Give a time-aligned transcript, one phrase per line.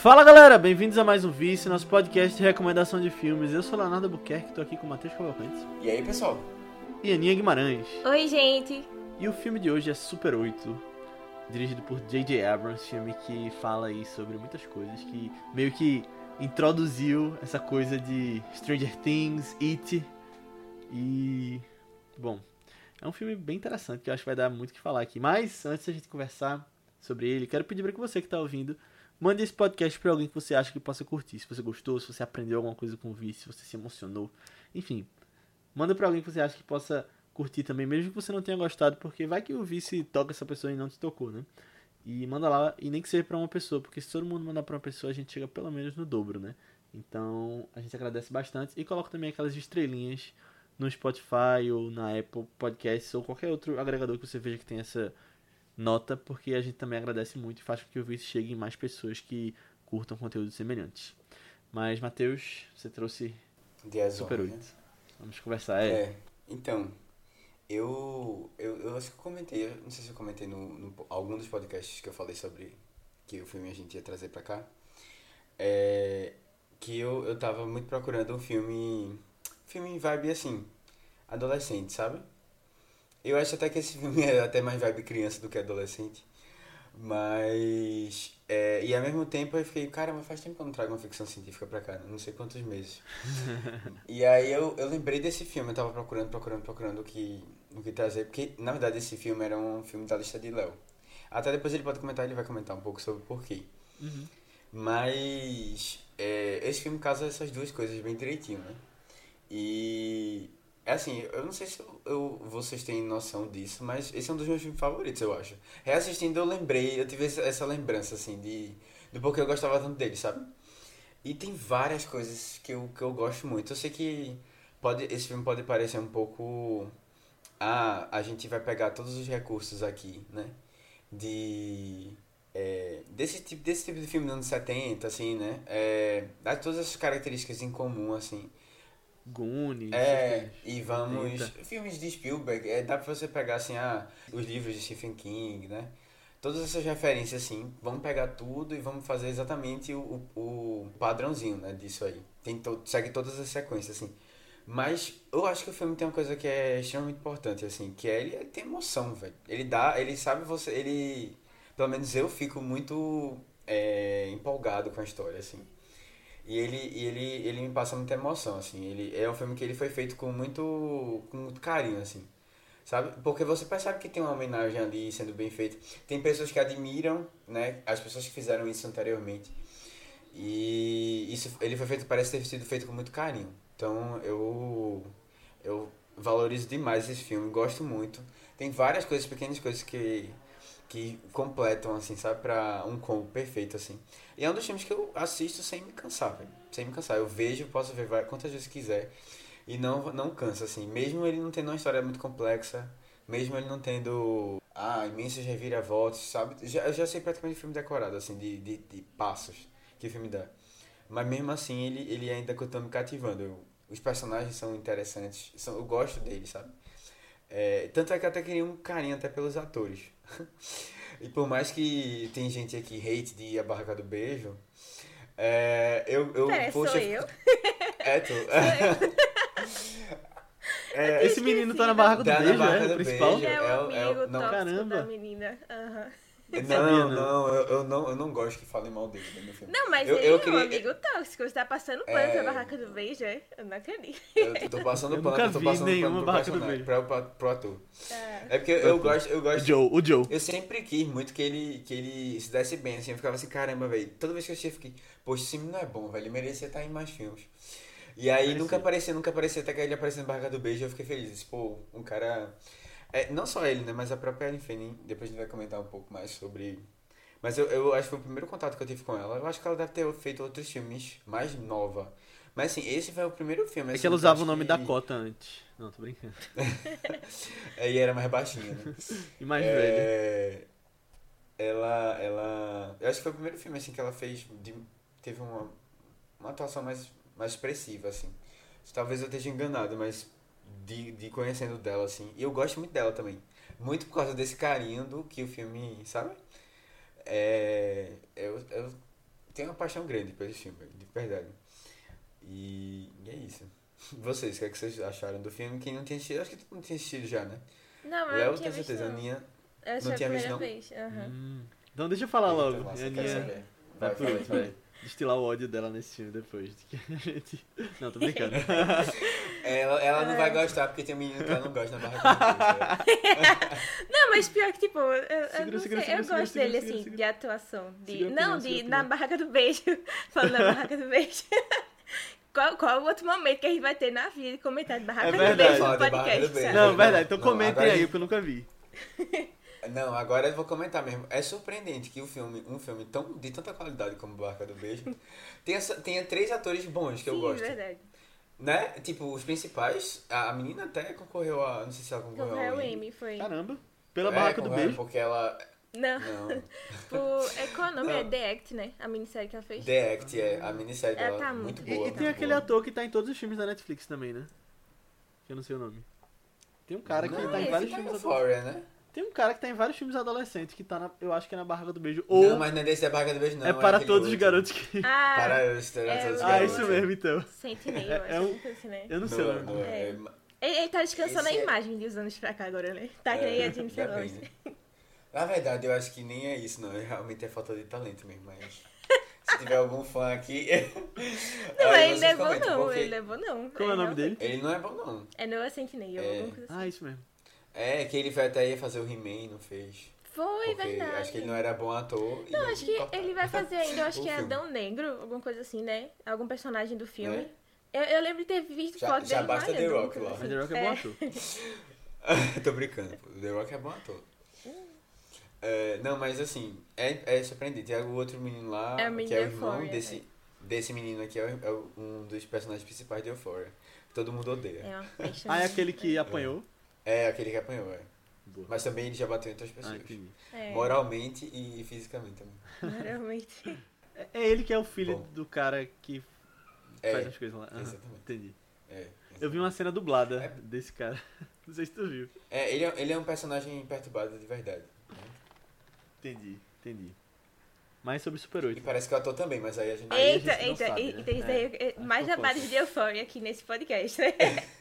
[0.00, 3.52] Fala galera, bem-vindos a mais um Vice, nosso podcast de recomendação de filmes.
[3.52, 6.42] Eu sou Leonardo Buquerque, tô aqui com o Matheus Cavalcantes E aí, pessoal?
[7.04, 7.86] e Aninha Guimarães.
[8.06, 8.82] Oi, gente.
[9.18, 10.82] E o filme de hoje é Super 8,
[11.50, 12.42] dirigido por J.J.
[12.46, 16.02] Abrams, filme que fala aí sobre muitas coisas, que meio que
[16.40, 20.02] introduziu essa coisa de Stranger Things, It
[20.90, 21.60] e...
[22.16, 22.40] Bom,
[23.02, 25.02] é um filme bem interessante, que eu acho que vai dar muito o que falar
[25.02, 25.20] aqui.
[25.20, 26.66] Mas, antes da gente conversar
[27.02, 28.74] sobre ele, quero pedir para que você que tá ouvindo,
[29.20, 31.38] mande esse podcast para alguém que você acha que possa curtir.
[31.38, 34.30] Se você gostou, se você aprendeu alguma coisa com o vício, se você se emocionou,
[34.74, 35.06] enfim.
[35.74, 38.56] Manda pra alguém que você acha que possa curtir também, mesmo que você não tenha
[38.56, 41.44] gostado, porque vai que o vice toca essa pessoa e não te tocou, né?
[42.04, 44.62] E manda lá, e nem que seja pra uma pessoa, porque se todo mundo mandar
[44.62, 46.54] pra uma pessoa, a gente chega pelo menos no dobro, né?
[46.92, 50.32] Então, a gente agradece bastante e coloca também aquelas estrelinhas
[50.78, 54.80] no Spotify ou na Apple Podcasts ou qualquer outro agregador que você veja que tem
[54.80, 55.12] essa
[55.80, 58.56] nota, porque a gente também agradece muito e faz com que o vice chegue em
[58.56, 59.54] mais pessoas que
[59.86, 61.14] curtam conteúdos semelhantes.
[61.72, 63.34] Mas, Matheus, você trouxe
[63.84, 64.54] Dia Super 8.
[64.54, 64.62] né?
[65.18, 65.90] Vamos conversar, é.
[65.90, 66.16] É,
[66.48, 66.90] então,
[67.68, 71.06] eu, eu, eu acho que eu comentei, eu não sei se eu comentei no, no
[71.08, 72.76] algum dos podcasts que eu falei sobre
[73.26, 74.64] que o filme a gente ia trazer pra cá,
[75.58, 76.34] é,
[76.78, 79.18] que eu, eu tava muito procurando um filme,
[79.66, 80.66] filme vibe assim,
[81.28, 82.20] adolescente, sabe?
[83.24, 86.24] Eu acho até que esse filme é até mais vibe criança do que adolescente.
[86.98, 88.32] Mas.
[88.48, 90.98] É, e ao mesmo tempo eu fiquei, caramba, faz tempo que eu não trago uma
[90.98, 93.00] ficção científica pra cá, não sei quantos meses.
[94.08, 97.44] e aí eu, eu lembrei desse filme, eu tava procurando, procurando, procurando o que,
[97.76, 100.72] o que trazer, porque na verdade esse filme era um filme da lista de Léo.
[101.30, 103.62] Até depois ele pode comentar, ele vai comentar um pouco sobre o porquê.
[104.00, 104.26] Uhum.
[104.72, 108.74] Mas é, esse filme casa essas duas coisas bem direitinho, né?
[109.48, 110.50] E
[110.92, 114.36] assim, eu não sei se eu, eu- vocês têm noção disso, mas esse é um
[114.36, 115.54] dos meus filmes favoritos, eu acho.
[115.84, 118.72] Reassistindo eu lembrei, eu tive essa, lembrança, assim, de,
[119.12, 120.44] de porque eu gostava tanto dele, sabe?
[121.24, 123.72] E tem várias coisas que eu, que eu gosto muito.
[123.72, 124.38] Eu sei que
[124.80, 126.90] pode, esse filme pode parecer um pouco.
[127.60, 130.46] Ah, a gente vai pegar todos os recursos aqui, né?
[131.12, 132.12] De.
[132.54, 135.60] é, desse, tipo, desse tipo de filme dos anos 70, assim, né?
[135.66, 138.50] É, dá todas essas características em comum, assim.
[139.26, 139.92] Goonies.
[139.92, 141.40] É, e vamos.
[141.40, 141.64] Eita.
[141.64, 145.68] Filmes de Spielberg, é, dá pra você pegar assim, ah, os livros de Stephen King,
[145.68, 145.88] né?
[146.40, 150.40] Todas essas referências, assim, vamos pegar tudo e vamos fazer exatamente o, o,
[150.86, 152.20] o padrãozinho, né, disso aí.
[152.42, 154.10] Tem to, segue todas as sequências, assim.
[154.66, 158.08] Mas eu acho que o filme tem uma coisa que é extremamente importante, assim, que
[158.08, 159.34] é ele, ele tem emoção, velho.
[159.48, 161.36] Ele dá, ele sabe você, ele.
[161.76, 163.36] Pelo menos eu fico muito
[163.66, 165.58] é, empolgado com a história, assim.
[166.46, 168.84] E ele, e ele, ele me passa muita emoção, assim.
[168.84, 172.26] Ele, é um filme que ele foi feito com muito, com muito carinho, assim.
[172.84, 173.12] Sabe?
[173.22, 175.76] Porque você percebe que tem uma homenagem ali sendo bem feita.
[176.06, 177.82] Tem pessoas que admiram, né?
[177.86, 179.50] As pessoas que fizeram isso anteriormente.
[180.34, 183.52] E isso, ele foi feito, parece ter sido feito com muito carinho.
[183.76, 185.04] Então eu,
[185.64, 188.20] eu valorizo demais esse filme, gosto muito.
[188.56, 190.30] Tem várias coisas, pequenas coisas que,
[190.90, 192.42] que completam, assim, sabe?
[192.42, 193.98] Pra um combo perfeito, assim.
[194.38, 196.50] E é um dos filmes que eu assisto sem me cansar, velho.
[196.72, 197.18] Sem me cansar.
[197.18, 199.12] Eu vejo, posso ver vai- quantas vezes quiser.
[199.66, 200.86] E não, não cansa, assim.
[200.88, 202.90] Mesmo ele não tendo uma história muito complexa,
[203.28, 206.56] mesmo ele não tendo ah, imensas reviravoltas, sabe?
[206.68, 209.68] Já, eu já sei praticamente o filme decorado, assim, de, de, de passos
[210.00, 210.46] que o filme dá.
[211.08, 213.42] Mas mesmo assim, ele, ele ainda continua me cativando.
[213.44, 216.70] Eu- os personagens são interessantes, são, eu gosto deles, sabe?
[217.48, 220.00] É, tanto é que eu até queria um carinho até pelos atores.
[221.20, 224.56] e por mais que tem gente aqui hate de A Barraca do Beijo,
[225.36, 227.24] é, eu, eu Pera, sou poxa, eu?
[228.00, 228.32] É, tu.
[230.92, 232.88] É, Esse menino tá na barraca do Tá na beijo, barraca é?
[232.88, 233.36] do principal?
[233.38, 233.46] beijo.
[233.46, 234.40] É o é o- amigo é o- não.
[234.40, 234.96] tóxico Caramba.
[234.96, 235.58] da menina.
[236.58, 236.66] Aham.
[236.66, 237.14] sabia, não, não.
[237.48, 239.72] não, eu, eu não, eu não gosto que falem mal dele no meu filme.
[239.72, 241.42] Não, mas Eu- ele eu é um queria- amigo tóxico.
[241.42, 242.30] Você tá passando pano É.
[242.32, 243.40] pra barraca do beijo, é?
[243.58, 244.20] Eu não acredito.
[244.36, 246.84] Eu tô passando Eu pano, nunca eu tô vi passando nenhuma pano pro personagem, Beijo.
[246.84, 247.80] pra- pra- pro ator.
[248.10, 248.46] É.
[248.56, 249.66] É porque eu gosto, eu O gosto.
[249.66, 250.26] Joe, o Joe.
[250.30, 253.46] Eu sempre quis muito que ele, que ele se desse bem, assim, eu ficava assim,
[253.48, 254.08] caramba, velho.
[254.18, 256.22] Toda vez que eu assistia, eu fiquei, poxa, esse não é bom, velho.
[256.22, 257.42] Ele merecia estar em mais filmes.
[258.16, 260.90] E aí nunca aparecia, nunca aparecia, até que ele apareceu no Barraca do Beijo, eu
[260.90, 261.30] fiquei feliz.
[261.30, 262.54] Disse, Pô, um cara.
[263.12, 263.92] É, não só ele, né?
[263.92, 266.78] Mas a própria Ellen Fanning, depois a gente vai comentar um pouco mais sobre.
[267.42, 269.36] Mas eu, eu acho que foi o primeiro contato que eu tive com ela.
[269.36, 272.12] Eu acho que ela deve ter feito outros filmes mais nova.
[272.54, 273.90] Mas assim, esse foi o primeiro filme.
[273.90, 275.60] É assim, que ela eu usava o nome que- Dakota antes.
[275.78, 276.34] Não, tô brincando.
[277.76, 278.94] É, e era mais baixinha, né?
[279.40, 279.64] E mais.
[279.64, 280.64] É,
[281.58, 282.96] Ela, ela.
[283.00, 284.46] Eu acho que foi o primeiro filme assim que ela fez.
[284.62, 284.74] De,
[285.22, 285.70] teve uma,
[286.38, 288.30] uma atuação mais, mais expressiva, assim.
[288.92, 290.28] Talvez eu esteja enganado, mas
[290.84, 292.32] de, de conhecendo dela, assim.
[292.36, 293.40] E eu gosto muito dela também.
[293.78, 296.34] Muito por causa desse carinho do que o filme, sabe?
[297.24, 298.92] É, eu, eu
[299.54, 301.48] tenho uma paixão grande por esse filme, de verdade.
[302.42, 303.64] E, e é isso.
[304.18, 305.78] Vocês, o que, é que vocês acharam do filme?
[305.78, 307.60] Quem não tinha assistido, acho que todo mundo tinha assistido já, né?
[308.02, 308.86] Não, mas eu Léo não tinha tem visto.
[308.88, 309.16] certeza, a Não.
[309.18, 309.44] Aninha.
[309.84, 310.58] Eu não tinha visto, não?
[310.58, 310.92] vez.
[310.92, 311.26] aham.
[311.28, 311.62] Hum.
[311.92, 312.82] Então deixa eu falar logo.
[312.84, 313.64] Massa, Aninha vai
[314.14, 316.70] Vai, vai destilar o ódio dela nesse filme depois.
[316.76, 317.66] de que a gente-
[318.00, 318.54] Não, tô brincando.
[319.64, 322.96] Ela, ela não vai gostar porque tem um menino que ela não gosta na barra
[322.96, 323.04] do
[324.10, 326.52] Não, mas pior que, tipo, eu, eu Segura, não segura, sei, segura, eu segura, gosto
[326.52, 327.16] segura, dele, segura, assim, segura.
[327.16, 327.94] de atuação.
[328.00, 329.82] De, não, de, na barraca do beijo.
[330.32, 331.42] Falando na barraca do beijo.
[332.54, 335.04] Qual, qual o outro momento que a gente vai ter na vida de comentar de
[335.04, 336.60] barraca É do beijo no podcast?
[336.72, 337.24] Não, Não, verdade.
[337.26, 338.66] Então comentem aí, porque eu nunca vi.
[339.88, 341.26] Não, agora eu vou comentar mesmo.
[341.30, 345.04] É surpreendente que o filme, um filme tão, de tanta qualidade como Barca do Beijo
[345.64, 347.60] tenha, tenha três atores bons que eu Sim, gosto.
[347.60, 347.98] verdade.
[348.58, 348.88] Né?
[349.02, 351.86] Tipo, os principais, a, menina até concorreu a.
[351.86, 352.94] Não sei se ela concorreu Concorreu ao o Emmy.
[352.94, 353.38] Amy, foi.
[353.38, 353.76] Caramba.
[354.12, 354.96] Pela É, barraca do beijo.
[354.96, 355.56] Porque ela.
[355.96, 356.62] Não, Não.
[357.08, 358.12] por, é, qual é o nome?
[358.12, 358.30] É Não.
[358.30, 358.92] The Act, né?
[359.00, 359.84] A minissérie que ela fez.
[359.84, 361.38] The Act é a minissérie Ela dela.
[361.40, 362.08] tá muito muito E, boa.
[362.08, 362.58] e tem muito aquele boa.
[362.58, 364.46] ator que tá em todos os filmes da Netflix também, né?
[365.46, 366.04] Que eu não sei o nome.
[366.86, 368.12] Tem um cara que Não, tá em esse vários tá filmes.
[368.12, 368.82] Euphoria, né?
[369.12, 371.54] Tem um cara que tá em vários filmes adolescentes que tá na, eu acho que
[371.54, 372.24] é na barraca do beijo.
[372.28, 373.66] Ou Não, mas não é desse da Barca do Beijo, não.
[373.66, 374.38] é para aquele todos os outro.
[374.46, 374.98] garotos que.
[375.04, 376.78] Ah, Para os, para é todos os Ah, garotos.
[376.78, 377.44] isso mesmo então.
[377.60, 379.06] Sentinel, É- acho é um- assim, né?
[379.08, 379.66] Eu não sei o Não, nome.
[379.72, 380.00] não é.
[380.02, 380.08] É.
[380.62, 383.08] Ele, ele tá descansando Esse a é- imagem de uns anos pra cá agora, né?
[383.24, 384.08] Tá que nem a Jennifer.
[384.08, 384.50] Lawrence.
[385.32, 386.90] Na verdade, eu acho que nem é isso, não.
[386.90, 388.82] Realmente é falta de talento mesmo, mas...
[389.44, 390.68] Se tiver algum fã aqui...
[391.78, 393.70] Não, ele vocês levou comentam, não, porque ele levou não.
[393.70, 394.36] Qual é o nome não- dele?
[394.38, 395.26] Ele não é bom, não.
[395.36, 396.28] É Noah Sentinel, É.
[396.38, 396.82] alguma coisa assim.
[396.82, 397.18] Ah, isso mesmo.
[397.74, 400.10] É, que ele vai até ia fazer o He-Man, não fez.
[400.24, 401.16] Foi, Porque verdade.
[401.16, 402.44] acho que ele não era bom ator.
[402.50, 404.54] Não, acho que ele vai fazer ainda, eu acho O que é filme.
[404.54, 406.10] Adão Negro, alguma coisa assim, né?
[406.24, 407.36] Algum personagem do filme.
[407.36, 407.50] É.
[407.92, 410.30] Eu, eu lembro de ter visto Já- foto já dele basta malhando, The Rock lá.
[410.30, 410.48] Mas assim.
[410.48, 411.14] The Rock é bom ator.
[412.62, 414.20] Tô brincando, The Rock é bom ator.
[415.62, 417.92] É, não, mas assim, é, é surpreendente.
[417.92, 420.22] E o outro menino lá, É que é o irmão Euphoria, desse,
[420.60, 421.60] desse menino aqui, é, o-
[421.96, 423.72] é um dos personagens principais de Euphoria.
[424.14, 424.80] Todo mundo odeia.
[424.80, 425.28] É.
[425.46, 426.64] Ah, é aquele que apanhou?
[427.10, 428.00] É, aquele que apanhou, é.
[428.46, 428.66] Boa.
[428.68, 429.96] Mas também ele já bateu em outras Ah, pessoas.
[429.96, 430.28] entendi.
[430.52, 433.02] É, Moralmente e fisicamente também.
[433.02, 433.78] realmente.
[434.16, 435.26] É- É ele que é o filho Bom.
[435.32, 436.22] do cara que
[437.02, 437.66] É, faz as coisas lá.
[437.72, 438.20] Aham, exatamente.
[438.22, 438.54] entendi.
[438.90, 439.06] é.
[439.40, 440.48] Eu vi uma cena dublada É.
[440.62, 441.20] desse cara.
[441.66, 442.28] Não sei se tu viu.
[442.50, 444.82] É, ele é, ele é um personagem perturbado de verdade.
[445.08, 445.16] né?
[446.18, 447.12] Entendi, entendi.
[448.02, 448.82] Mais sobre Super E 8.
[448.82, 450.12] parece que o ator também, mas aí a gente...
[450.12, 451.24] Aí a Eita, gente não eita, sabe, e- né?
[451.26, 451.54] e isso É.
[451.56, 454.32] aí, é, mais trabalhos de Euphoria aqui nesse podcast, né?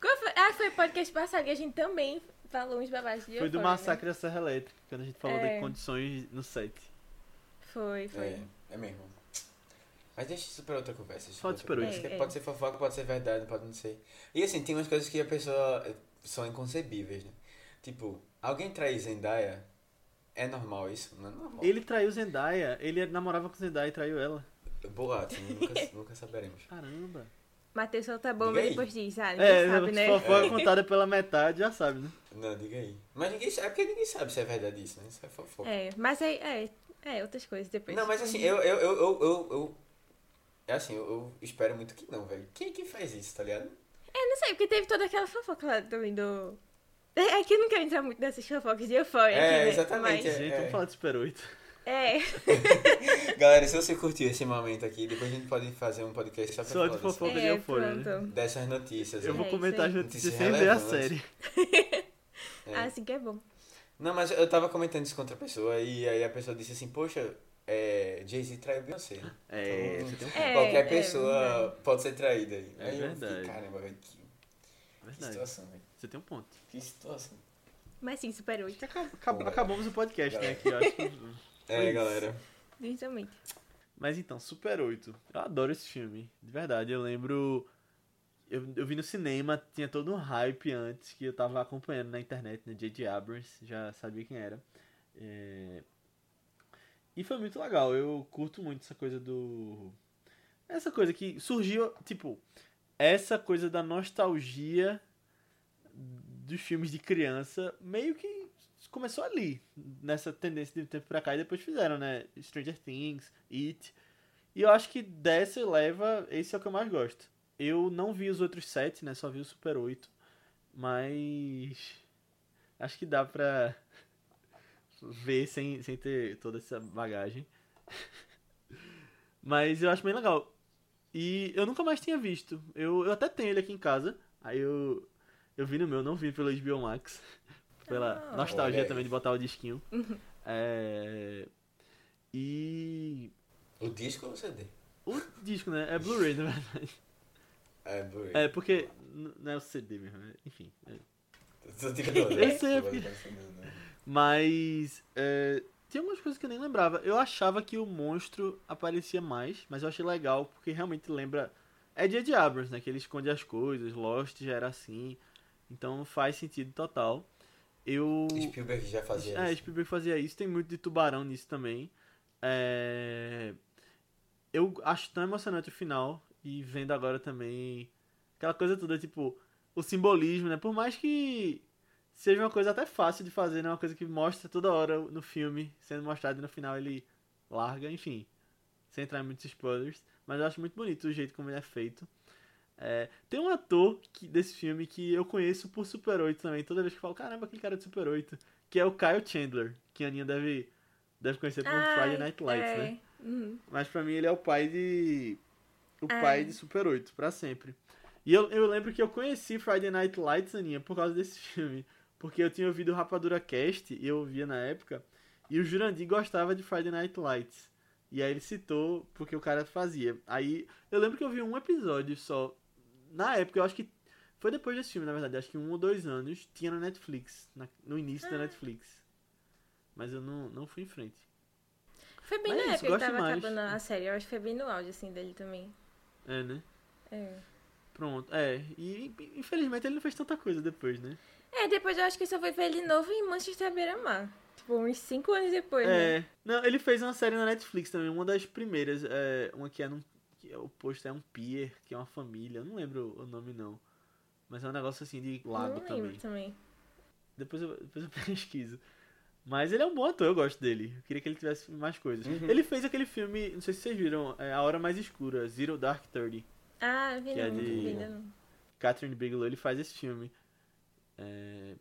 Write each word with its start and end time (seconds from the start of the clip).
Qual 0.00 0.16
foi? 0.16 0.32
Ah, 0.36 0.52
foi 0.52 0.68
o 0.68 0.72
podcast 0.72 1.12
passado 1.12 1.44
que 1.44 1.50
a 1.50 1.54
gente 1.54 1.74
também 1.74 2.22
falou 2.48 2.80
uns 2.80 2.88
babados 2.90 3.26
de 3.26 3.38
Foi 3.38 3.48
do 3.48 3.58
né? 3.58 3.64
massacre 3.64 4.06
da 4.06 4.14
Serra 4.14 4.38
Elétrica, 4.40 4.80
quando 4.88 5.00
a 5.02 5.04
gente 5.04 5.18
falou 5.18 5.36
É. 5.38 5.54
de 5.54 5.60
condições 5.60 6.30
no 6.32 6.42
set. 6.42 6.72
Foi, 7.72 8.08
foi. 8.08 8.24
É, 8.26 8.40
é 8.70 8.76
mesmo. 8.76 9.08
Mas 10.16 10.26
deixa 10.26 10.44
isso 10.46 10.62
pra 10.64 10.76
outra 10.76 10.94
conversa. 10.94 11.26
deixa 11.26 11.40
Fala 11.40 11.54
de 11.54 11.62
pra 11.62 11.74
outra 11.74 11.86
Super 11.86 12.00
conversa, 12.00 12.02
oito. 12.08 12.12
que 12.12 12.18
Pode 12.18 12.32
ser 12.32 12.40
fofoca, 12.40 12.78
pode 12.78 12.94
ser 12.94 13.04
verdade, 13.04 13.46
pode 13.46 13.64
não 13.64 13.72
ser. 13.72 14.02
E 14.34 14.42
assim, 14.42 14.62
tem 14.64 14.74
umas 14.74 14.88
coisas 14.88 15.08
que 15.08 15.20
a 15.20 15.24
pessoa 15.24 15.84
eh, 15.86 15.94
são 16.24 16.46
inconcebíveis, 16.46 17.24
né? 17.24 17.30
Tipo, 17.82 18.20
alguém 18.42 18.70
trair 18.70 18.98
Zendaya, 18.98 19.64
é 20.34 20.46
normal 20.48 20.90
isso? 20.90 21.14
Não 21.20 21.28
é 21.28 21.32
normal. 21.32 21.64
Ele 21.64 21.80
traiu 21.82 22.10
Zendaya, 22.10 22.76
ele 22.80 23.06
namorava 23.06 23.48
com 23.48 23.54
Zendaya 23.56 23.88
e 23.88 23.92
traiu 23.92 24.18
ela. 24.18 24.44
Boato, 24.90 25.36
nunca, 25.40 25.74
nunca 25.94 26.14
saberemos. 26.16 26.64
Caramba. 26.66 27.26
Matheus 27.78 28.06
solta 28.06 28.30
a 28.30 28.34
bomba 28.34 28.58
e 28.58 28.62
aí. 28.64 28.68
depois 28.70 28.92
diz, 28.92 29.18
ah, 29.18 29.30
ninguém 29.32 29.46
É, 29.46 29.66
sabe, 29.68 29.86
se 29.88 29.92
né? 29.92 30.06
fofoca 30.06 30.48
contada 30.48 30.84
pela 30.84 31.06
metade, 31.06 31.58
já 31.60 31.70
sabe, 31.70 32.00
né? 32.00 32.08
Não, 32.32 32.56
diga 32.56 32.76
aí. 32.76 32.96
Mas 33.14 33.30
ninguém 33.32 33.50
sabe, 33.50 33.66
é 33.66 33.70
porque 33.70 33.84
ninguém 33.84 34.06
sabe 34.06 34.32
se 34.32 34.40
é 34.40 34.44
verdade 34.44 34.82
isso, 34.82 35.00
né? 35.00 35.06
Isso 35.08 35.20
é 35.24 35.28
fofoca. 35.28 35.68
É, 35.70 35.90
mas 35.96 36.20
é, 36.20 36.34
é, 36.34 36.70
é 37.04 37.22
outras 37.22 37.46
coisas 37.46 37.68
depois. 37.68 37.96
Não, 37.96 38.06
mas 38.06 38.20
assim, 38.20 38.38
eu, 38.42 38.56
eu, 38.58 38.76
eu, 38.78 38.92
eu, 38.96 39.20
eu, 39.22 39.48
eu- 39.50 39.74
é 40.66 40.74
assim, 40.74 40.96
eu, 40.96 41.04
eu 41.06 41.32
espero 41.40 41.74
muito 41.76 41.94
que 41.94 42.10
não, 42.10 42.26
velho. 42.26 42.46
Quem 42.52 42.72
que 42.72 42.84
faz 42.84 43.14
isso, 43.14 43.34
tá 43.36 43.42
ligado? 43.44 43.70
Eu 44.14 44.28
não 44.28 44.36
sei, 44.36 44.48
porque 44.50 44.66
teve 44.66 44.86
toda 44.86 45.04
aquela 45.04 45.26
fofoca 45.26 45.66
lá 45.66 45.82
também 45.82 46.14
do... 46.14 46.58
É 47.16 47.42
que 47.42 47.54
eu 47.54 47.58
não 47.58 47.68
quero 47.68 47.82
entrar 47.82 48.02
muito 48.02 48.20
nessas 48.20 48.46
fofocas 48.46 48.86
de 48.86 48.94
Euphoria 48.94 49.36
É, 49.36 49.40
aqui, 49.40 49.64
né? 49.64 49.68
exatamente, 49.70 50.24
Mas, 50.26 50.36
Gente, 50.36 50.52
É. 50.52 50.56
vamos 50.58 50.70
falar 50.72 50.84
de 50.84 50.92
Super 50.92 51.16
8. 51.16 51.42
É, 51.88 52.18
Galera, 53.38 53.66
se 53.66 53.76
você 53.76 53.94
curtiu 53.94 54.28
esse 54.28 54.44
momento 54.44 54.84
aqui, 54.84 55.06
depois 55.06 55.30
a 55.30 55.34
gente 55.34 55.46
pode 55.46 55.70
fazer 55.72 56.04
um 56.04 56.12
podcast 56.12 56.54
só 56.54 56.62
pra 56.62 56.72
Só 56.72 56.86
de 56.86 56.98
fofoca 56.98 57.32
de 57.34 57.46
é, 57.46 57.50
Euphoria, 57.52 57.94
né? 57.94 58.26
dessas 58.34 58.66
notícias. 58.68 59.24
Eu 59.24 59.32
né? 59.32 59.38
vou 59.38 59.46
É, 59.46 59.50
comentar 59.50 59.88
as 59.88 59.94
notícias 59.94 60.32
Notícias 60.34 60.52
sem 60.52 60.52
ver 60.60 60.70
a 60.70 60.78
série. 60.78 61.22
É. 62.66 62.76
assim 62.80 63.02
que 63.02 63.12
é 63.12 63.18
bom. 63.18 63.38
Não, 63.98 64.12
mas 64.14 64.30
eu 64.30 64.46
tava 64.48 64.68
comentando 64.68 65.04
isso 65.06 65.14
com 65.14 65.22
outra 65.22 65.34
pessoa 65.36 65.80
e 65.80 66.06
aí 66.06 66.22
a 66.22 66.28
pessoa 66.28 66.54
disse 66.54 66.72
assim, 66.72 66.86
poxa, 66.88 67.34
é, 67.66 68.22
Jay-Z 68.26 68.58
traiu 68.58 68.82
Beyoncé. 68.82 69.16
né? 69.16 69.32
É, 69.48 69.96
Então, 69.96 70.08
você 70.10 70.16
tem 70.16 70.28
um 70.28 70.30
É, 70.30 70.52
Qualquer 70.52 70.76
é 70.76 70.82
pessoa 70.88 71.58
verdade. 71.58 71.76
pode 71.82 72.02
ser 72.02 72.12
traída 72.12 72.56
aí. 72.56 72.72
É 72.78 72.84
aí 72.90 73.00
eu 73.00 73.10
fiquei, 73.10 73.28
verdade. 73.28 73.46
caramba, 73.46 73.78
velho, 73.80 73.96
que, 74.00 74.10
que 74.10 75.06
Verdade. 75.06 75.32
situação, 75.32 75.64
velho. 75.66 75.80
Você 75.96 76.08
tem 76.08 76.20
um 76.20 76.22
ponto. 76.22 76.46
Que 76.70 76.80
situação. 76.80 77.38
Mas 78.02 78.20
sim, 78.20 78.30
Super 78.32 78.62
8. 78.62 78.84
Acab- 78.84 79.48
acabamos 79.48 79.86
o 79.86 79.90
podcast, 79.90 80.38
né? 80.38 80.54
Que 80.54 80.68
eu 80.68 80.78
acho 80.78 80.92
que... 80.92 81.10
É, 81.68 81.84
isso. 81.84 81.94
galera. 81.94 82.36
Justamente. 82.80 83.30
Mas 83.96 84.18
então, 84.18 84.38
Super 84.38 84.80
8. 84.80 85.14
Eu 85.34 85.40
adoro 85.40 85.72
esse 85.72 85.88
filme. 85.88 86.30
De 86.42 86.50
verdade, 86.50 86.92
eu 86.92 87.02
lembro. 87.02 87.68
Eu, 88.50 88.66
eu 88.76 88.86
vi 88.86 88.94
no 88.96 89.02
cinema, 89.02 89.62
tinha 89.74 89.88
todo 89.88 90.12
um 90.12 90.16
hype 90.16 90.72
antes 90.72 91.12
que 91.12 91.24
eu 91.24 91.32
tava 91.32 91.60
acompanhando 91.60 92.08
na 92.10 92.20
internet, 92.20 92.62
né? 92.66 92.74
J.J. 92.74 93.06
Abrams, 93.06 93.58
já 93.66 93.92
sabia 93.92 94.24
quem 94.24 94.38
era. 94.38 94.62
É, 95.16 95.82
E 97.16 97.24
foi 97.24 97.36
muito 97.38 97.58
legal. 97.60 97.94
Eu 97.94 98.26
curto 98.30 98.62
muito 98.62 98.82
essa 98.82 98.94
coisa 98.94 99.18
do. 99.20 99.92
Essa 100.68 100.90
coisa 100.92 101.12
que 101.12 101.40
surgiu, 101.40 101.92
tipo, 102.04 102.38
essa 102.98 103.38
coisa 103.38 103.68
da 103.68 103.82
nostalgia 103.82 105.00
dos 105.94 106.60
filmes 106.60 106.90
de 106.90 106.98
criança, 106.98 107.74
meio 107.80 108.14
que 108.14 108.37
começou 108.90 109.24
ali, 109.24 109.62
nessa 110.02 110.32
tendência 110.32 110.74
de 110.74 110.82
um 110.82 110.86
tempo 110.86 111.06
pra 111.06 111.20
cá, 111.20 111.34
e 111.34 111.38
depois 111.38 111.60
fizeram, 111.60 111.98
né? 111.98 112.26
Stranger 112.40 112.78
Things, 112.78 113.32
It. 113.50 113.94
E 114.54 114.62
eu 114.62 114.70
acho 114.70 114.90
que 114.90 115.02
dessa 115.02 115.64
leva, 115.68 116.26
esse 116.30 116.54
é 116.54 116.58
o 116.58 116.60
que 116.60 116.66
eu 116.66 116.72
mais 116.72 116.88
gosto. 116.88 117.30
Eu 117.58 117.90
não 117.90 118.12
vi 118.12 118.30
os 118.30 118.40
outros 118.40 118.66
sete, 118.66 119.04
né? 119.04 119.14
Só 119.14 119.28
vi 119.28 119.40
o 119.40 119.44
Super 119.44 119.76
8. 119.76 120.08
Mas. 120.74 121.96
Acho 122.78 122.98
que 122.98 123.06
dá 123.06 123.24
pra 123.24 123.74
ver 125.02 125.46
sem, 125.46 125.82
sem 125.82 125.96
ter 125.96 126.38
toda 126.38 126.58
essa 126.58 126.78
bagagem. 126.78 127.46
Mas 129.42 129.82
eu 129.82 129.90
acho 129.90 130.04
bem 130.04 130.14
legal. 130.14 130.54
E 131.12 131.52
eu 131.56 131.66
nunca 131.66 131.82
mais 131.82 132.00
tinha 132.00 132.18
visto. 132.18 132.62
Eu, 132.74 133.04
eu 133.04 133.12
até 133.12 133.28
tenho 133.28 133.50
ele 133.50 133.60
aqui 133.60 133.72
em 133.72 133.78
casa. 133.78 134.16
Aí 134.42 134.58
eu, 134.58 135.08
eu 135.56 135.66
vi 135.66 135.78
no 135.78 135.88
meu, 135.88 136.02
não 136.02 136.16
vi 136.16 136.30
pelo 136.32 136.52
HBO 136.52 136.82
Max. 136.82 137.22
Pela 137.88 138.30
Ah. 138.32 138.36
nostalgia 138.36 138.84
também 138.86 139.04
de 139.04 139.10
botar 139.10 139.30
o 139.32 139.38
disquinho. 139.38 139.80
É, 140.46 141.46
E. 142.32 143.30
O 143.80 143.88
disco 143.88 144.26
ou 144.26 144.32
o 144.32 144.36
CD? 144.36 144.64
O 145.06 145.20
disco, 145.42 145.70
né? 145.70 145.86
É 145.94 145.98
Blu-ray, 145.98 146.34
na 146.34 146.50
verdade. 146.50 146.90
É, 147.84 148.02
Blu-ray. 148.02 148.32
É, 148.34 148.48
porque 148.48 148.88
não 149.14 149.52
é 149.52 149.56
o 149.56 149.60
CD 149.60 149.98
mesmo, 149.98 150.18
né? 150.18 150.34
enfim. 150.44 150.70
é. 150.86 150.92
Eu 151.64 151.72
sei, 151.74 151.90
Tô 152.80 152.82
porque- 152.82 153.00
parecendo, 153.00 153.40
né? 153.58 153.72
Mas 154.06 155.02
é, 155.14 155.62
tem 155.90 155.98
algumas 156.00 156.20
coisas 156.20 156.38
que 156.38 156.44
eu 156.46 156.50
nem 156.50 156.58
lembrava. 156.58 156.98
Eu 157.04 157.18
achava 157.18 157.60
que 157.62 157.76
o 157.78 157.84
monstro 157.86 158.60
aparecia 158.66 159.20
mais, 159.20 159.64
mas 159.68 159.82
eu 159.82 159.88
achei 159.88 160.04
legal 160.04 160.46
porque 160.46 160.72
realmente 160.72 161.10
lembra. 161.10 161.52
É 161.94 162.06
J.J. 162.08 162.34
Abrams, 162.34 162.70
né? 162.70 162.80
Que 162.80 162.88
ele 162.88 162.98
esconde 162.98 163.28
as 163.28 163.42
coisas. 163.42 163.92
Lost 163.92 164.40
já 164.42 164.52
era 164.54 164.68
assim. 164.68 165.16
Então 165.70 166.04
faz 166.04 166.36
sentido 166.36 166.72
total. 166.72 167.28
Eu. 167.86 168.28
Spielberg 168.30 168.86
já 168.86 169.02
fazia 169.02 169.38
É, 169.38 169.52
isso. 169.52 169.58
Spielberg 169.62 169.88
fazia 169.88 170.18
isso. 170.18 170.36
Tem 170.36 170.46
muito 170.46 170.68
de 170.68 170.78
tubarão 170.78 171.24
nisso 171.24 171.46
também. 171.48 171.90
É, 172.42 173.54
Eu 174.52 174.74
acho 174.84 175.10
tão 175.10 175.22
emocionante 175.22 175.68
o 175.68 175.72
final. 175.72 176.24
E 176.44 176.62
vendo 176.62 176.92
agora 176.92 177.18
também. 177.18 177.90
Aquela 178.36 178.54
coisa 178.54 178.76
toda, 178.76 178.98
tipo. 178.98 179.38
O 179.74 179.82
simbolismo, 179.82 180.48
né? 180.48 180.56
Por 180.56 180.72
mais 180.72 180.96
que 180.96 181.62
seja 182.14 182.40
uma 182.42 182.50
coisa 182.50 182.72
até 182.72 182.84
fácil 182.84 183.24
de 183.24 183.30
fazer, 183.30 183.62
né? 183.62 183.70
Uma 183.70 183.78
coisa 183.78 183.94
que 183.94 184.04
mostra 184.04 184.48
toda 184.48 184.72
hora 184.72 184.98
no 184.98 185.22
filme, 185.22 185.72
sendo 185.80 186.02
mostrado 186.02 186.38
e 186.38 186.42
no 186.42 186.48
final 186.48 186.76
ele 186.76 187.06
larga, 187.48 187.90
enfim. 187.90 188.26
Sem 188.90 189.04
entrar 189.04 189.20
em 189.20 189.24
muitos 189.24 189.44
spoilers. 189.44 190.02
Mas 190.26 190.40
eu 190.40 190.46
acho 190.46 190.60
muito 190.60 190.74
bonito 190.74 191.06
o 191.06 191.12
jeito 191.12 191.32
como 191.34 191.48
ele 191.48 191.58
é 191.58 191.62
feito. 191.62 192.08
É, 192.80 193.08
tem 193.28 193.40
um 193.40 193.48
ator 193.48 194.00
que- 194.12 194.28
desse 194.28 194.54
filme 194.54 194.86
que 194.86 195.12
eu 195.12 195.24
conheço 195.24 195.68
por 195.68 195.84
Super 195.84 196.20
8 196.20 196.40
também. 196.40 196.62
Toda 196.62 196.80
vez 196.82 196.92
que 196.92 196.98
eu 196.98 197.02
falo, 197.02 197.14
caramba, 197.14 197.46
aquele 197.46 197.60
cara 197.60 197.74
é 197.74 197.76
de 197.76 197.82
Super 197.82 198.06
8. 198.06 198.38
Que 198.70 198.78
é 198.78 198.84
o 198.84 198.92
Kyle 198.92 199.26
Chandler, 199.26 199.74
que 199.92 200.04
a 200.04 200.08
Aninha 200.08 200.24
deve, 200.24 200.68
deve 201.20 201.38
conhecer 201.38 201.64
por 201.64 201.72
Ai, 201.72 201.94
Friday 201.98 202.18
Night 202.18 202.42
Lights, 202.42 202.68
é. 202.70 202.76
né? 202.78 202.98
Uhum. 203.20 203.58
Mas 203.70 203.88
pra 203.88 204.04
mim 204.04 204.12
ele 204.12 204.26
é 204.26 204.30
o 204.30 204.36
pai 204.36 204.68
de. 204.68 205.36
O 206.00 206.06
É. 206.08 206.20
pai 206.20 206.44
de 206.44 206.52
Super 206.52 206.86
8, 206.86 207.12
pra 207.14 207.30
sempre. 207.32 207.74
E 208.24 208.32
eu, 208.32 208.48
eu 208.52 208.66
lembro 208.66 208.92
que 208.92 209.02
eu 209.02 209.08
conheci 209.08 209.58
Friday 209.58 209.90
Night 209.90 210.20
Lights, 210.20 210.54
Aninha, 210.54 210.78
por 210.80 210.94
causa 210.94 211.14
desse 211.14 211.38
filme. 211.40 211.84
Porque 212.18 212.42
eu 212.42 212.50
tinha 212.50 212.66
ouvido 212.68 212.92
o 212.92 212.94
Rapadura 212.94 213.40
Cast, 213.40 213.94
e 213.94 214.06
eu 214.06 214.18
ouvia 214.18 214.46
na 214.46 214.56
época, 214.56 215.02
e 215.48 215.58
o 215.58 215.64
Jurandir 215.64 216.06
gostava 216.06 216.54
de 216.54 216.62
Friday 216.62 216.90
Night 216.92 217.18
Lights. 217.18 217.68
E 218.12 218.22
aí 218.22 218.30
ele 218.30 218.40
citou 218.40 219.06
porque 219.14 219.34
o 219.36 219.40
cara 219.40 219.64
fazia. 219.64 220.16
Aí 220.26 220.66
eu 220.90 220.98
lembro 221.00 221.16
que 221.18 221.24
eu 221.24 221.30
vi 221.30 221.42
um 221.42 221.56
episódio 221.56 222.16
só. 222.16 222.54
Na 223.12 223.36
época, 223.36 223.58
eu 223.58 223.64
acho 223.64 223.74
que. 223.74 223.88
Foi 224.40 224.50
depois 224.52 224.76
desse 224.76 224.92
filme, 224.92 225.06
na 225.06 225.12
verdade. 225.12 225.36
Acho 225.36 225.50
que 225.50 225.58
um 225.58 225.70
ou 225.70 225.78
dois 225.78 226.06
anos 226.06 226.48
tinha 226.54 226.70
na 226.70 226.78
Netflix. 226.78 227.48
na- 227.56 227.68
no 227.84 227.98
início 227.98 228.30
da 228.30 228.38
Netflix. 228.38 229.02
Mas 229.96 230.12
eu 230.12 230.20
não, 230.20 230.48
não 230.50 230.66
fui 230.66 230.84
em 230.84 230.88
frente. 230.88 231.16
Foi 232.22 232.38
bem 232.42 232.52
Mas 232.54 232.62
é 232.62 232.66
na 232.66 232.74
isso, 232.74 232.84
época 232.86 232.98
que 233.00 233.06
tava 233.06 233.18
mais. 233.20 233.38
acabando 233.38 233.58
a 233.58 233.78
série. 233.78 234.04
Eu 234.04 234.14
acho 234.14 234.26
que 234.26 234.30
foi 234.30 234.38
bem 234.38 234.54
no 234.54 234.64
auge, 234.64 234.90
assim, 234.90 235.12
dele 235.12 235.34
também. 235.34 235.74
É, 236.26 236.42
né? 236.42 236.62
É. 237.10 237.38
Pronto. 237.94 238.32
É. 238.32 238.62
E 238.76 239.12
infelizmente 239.34 239.86
ele 239.86 239.94
não 239.96 240.02
fez 240.02 240.14
tanta 240.14 240.36
coisa 240.36 240.60
depois, 240.62 241.00
né? 241.00 241.18
É, 241.50 241.66
depois 241.66 241.96
eu 241.98 242.04
acho 242.04 242.18
que 242.18 242.26
só 242.26 242.38
foi 242.38 242.52
ver 242.52 242.66
ele 242.66 242.86
novo 242.86 243.10
em 243.10 243.26
Manchester 243.28 243.72
beira-mar. 243.72 244.30
Tipo, 244.56 244.76
uns 244.76 244.98
5 244.98 245.32
anos 245.32 245.50
depois, 245.50 245.86
né? 245.86 246.18
É. 246.18 246.24
Não, 246.44 246.64
ele 246.64 246.78
fez 246.78 247.02
uma 247.02 247.12
série 247.14 247.34
na 247.34 247.46
Netflix 247.46 247.90
também, 247.90 248.08
uma 248.08 248.24
das 248.24 248.44
primeiras. 248.44 249.02
É, 249.04 249.50
uma 249.54 249.68
que 249.70 249.82
é 249.82 249.88
num. 249.88 250.00
Que 250.40 250.52
é, 250.52 250.58
o 250.58 250.68
posto 250.68 251.06
é 251.08 251.12
um 251.12 251.20
pier, 251.32 251.72
que 251.84 251.94
é 251.94 251.96
uma 251.96 252.06
família. 252.06 252.58
Eu 252.58 252.64
não 252.64 252.76
lembro 252.76 253.14
o 253.18 253.26
nome 253.26 253.52
não. 253.52 253.78
Mas 254.48 254.62
é 254.64 254.68
um 254.68 254.72
negócio 254.72 255.02
assim 255.04 255.20
de 255.20 255.40
lago 255.44 255.74
Não 255.74 255.80
também. 255.80 256.02
lembro 256.02 256.16
também. 256.20 256.56
Depois 257.36 257.62
eu, 257.62 257.76
depois 257.76 258.04
eu 258.04 258.10
pesquiso. 258.24 258.78
Mas 259.44 259.72
ele 259.72 259.82
é 259.82 259.86
um 259.86 259.94
bom 259.94 260.04
ator, 260.04 260.26
eu 260.26 260.34
gosto 260.34 260.60
dele. 260.60 260.92
Eu 260.96 261.02
queria 261.02 261.20
que 261.22 261.28
ele 261.28 261.36
tivesse 261.36 261.70
mais 261.72 261.98
coisas. 261.98 262.26
Uhum. 262.26 262.48
Ele 262.50 262.62
fez 262.62 262.84
aquele 262.84 263.06
filme, 263.06 263.50
não 263.50 263.60
sei 263.60 263.72
se 263.74 263.80
vocês 263.80 263.96
viram, 263.96 264.34
é 264.38 264.52
A 264.52 264.60
Hora 264.62 264.78
Mais 264.78 264.96
Escura, 264.98 265.46
Zero 265.48 265.78
Dark 265.78 266.04
Thirty. 266.06 266.44
Ah, 266.80 267.18
vi 267.18 267.32
Que 267.34 267.40
é 267.40 267.50
não, 267.50 267.56
de- 267.58 267.64
vi 267.64 267.88
ainda 267.88 268.08
não. 268.08 268.24
Catherine 268.78 269.14
Bigelow, 269.16 269.46
ele 269.46 269.56
faz 269.56 269.78
esse 269.78 269.94
filme. 269.94 270.30
É, 271.16 271.74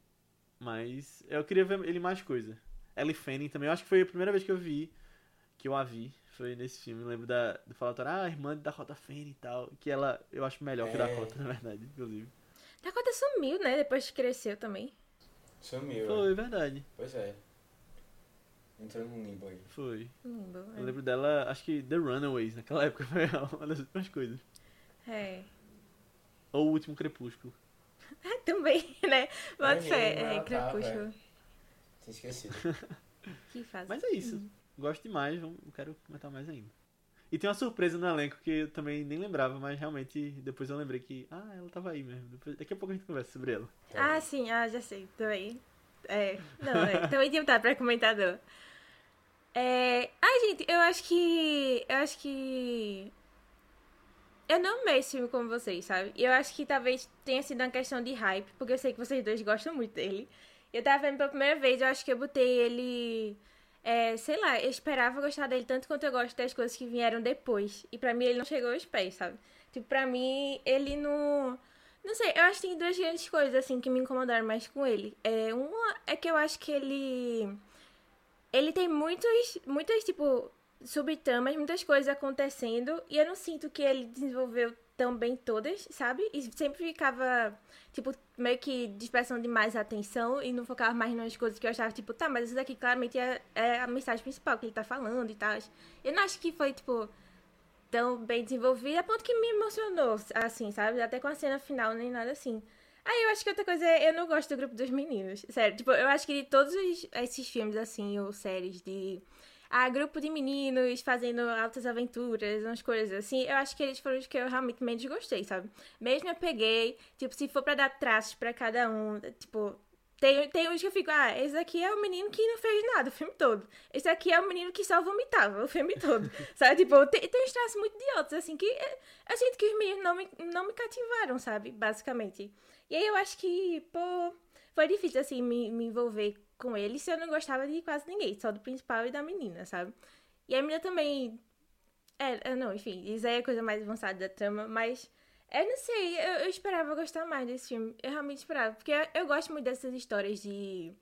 Mas 0.60 1.24
eu 1.30 1.44
queria 1.44 1.64
ver 1.66 1.84
ele 1.88 2.00
mais 2.00 2.22
coisa. 2.22 2.58
Ellie 2.96 3.14
Fanning 3.14 3.50
também, 3.50 3.68
eu 3.68 3.74
acho 3.74 3.84
que 3.84 3.90
foi 3.90 4.02
a 4.02 4.06
primeira 4.06 4.32
vez 4.32 4.44
que 4.44 4.52
eu 4.52 4.58
vi, 4.58 4.92
que 5.58 5.68
eu 5.68 5.76
a 5.76 5.84
vi, 5.84 6.12
foi 6.38 6.56
nesse 6.56 6.80
filme. 6.80 7.02
Eu 7.02 7.08
lembro 7.08 7.26
da, 7.26 7.54
do 7.66 7.74
falatório, 7.74 8.12
ah, 8.12 8.24
a 8.24 8.28
irmã 8.28 8.56
de 8.56 8.62
Dakota 8.62 8.96
Fanning 8.96 9.32
e 9.32 9.34
tal. 9.34 9.72
Que 9.80 9.90
ela, 9.90 10.24
eu 10.32 10.46
acho 10.46 10.64
melhor 10.64 10.90
que 10.90 10.96
É. 10.96 10.98
Dakota, 10.98 11.36
na 11.42 11.48
verdade, 11.48 11.84
inclusive. 11.84 12.28
Dakota 12.84 13.12
sumiu, 13.12 13.60
né? 13.60 13.76
Depois 13.76 14.08
que 14.08 14.14
cresceu 14.14 14.56
também. 14.56 14.94
Sumiu. 15.60 16.06
Foi, 16.06 16.34
verdade, 16.36 16.86
Pois 16.96 17.16
é. 17.16 17.36
Entrou 18.80 19.06
num 19.06 19.26
limbo 19.26 19.48
aí. 19.48 19.60
foi. 19.70 20.10
Não 20.24 20.38
lembro. 20.40 20.78
Eu 20.78 20.84
lembro 20.84 21.02
dela, 21.02 21.50
acho 21.50 21.64
que 21.64 21.82
The 21.82 21.96
Runaways, 21.96 22.56
naquela 22.56 22.86
época 22.86 23.06
foi 23.10 23.26
uma 23.58 23.66
das 23.66 23.80
últimas 23.80 24.08
coisas. 24.08 24.40
É. 25.08 25.42
Ou 26.52 26.68
O 26.68 26.72
Último 26.74 26.96
Crepúsculo. 26.96 27.52
É. 28.24 28.38
Também, 28.46 28.96
né? 29.02 29.24
É 29.24 29.28
fé, 29.58 29.76
mesmo, 29.80 29.94
é, 29.96 30.20
ela 30.20 30.36
tá, 30.36 30.44
Crepúsculo. 30.44 31.14
Tinha 32.04 32.12
esquecido. 32.12 32.54
Que 33.52 33.64
faz. 33.64 33.88
Mas 33.90 34.04
é 34.04 34.12
isso. 34.12 34.40
Gosto 34.78 35.04
demais, 35.04 35.40
vamos- 35.40 35.58
quero 35.74 35.96
comentar 36.06 36.30
mais 36.32 36.48
ainda. 36.50 36.70
E 37.32 37.38
tem 37.38 37.50
uma 37.50 37.54
surpresa 37.54 37.98
no 37.98 38.08
elenco 38.08 38.38
que 38.42 38.52
eu 38.52 38.72
também 38.72 39.04
nem 39.04 39.18
lembrava, 39.20 39.60
mas 39.60 39.78
realmente 39.78 40.32
depois 40.44 40.70
eu 40.70 40.78
lembrei 40.78 41.00
que, 41.00 41.28
ah, 41.30 41.54
ela 41.58 41.70
tava 41.70 41.92
aí 41.92 42.04
mesmo. 42.04 42.28
Depois- 42.30 42.56
daqui 42.56 42.74
a 42.74 42.76
pouco 42.76 42.94
a 42.94 42.96
gente 42.96 43.06
conversa 43.06 43.32
sobre 43.32 43.52
ela. 43.54 43.68
Ah, 43.94 44.20
sim, 44.22 44.50
ah, 44.50 44.68
já 44.68 44.80
sei, 44.80 45.08
também. 45.18 45.60
É, 46.08 46.40
não, 46.62 46.84
é, 46.84 47.08
também 47.08 47.30
tinha 47.30 47.44
tá 47.44 47.60
pra 47.60 47.76
comentador. 47.76 48.38
É, 49.54 50.10
ai, 50.22 50.40
gente, 50.48 50.66
eu 50.70 50.80
acho 50.82 51.04
que, 51.04 51.86
eu 51.90 51.96
acho 51.98 52.18
que, 52.20 53.12
eu 54.48 54.60
não 54.60 54.82
amei 54.84 55.00
esse 55.00 55.12
filme 55.18 55.28
como 55.28 55.50
vocês, 55.50 55.84
sabe? 55.84 56.14
E 56.16 56.24
eu 56.24 56.32
acho 56.32 56.56
que 56.56 56.66
talvez 56.66 57.10
tenha 57.26 57.42
sido 57.42 57.60
uma 57.62 57.70
questão 57.70 58.02
de 58.02 58.14
hype, 58.14 58.48
porque 58.58 58.72
eu 58.74 58.78
sei 58.78 58.94
que 58.94 59.00
vocês 59.00 59.24
dois 59.26 59.42
gostam 59.42 59.74
muito 59.76 59.94
dele. 59.94 60.30
Eu 60.72 60.82
tava 60.84 61.02
vendo 61.04 61.18
pela 61.18 61.30
primeira 61.30 61.60
vez, 61.60 61.82
eu 61.82 61.88
acho 61.88 62.06
que 62.06 62.12
eu 62.14 62.18
botei 62.18 62.48
ele, 62.48 63.36
é, 63.88 64.18
sei 64.18 64.38
lá, 64.38 64.60
eu 64.60 64.70
esperava 64.70 65.22
gostar 65.22 65.48
dele 65.48 65.64
tanto 65.64 65.88
quanto 65.88 66.04
eu 66.04 66.12
gosto 66.12 66.36
das 66.36 66.54
coisas 66.54 66.76
que 66.76 66.86
vieram 66.86 67.22
depois. 67.22 67.86
E 67.90 67.98
pra 67.98 68.14
mim 68.14 68.26
ele 68.26 68.38
não 68.38 68.44
chegou 68.44 68.74
aos 68.74 68.84
pés, 68.84 69.14
sabe? 69.16 69.38
Tipo, 69.72 69.88
pra 69.88 70.06
mim 70.06 70.60
ele 70.66 70.98
não... 70.98 71.58
Não 72.04 72.14
sei, 72.14 72.34
eu 72.36 72.44
acho 72.44 72.60
que 72.60 72.68
tem 72.68 72.78
duas 72.78 72.98
grandes 72.98 73.30
coisas, 73.30 73.56
assim, 73.56 73.80
que 73.80 73.90
me 73.90 74.00
incomodaram 74.02 74.46
mais 74.46 74.68
com 74.68 74.86
ele. 74.86 75.16
É, 75.24 75.54
uma 75.54 75.96
é 76.06 76.18
que 76.18 76.30
eu 76.30 76.36
acho 76.36 76.60
que 76.60 76.72
ele. 76.72 77.58
Ele 78.52 78.72
tem 78.72 78.88
muitos, 78.88 79.58
muitas, 79.66 80.04
tipo, 80.04 80.52
subtramas, 80.84 81.56
muitas 81.56 81.84
coisas 81.84 82.08
acontecendo, 82.08 83.02
e 83.10 83.18
eu 83.18 83.26
não 83.26 83.36
sinto 83.36 83.70
que 83.70 83.82
ele 83.82 84.06
desenvolveu 84.06 84.74
tão 84.98 85.16
bem 85.16 85.36
todas, 85.38 85.88
sabe? 85.92 86.28
E 86.34 86.42
sempre 86.58 86.84
ficava, 86.88 87.58
tipo, 87.94 88.12
meio 88.38 88.58
que 88.58 88.88
dispersando 88.88 89.42
demais 89.42 89.76
a 89.76 89.82
atenção 89.82 90.42
e 90.42 90.52
não 90.52 90.66
focava 90.66 90.94
mais 90.94 91.14
nas 91.14 91.38
coisas 91.38 91.60
que 91.60 91.68
eu 91.68 91.72
achava, 91.72 91.92
tipo, 91.94 92.14
tá, 92.14 92.28
mas 92.28 92.46
isso 92.46 92.56
daqui 92.56 92.76
claramente 92.76 93.18
é, 93.18 93.42
é 93.56 93.80
a 93.80 93.88
mensagem 93.88 94.24
principal 94.24 94.58
que 94.58 94.66
ele 94.66 94.74
tá 94.74 94.84
falando 94.84 95.30
e 95.32 95.36
tal. 95.36 95.58
Eu 96.04 96.14
não 96.14 96.24
acho 96.24 96.40
que 96.40 96.52
foi, 96.52 96.74
tipo, 96.74 97.08
tão 97.90 98.18
bem 98.26 98.44
desenvolvida, 98.44 99.00
a 99.00 99.04
ponto 99.04 99.24
que 99.24 99.34
me 99.40 99.48
emocionou, 99.50 100.16
assim, 100.36 100.72
sabe? 100.72 101.02
Até 101.02 101.20
com 101.20 101.28
a 101.28 101.36
cena 101.36 101.60
final, 101.60 101.94
nem 101.94 102.12
nada 102.12 102.32
assim. 102.32 102.62
Aí 103.06 103.24
eu 103.24 103.30
acho 103.32 103.44
que 103.44 103.50
outra 103.50 103.64
coisa 103.64 103.86
é, 103.86 104.10
eu 104.10 104.14
não 104.14 104.28
gosto 104.28 104.50
do 104.50 104.58
grupo 104.58 104.76
dos 104.76 104.90
meninos. 104.90 105.46
Sério, 105.50 105.78
tipo, 105.78 105.92
eu 105.92 106.08
acho 106.10 106.26
que 106.28 106.44
de 106.44 106.50
todos 106.50 106.74
os- 106.74 107.08
esses 107.14 107.48
filmes, 107.50 107.78
assim, 107.78 108.20
ou 108.20 108.34
séries 108.34 108.82
de. 108.82 109.22
Ah, 109.70 109.90
grupo 109.90 110.20
de 110.22 110.30
meninos 110.30 111.02
fazendo 111.02 111.42
altas 111.42 111.86
aventuras, 111.86 112.64
umas 112.64 112.82
coisas 112.82 113.18
assim, 113.18 113.44
eu 113.44 113.56
acho 113.58 113.76
que 113.76 113.84
eles 113.84 114.00
foram 114.00 114.18
os 114.18 114.28
que 114.28 114.38
eu 114.38 114.48
realmente 114.50 114.84
menos 114.84 115.04
gostei, 115.06 115.44
sabe? 115.44 115.70
Mesmo 116.00 116.30
eu 116.30 116.36
peguei, 116.36 116.98
tipo, 117.18 117.36
se 117.36 117.48
for 117.48 117.62
pra 117.64 117.76
dar 117.76 117.90
traços 118.00 118.34
pra 118.36 118.54
cada 118.54 118.90
um, 118.90 119.20
tipo, 119.40 119.76
tem, 120.20 120.50
tem 120.50 120.68
uns 120.70 120.82
que 120.82 120.88
eu 120.88 120.92
fico, 120.92 121.12
ah, 121.12 121.38
esse 121.38 121.56
aqui 121.58 121.84
é 121.84 121.94
o 121.94 122.02
menino 122.02 122.30
que 122.32 122.46
não 122.46 122.58
fez 122.58 122.84
nada 122.96 123.10
o 123.10 123.12
filme 123.12 123.34
todo. 123.38 123.68
Esse 123.94 124.10
aqui 124.10 124.34
é 124.34 124.40
o 124.40 124.48
menino 124.48 124.72
que 124.72 124.84
só 124.84 125.00
vomitava 125.02 125.64
o 125.64 125.68
filme 125.68 125.94
todo. 125.96 126.30
sabe? 126.56 126.78
Tipo, 126.78 127.06
tem, 127.08 127.22
tem 127.28 127.46
uns 127.46 127.54
traços 127.54 127.76
muito 127.76 127.96
idiotas, 127.96 128.34
assim, 128.40 128.58
que 128.58 128.66
eu 128.66 129.38
sinto 129.38 129.58
que 129.58 129.66
os 129.68 129.78
meninos 129.78 130.04
não 130.04 130.16
me, 130.16 130.28
não 130.52 130.66
me 130.68 130.74
cativaram, 130.74 131.38
sabe? 131.38 131.72
Basicamente. 131.72 132.52
E 132.90 132.96
aí 132.96 133.06
eu 133.06 133.16
acho 133.16 133.38
que, 133.38 133.82
pô, 133.92 134.34
foi 134.74 134.88
difícil, 134.88 135.22
assim, 135.22 135.42
me, 135.42 135.72
me 135.72 135.86
envolver 135.86 136.36
com 136.58 136.76
eles 136.76 137.02
se 137.02 137.12
eu 137.12 137.18
não 137.18 137.28
gostava 137.28 137.68
de 137.68 137.82
quase 137.82 138.08
ninguém, 138.08 138.40
só 138.40 138.52
do 138.52 138.60
principal 138.60 139.06
e 139.06 139.12
da 139.12 139.22
menina, 139.24 139.66
sabe? 139.66 139.94
E 140.48 140.56
a 140.56 140.62
menina 140.62 140.80
também. 140.80 141.40
É, 142.20 142.52
é, 142.52 142.56
não, 142.56 142.74
enfim, 142.74 143.04
isso 143.14 143.28
aí 143.28 143.36
é 143.36 143.38
a 143.40 143.44
coisa 143.44 143.62
mais 143.62 143.82
avançada 143.82 144.20
da 144.20 144.30
trama, 144.30 144.68
mas. 144.68 145.10
Eu 145.52 145.66
não 145.66 145.78
sei, 145.78 146.18
eu, 146.20 146.34
eu 146.42 146.50
esperava 146.50 146.94
gostar 146.96 147.26
mais 147.26 147.48
desse 147.48 147.70
filme. 147.70 147.96
Eu 148.04 148.12
realmente 148.12 148.40
esperava. 148.40 148.76
Porque 148.76 148.92
eu, 148.92 149.08
eu 149.14 149.28
gosto 149.28 149.52
muito 149.54 149.66
dessas 149.66 149.94
histórias 149.94 150.42
de. 150.42 150.94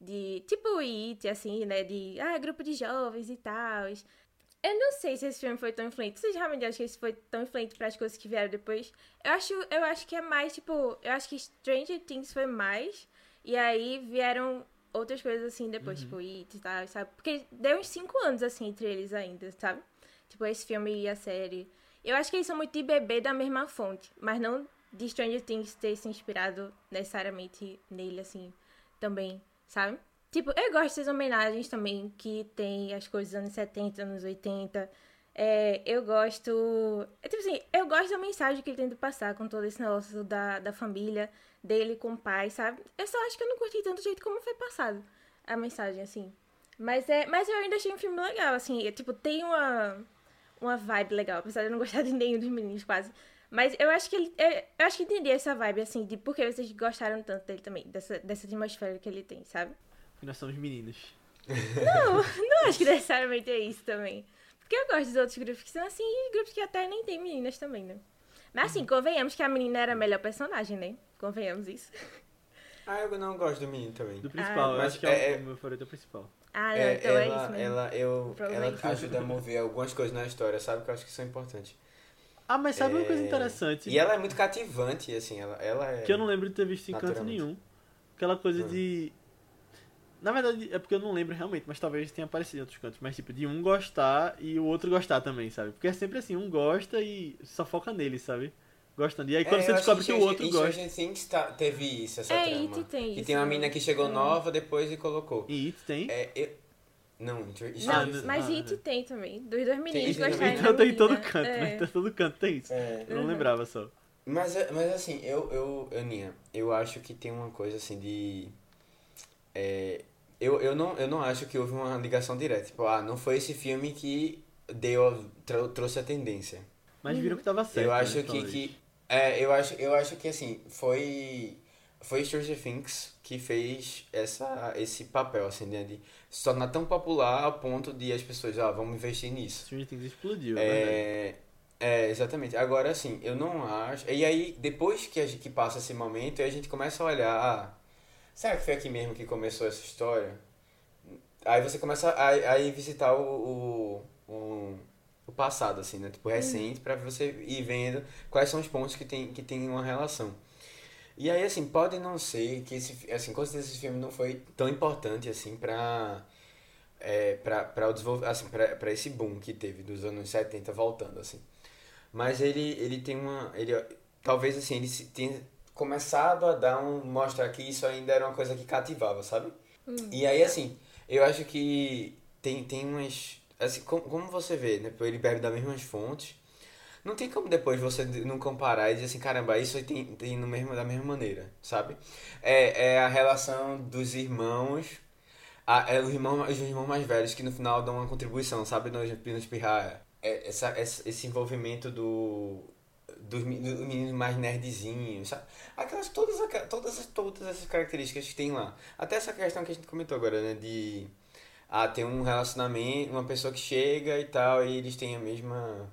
De. 0.00 0.44
Tipo 0.46 0.78
It, 0.78 1.28
assim, 1.28 1.64
né? 1.66 1.84
De. 1.84 2.18
Ah, 2.20 2.38
grupo 2.38 2.62
de 2.62 2.74
jovens 2.74 3.30
e 3.30 3.36
tal. 3.36 3.88
Eu 4.62 4.78
não 4.78 4.92
sei 4.92 5.16
se 5.16 5.26
esse 5.26 5.40
filme 5.40 5.56
foi 5.56 5.72
tão 5.72 5.86
influente. 5.86 6.18
Vocês 6.18 6.34
realmente 6.34 6.64
acham 6.64 6.78
que 6.78 6.82
esse 6.84 6.98
foi 6.98 7.12
tão 7.12 7.42
influente 7.42 7.76
para 7.76 7.86
as 7.86 7.96
coisas 7.96 8.18
que 8.18 8.28
vieram 8.28 8.50
depois? 8.50 8.92
Eu 9.24 9.32
acho, 9.32 9.54
eu 9.70 9.84
acho 9.84 10.06
que 10.06 10.16
é 10.16 10.20
mais, 10.20 10.54
tipo. 10.54 10.98
Eu 11.02 11.12
acho 11.12 11.28
que 11.28 11.38
Stranger 11.38 12.00
Things 12.00 12.32
foi 12.32 12.46
mais. 12.46 13.08
E 13.44 13.56
aí 13.56 14.00
vieram 14.00 14.66
outras 14.96 15.22
coisas 15.22 15.52
assim 15.52 15.70
depois, 15.70 16.00
tipo 16.00 16.16
It 16.16 16.56
e 16.56 16.60
tal, 16.60 16.86
sabe? 16.88 17.10
Porque 17.16 17.46
deu 17.50 17.78
uns 17.78 17.88
5 17.88 18.18
anos 18.24 18.42
assim 18.42 18.68
entre 18.68 18.86
eles 18.86 19.12
ainda, 19.12 19.50
sabe? 19.52 19.82
Tipo, 20.28 20.44
esse 20.46 20.66
filme 20.66 21.02
e 21.02 21.08
a 21.08 21.14
série. 21.14 21.70
Eu 22.04 22.16
acho 22.16 22.30
que 22.30 22.36
eles 22.36 22.46
são 22.46 22.56
muito 22.56 22.72
de 22.72 22.82
bebê 22.82 23.20
da 23.20 23.32
mesma 23.32 23.66
fonte, 23.66 24.10
mas 24.20 24.40
não 24.40 24.68
de 24.92 25.08
Stranger 25.08 25.40
Things 25.40 25.74
ter 25.74 25.96
se 25.96 26.08
inspirado 26.08 26.72
necessariamente 26.90 27.78
nele, 27.90 28.20
assim, 28.20 28.52
também, 28.98 29.40
sabe? 29.66 29.98
Tipo, 30.30 30.52
eu 30.56 30.72
gosto 30.72 30.96
dessas 30.96 31.08
homenagens 31.08 31.68
também, 31.68 32.12
que 32.16 32.44
tem 32.54 32.94
as 32.94 33.08
coisas 33.08 33.32
dos 33.32 33.40
anos 33.40 33.52
70, 33.52 34.02
anos 34.02 34.24
80. 34.24 34.90
É, 35.34 35.82
eu 35.84 36.02
gosto. 36.04 36.50
É, 37.22 37.28
tipo 37.28 37.42
assim, 37.42 37.60
eu 37.72 37.86
gosto 37.86 38.10
da 38.10 38.18
mensagem 38.18 38.62
que 38.62 38.70
ele 38.70 38.76
tenta 38.76 38.96
passar 38.96 39.34
com 39.34 39.48
todo 39.48 39.64
esse 39.64 39.80
negócio 39.80 40.24
da, 40.24 40.58
da 40.58 40.72
família, 40.72 41.30
dele 41.66 41.96
com 41.96 42.14
o 42.14 42.16
pai, 42.16 42.50
sabe? 42.50 42.82
Eu 42.96 43.06
só 43.06 43.18
acho 43.26 43.36
que 43.36 43.44
eu 43.44 43.48
não 43.48 43.58
curti 43.58 43.82
tanto 43.82 43.98
o 43.98 44.02
jeito 44.02 44.22
como 44.22 44.40
foi 44.40 44.54
passado 44.54 45.04
a 45.46 45.56
mensagem, 45.56 46.02
assim. 46.02 46.32
Mas, 46.78 47.08
é, 47.08 47.26
mas 47.26 47.48
eu 47.48 47.56
ainda 47.56 47.76
achei 47.76 47.92
um 47.92 47.98
filme 47.98 48.20
legal, 48.20 48.54
assim. 48.54 48.86
É, 48.86 48.92
tipo, 48.92 49.12
tem 49.12 49.44
uma, 49.44 50.04
uma 50.60 50.76
vibe 50.76 51.14
legal, 51.14 51.38
apesar 51.38 51.60
de 51.60 51.66
eu 51.68 51.70
não 51.70 51.78
gostar 51.78 52.02
de 52.02 52.12
nenhum 52.12 52.38
dos 52.38 52.48
meninos 52.48 52.84
quase. 52.84 53.10
Mas 53.50 53.74
eu 53.78 53.88
acho 53.90 54.10
que 54.10 54.16
ele. 54.16 54.34
Eu, 54.36 54.50
eu 54.78 54.86
acho 54.86 54.96
que 54.96 55.04
entendi 55.04 55.30
essa 55.30 55.54
vibe, 55.54 55.80
assim, 55.80 56.04
de 56.04 56.16
por 56.16 56.34
que 56.34 56.50
vocês 56.50 56.70
gostaram 56.72 57.22
tanto 57.22 57.46
dele 57.46 57.60
também, 57.60 57.84
dessa, 57.86 58.18
dessa 58.18 58.46
atmosfera 58.46 58.98
que 58.98 59.08
ele 59.08 59.22
tem, 59.22 59.44
sabe? 59.44 59.74
Porque 60.14 60.26
nós 60.26 60.36
somos 60.36 60.56
meninos. 60.56 60.96
Não, 61.48 62.14
não 62.48 62.68
acho 62.68 62.78
que 62.78 62.84
necessariamente 62.84 63.50
é 63.50 63.58
isso 63.58 63.84
também. 63.84 64.26
Porque 64.58 64.74
eu 64.74 64.86
gosto 64.88 65.06
dos 65.06 65.16
outros 65.16 65.38
grupos 65.38 65.62
que 65.62 65.70
são 65.70 65.86
assim, 65.86 66.02
e 66.02 66.32
grupos 66.32 66.52
que 66.52 66.60
até 66.60 66.88
nem 66.88 67.04
tem 67.04 67.22
meninas 67.22 67.56
também, 67.56 67.84
né? 67.84 67.96
Mas 68.52 68.72
assim, 68.72 68.84
convenhamos 68.84 69.34
que 69.34 69.42
a 69.42 69.48
menina 69.48 69.78
era 69.78 69.92
a 69.92 69.96
melhor 69.96 70.18
personagem, 70.18 70.76
né? 70.76 70.96
Convenhamos 71.18 71.68
isso. 71.68 71.90
Ah, 72.86 73.00
eu 73.00 73.18
não 73.18 73.36
gosto 73.36 73.60
do 73.60 73.68
menino 73.68 73.92
também. 73.92 74.20
Do 74.20 74.30
principal, 74.30 74.74
eu 74.74 74.78
mas 74.78 74.92
acho 74.92 75.00
que 75.00 75.06
é, 75.06 75.32
é- 75.32 75.36
o 75.36 75.40
meu 75.40 75.56
favorito 75.56 75.82
é 75.82 75.86
principal. 75.86 76.30
Ah, 76.52 76.74
não, 76.74 76.82
É, 76.82 76.94
então 76.94 77.10
ela, 77.10 77.20
é 77.20 77.28
isso 77.28 77.52
mesmo. 77.52 77.62
ela, 77.64 77.94
eu, 77.94 78.36
ela 78.50 78.66
é 78.66 78.70
isso. 78.70 78.86
ajuda 78.86 79.18
a 79.18 79.22
mover 79.22 79.58
algumas 79.58 79.92
coisas 79.92 80.14
na 80.14 80.24
história, 80.24 80.60
sabe? 80.60 80.84
Que 80.84 80.90
eu 80.90 80.94
acho 80.94 81.04
que 81.04 81.10
são 81.10 81.24
importantes. 81.24 81.74
Ah, 82.48 82.58
mas 82.58 82.76
sabe 82.76 82.94
uma 82.94 83.04
coisa 83.04 83.22
É, 83.22 83.26
interessante? 83.26 83.90
E 83.90 83.98
ela 83.98 84.14
é 84.14 84.18
muito 84.18 84.36
cativante, 84.36 85.14
assim, 85.14 85.40
ela, 85.40 85.56
ela 85.56 85.86
é... 85.90 86.04
Que 86.06 86.12
eu 86.12 86.18
não 86.18 86.26
lembro 86.26 86.48
de 86.48 86.54
ter 86.54 86.66
visto 86.66 86.88
em 86.90 86.94
canto 86.94 87.24
nenhum. 87.24 87.56
Aquela 88.16 88.36
coisa 88.36 88.62
Hum. 88.62 88.68
de. 88.68 89.12
Na 90.20 90.32
verdade, 90.32 90.68
é 90.72 90.78
porque 90.78 90.94
eu 90.94 90.98
não 90.98 91.12
lembro 91.12 91.34
realmente, 91.34 91.64
mas 91.66 91.78
talvez 91.78 92.10
tenha 92.10 92.24
aparecido 92.24 92.58
em 92.58 92.60
outros 92.60 92.78
cantos. 92.78 92.98
Mas 93.00 93.14
tipo, 93.16 93.32
de 93.32 93.46
um 93.46 93.60
gostar 93.62 94.34
e 94.40 94.58
o 94.58 94.64
outro 94.64 94.90
gostar 94.90 95.20
também, 95.20 95.50
sabe? 95.50 95.72
Porque 95.72 95.88
é 95.88 95.92
sempre 95.92 96.18
assim, 96.18 96.34
um 96.36 96.48
gosta 96.48 97.00
e 97.00 97.36
só 97.44 97.64
foca 97.64 97.92
nele, 97.92 98.18
sabe? 98.18 98.52
Gostando. 98.96 99.30
E 99.30 99.36
aí 99.36 99.44
quando 99.44 99.60
É, 99.60 99.64
você 99.64 99.72
descobre 99.74 100.04
que, 100.04 100.12
o 100.12 100.16
Stranger- 100.16 100.28
outro 100.42 100.50
gosta. 100.50 100.88
Stranger 100.88 101.28
tá, 101.28 101.42
teve 101.52 101.84
isso, 102.04 102.20
essa 102.20 102.32
É, 102.32 102.44
trama. 102.44 102.60
It 102.76 102.84
tem 102.84 103.04
que 103.14 103.20
isso, 103.20 103.26
tem 103.26 103.36
uma 103.36 103.44
né? 103.44 103.50
mina 103.50 103.68
que 103.70 103.78
chegou 103.80 104.06
É. 104.06 104.10
nova 104.10 104.50
depois 104.50 104.90
e 104.90 104.96
colocou. 104.96 105.44
E 105.48 105.66
It 105.66 105.78
tem. 105.86 106.10
É, 106.10 106.30
eu... 106.34 106.48
Não, 107.18 107.50
Stranger 107.52 107.86
Não, 107.86 108.04
Things- 108.04 108.24
mas 108.24 108.44
ah, 108.46 108.48
It 108.52 108.72
né. 108.72 108.80
tem 108.82 109.04
também. 109.04 109.40
Dos 109.42 109.64
dois 109.64 109.78
meninos 109.82 110.16
gostarem 110.16 110.58
Então 110.58 110.74
tem 110.76 110.88
em 110.90 110.94
todo 110.94 111.16
canto, 111.18 111.46
É. 111.48 111.60
né? 111.60 111.76
Tem 111.78 111.86
todo 111.88 112.12
canto, 112.12 112.38
tem 112.38 112.56
isso. 112.58 112.72
É, 112.72 113.04
Eu 113.08 113.16
não 113.16 113.22
Uhum. 113.22 113.28
lembrava 113.28 113.64
só. 113.66 113.88
Mas, 114.24 114.54
mas 114.72 114.92
assim, 114.94 115.20
eu, 115.24 115.50
eu, 115.52 115.88
Aninha, 115.98 116.34
eu 116.52 116.72
acho 116.72 117.00
que 117.00 117.14
tem 117.14 117.30
uma 117.30 117.50
coisa 117.50 117.76
assim 117.76 117.98
de. 117.98 118.48
É, 119.54 120.02
eu, 120.40 120.60
eu, 120.60 120.74
não, 120.74 120.96
eu 120.98 121.08
não 121.08 121.22
acho 121.22 121.46
que 121.46 121.58
houve 121.58 121.72
uma 121.72 121.96
ligação 121.96 122.36
direta. 122.36 122.64
Tipo, 122.66 122.86
ah, 122.86 123.00
não 123.02 123.16
foi 123.16 123.36
esse 123.36 123.54
filme 123.54 123.92
que 123.92 124.42
deu, 124.74 125.24
trou- 125.44 125.68
trouxe 125.68 125.98
a 125.98 126.02
tendência. 126.02 126.60
Mas 127.02 127.16
viram 127.18 127.36
que 127.36 127.42
tava 127.44 127.64
certo. 127.64 127.86
eu 127.86 127.92
né, 127.92 128.00
acho 128.00 128.22
que, 128.24 128.44
que. 128.44 128.76
É, 129.08 129.42
eu 129.42 129.52
acho, 129.52 129.74
eu 129.74 129.94
acho 129.94 130.16
que 130.16 130.28
assim, 130.28 130.60
foi. 130.68 131.58
Foi 132.00 132.24
Stranger 132.24 132.60
Things 132.60 133.14
que 133.22 133.38
fez 133.38 134.06
essa, 134.12 134.72
esse 134.76 135.06
papel, 135.06 135.46
assim, 135.46 135.64
né, 135.66 135.82
de 135.82 136.00
se 136.30 136.44
tornar 136.44 136.68
tão 136.68 136.84
popular 136.84 137.42
ao 137.42 137.54
ponto 137.54 137.92
de 137.92 138.12
as 138.12 138.22
pessoas, 138.22 138.58
ah, 138.58 138.70
vamos 138.70 138.94
investir 138.94 139.32
nisso. 139.32 139.64
Stranger 139.64 139.88
Things 139.88 140.04
explodiu, 140.04 140.58
é... 140.58 140.62
verdade. 140.62 141.46
É, 141.78 142.08
exatamente. 142.08 142.56
Agora, 142.56 142.90
assim, 142.90 143.20
eu 143.22 143.36
não 143.36 143.64
acho. 143.64 144.08
E 144.10 144.24
aí, 144.24 144.56
depois 144.58 145.06
que, 145.06 145.20
a 145.20 145.26
gente, 145.26 145.40
que 145.40 145.50
passa 145.50 145.78
esse 145.78 145.92
momento, 145.92 146.42
a 146.42 146.48
gente 146.48 146.68
começa 146.68 147.02
a 147.02 147.06
olhar. 147.06 147.36
Ah, 147.36 147.74
será 148.34 148.56
que 148.56 148.64
foi 148.64 148.74
aqui 148.74 148.88
mesmo 148.88 149.14
que 149.14 149.24
começou 149.24 149.66
essa 149.66 149.84
história? 149.84 150.38
Aí 151.44 151.62
você 151.62 151.78
começa 151.78 152.10
a, 152.10 152.52
a 152.54 152.58
visitar 152.70 153.14
o, 153.14 154.02
o, 154.28 154.32
o, 154.32 154.78
o 155.26 155.32
passado, 155.32 155.80
assim, 155.80 155.98
né? 155.98 156.10
Tipo, 156.10 156.28
recente, 156.28 156.80
pra 156.80 156.96
você 156.96 157.30
ir 157.46 157.62
vendo 157.62 158.04
quais 158.30 158.48
são 158.48 158.60
os 158.60 158.68
pontos 158.68 158.96
que 158.96 159.04
tem, 159.04 159.28
que 159.32 159.42
tem 159.42 159.68
uma 159.68 159.84
relação. 159.84 160.34
E 161.18 161.30
aí, 161.30 161.42
assim, 161.44 161.66
pode 161.66 161.98
não 161.98 162.18
ser 162.18 162.62
que 162.62 162.74
esse, 162.74 163.10
assim, 163.10 163.32
com 163.32 163.44
certeza 163.44 163.68
esse 163.70 163.78
filme 163.78 163.98
não 163.98 164.10
foi 164.10 164.42
tão 164.56 164.68
importante, 164.68 165.28
assim, 165.28 165.56
pra, 165.56 166.24
é, 167.00 167.34
pra, 167.36 167.64
pra 167.64 167.88
o 167.88 167.92
desenvolver, 167.92 168.26
assim, 168.26 168.48
pra, 168.48 168.76
pra 168.76 168.92
esse 168.92 169.10
boom 169.10 169.40
que 169.40 169.52
teve 169.52 169.82
dos 169.82 170.04
anos 170.04 170.28
70 170.28 170.72
voltando, 170.72 171.18
assim. 171.18 171.40
Mas 172.12 172.40
ele, 172.40 172.72
ele 172.80 173.00
tem 173.00 173.16
uma, 173.18 173.50
ele, 173.54 173.72
talvez, 174.22 174.56
assim, 174.58 174.76
ele 174.76 174.88
tenha 175.14 175.40
começado 175.74 176.46
a 176.46 176.54
dar 176.54 176.82
um, 176.82 177.04
mostrar 177.04 177.48
que 177.50 177.62
isso 177.62 177.86
ainda 177.86 178.12
era 178.12 178.26
uma 178.26 178.34
coisa 178.34 178.54
que 178.54 178.64
cativava, 178.64 179.22
sabe? 179.22 179.52
E 180.12 180.26
aí, 180.26 180.42
assim, 180.42 180.76
eu 181.08 181.24
acho 181.24 181.44
que 181.44 182.18
tem, 182.42 182.64
tem 182.64 182.86
umas, 182.86 183.40
assim, 183.58 183.80
como, 183.82 184.02
como 184.02 184.28
você 184.30 184.56
vê, 184.56 184.78
né, 184.80 184.92
ele 185.00 185.18
bebe 185.18 185.40
das 185.40 185.52
mesmas 185.52 185.82
fontes, 185.82 186.36
não 187.04 187.14
tem 187.16 187.30
como 187.30 187.48
depois 187.48 187.80
você 187.80 188.04
não 188.04 188.38
comparar 188.38 188.90
e 188.90 188.94
dizer 188.94 189.06
assim, 189.06 189.18
caramba, 189.20 189.58
isso 189.58 189.76
aí 189.76 189.84
tem, 189.84 190.04
tem 190.16 190.36
no 190.38 190.46
mesmo, 190.46 190.74
da 190.74 190.84
mesma 190.84 191.04
maneira, 191.04 191.52
sabe? 191.62 191.96
É, 192.42 192.94
é 192.94 192.98
a 193.00 193.08
relação 193.08 193.78
dos 193.82 194.14
irmãos, 194.14 194.86
a, 195.66 195.92
é 195.92 196.00
os, 196.00 196.10
irmãos, 196.10 196.48
os 196.50 196.58
irmãos 196.58 196.86
mais 196.86 197.06
velhos 197.06 197.34
que 197.34 197.42
no 197.42 197.52
final 197.52 197.82
dão 197.82 197.96
uma 197.96 198.06
contribuição, 198.06 198.64
sabe? 198.64 198.90
No, 198.90 199.00
no 199.04 199.38
espirrar. 199.38 200.02
É, 200.22 200.48
essa, 200.48 200.74
esse 200.80 201.26
envolvimento 201.26 201.90
do, 201.90 202.62
dos, 203.18 203.44
me- 203.44 203.58
dos 203.60 203.80
meninos 203.80 204.12
mais 204.12 204.36
nerdzinhos, 204.36 205.28
sabe? 205.28 205.42
Aquelas, 205.76 206.08
todas, 206.08 206.36
todas, 206.68 207.06
todas 207.06 207.46
essas 207.48 207.66
características 207.66 208.28
que 208.28 208.34
tem 208.34 208.52
lá. 208.52 208.76
Até 208.98 209.16
essa 209.16 209.32
questão 209.32 209.64
que 209.64 209.72
a 209.72 209.74
gente 209.74 209.86
comentou 209.86 210.16
agora, 210.16 210.40
né? 210.42 210.54
De 210.54 211.06
ah, 211.68 211.88
ter 211.88 212.04
um 212.04 212.22
relacionamento, 212.22 213.10
uma 213.12 213.24
pessoa 213.24 213.52
que 213.52 213.58
chega 213.60 214.18
e 214.18 214.24
tal, 214.26 214.64
e 214.64 214.76
eles 214.78 214.96
têm 214.96 215.16
a 215.16 215.18
mesma 215.18 215.90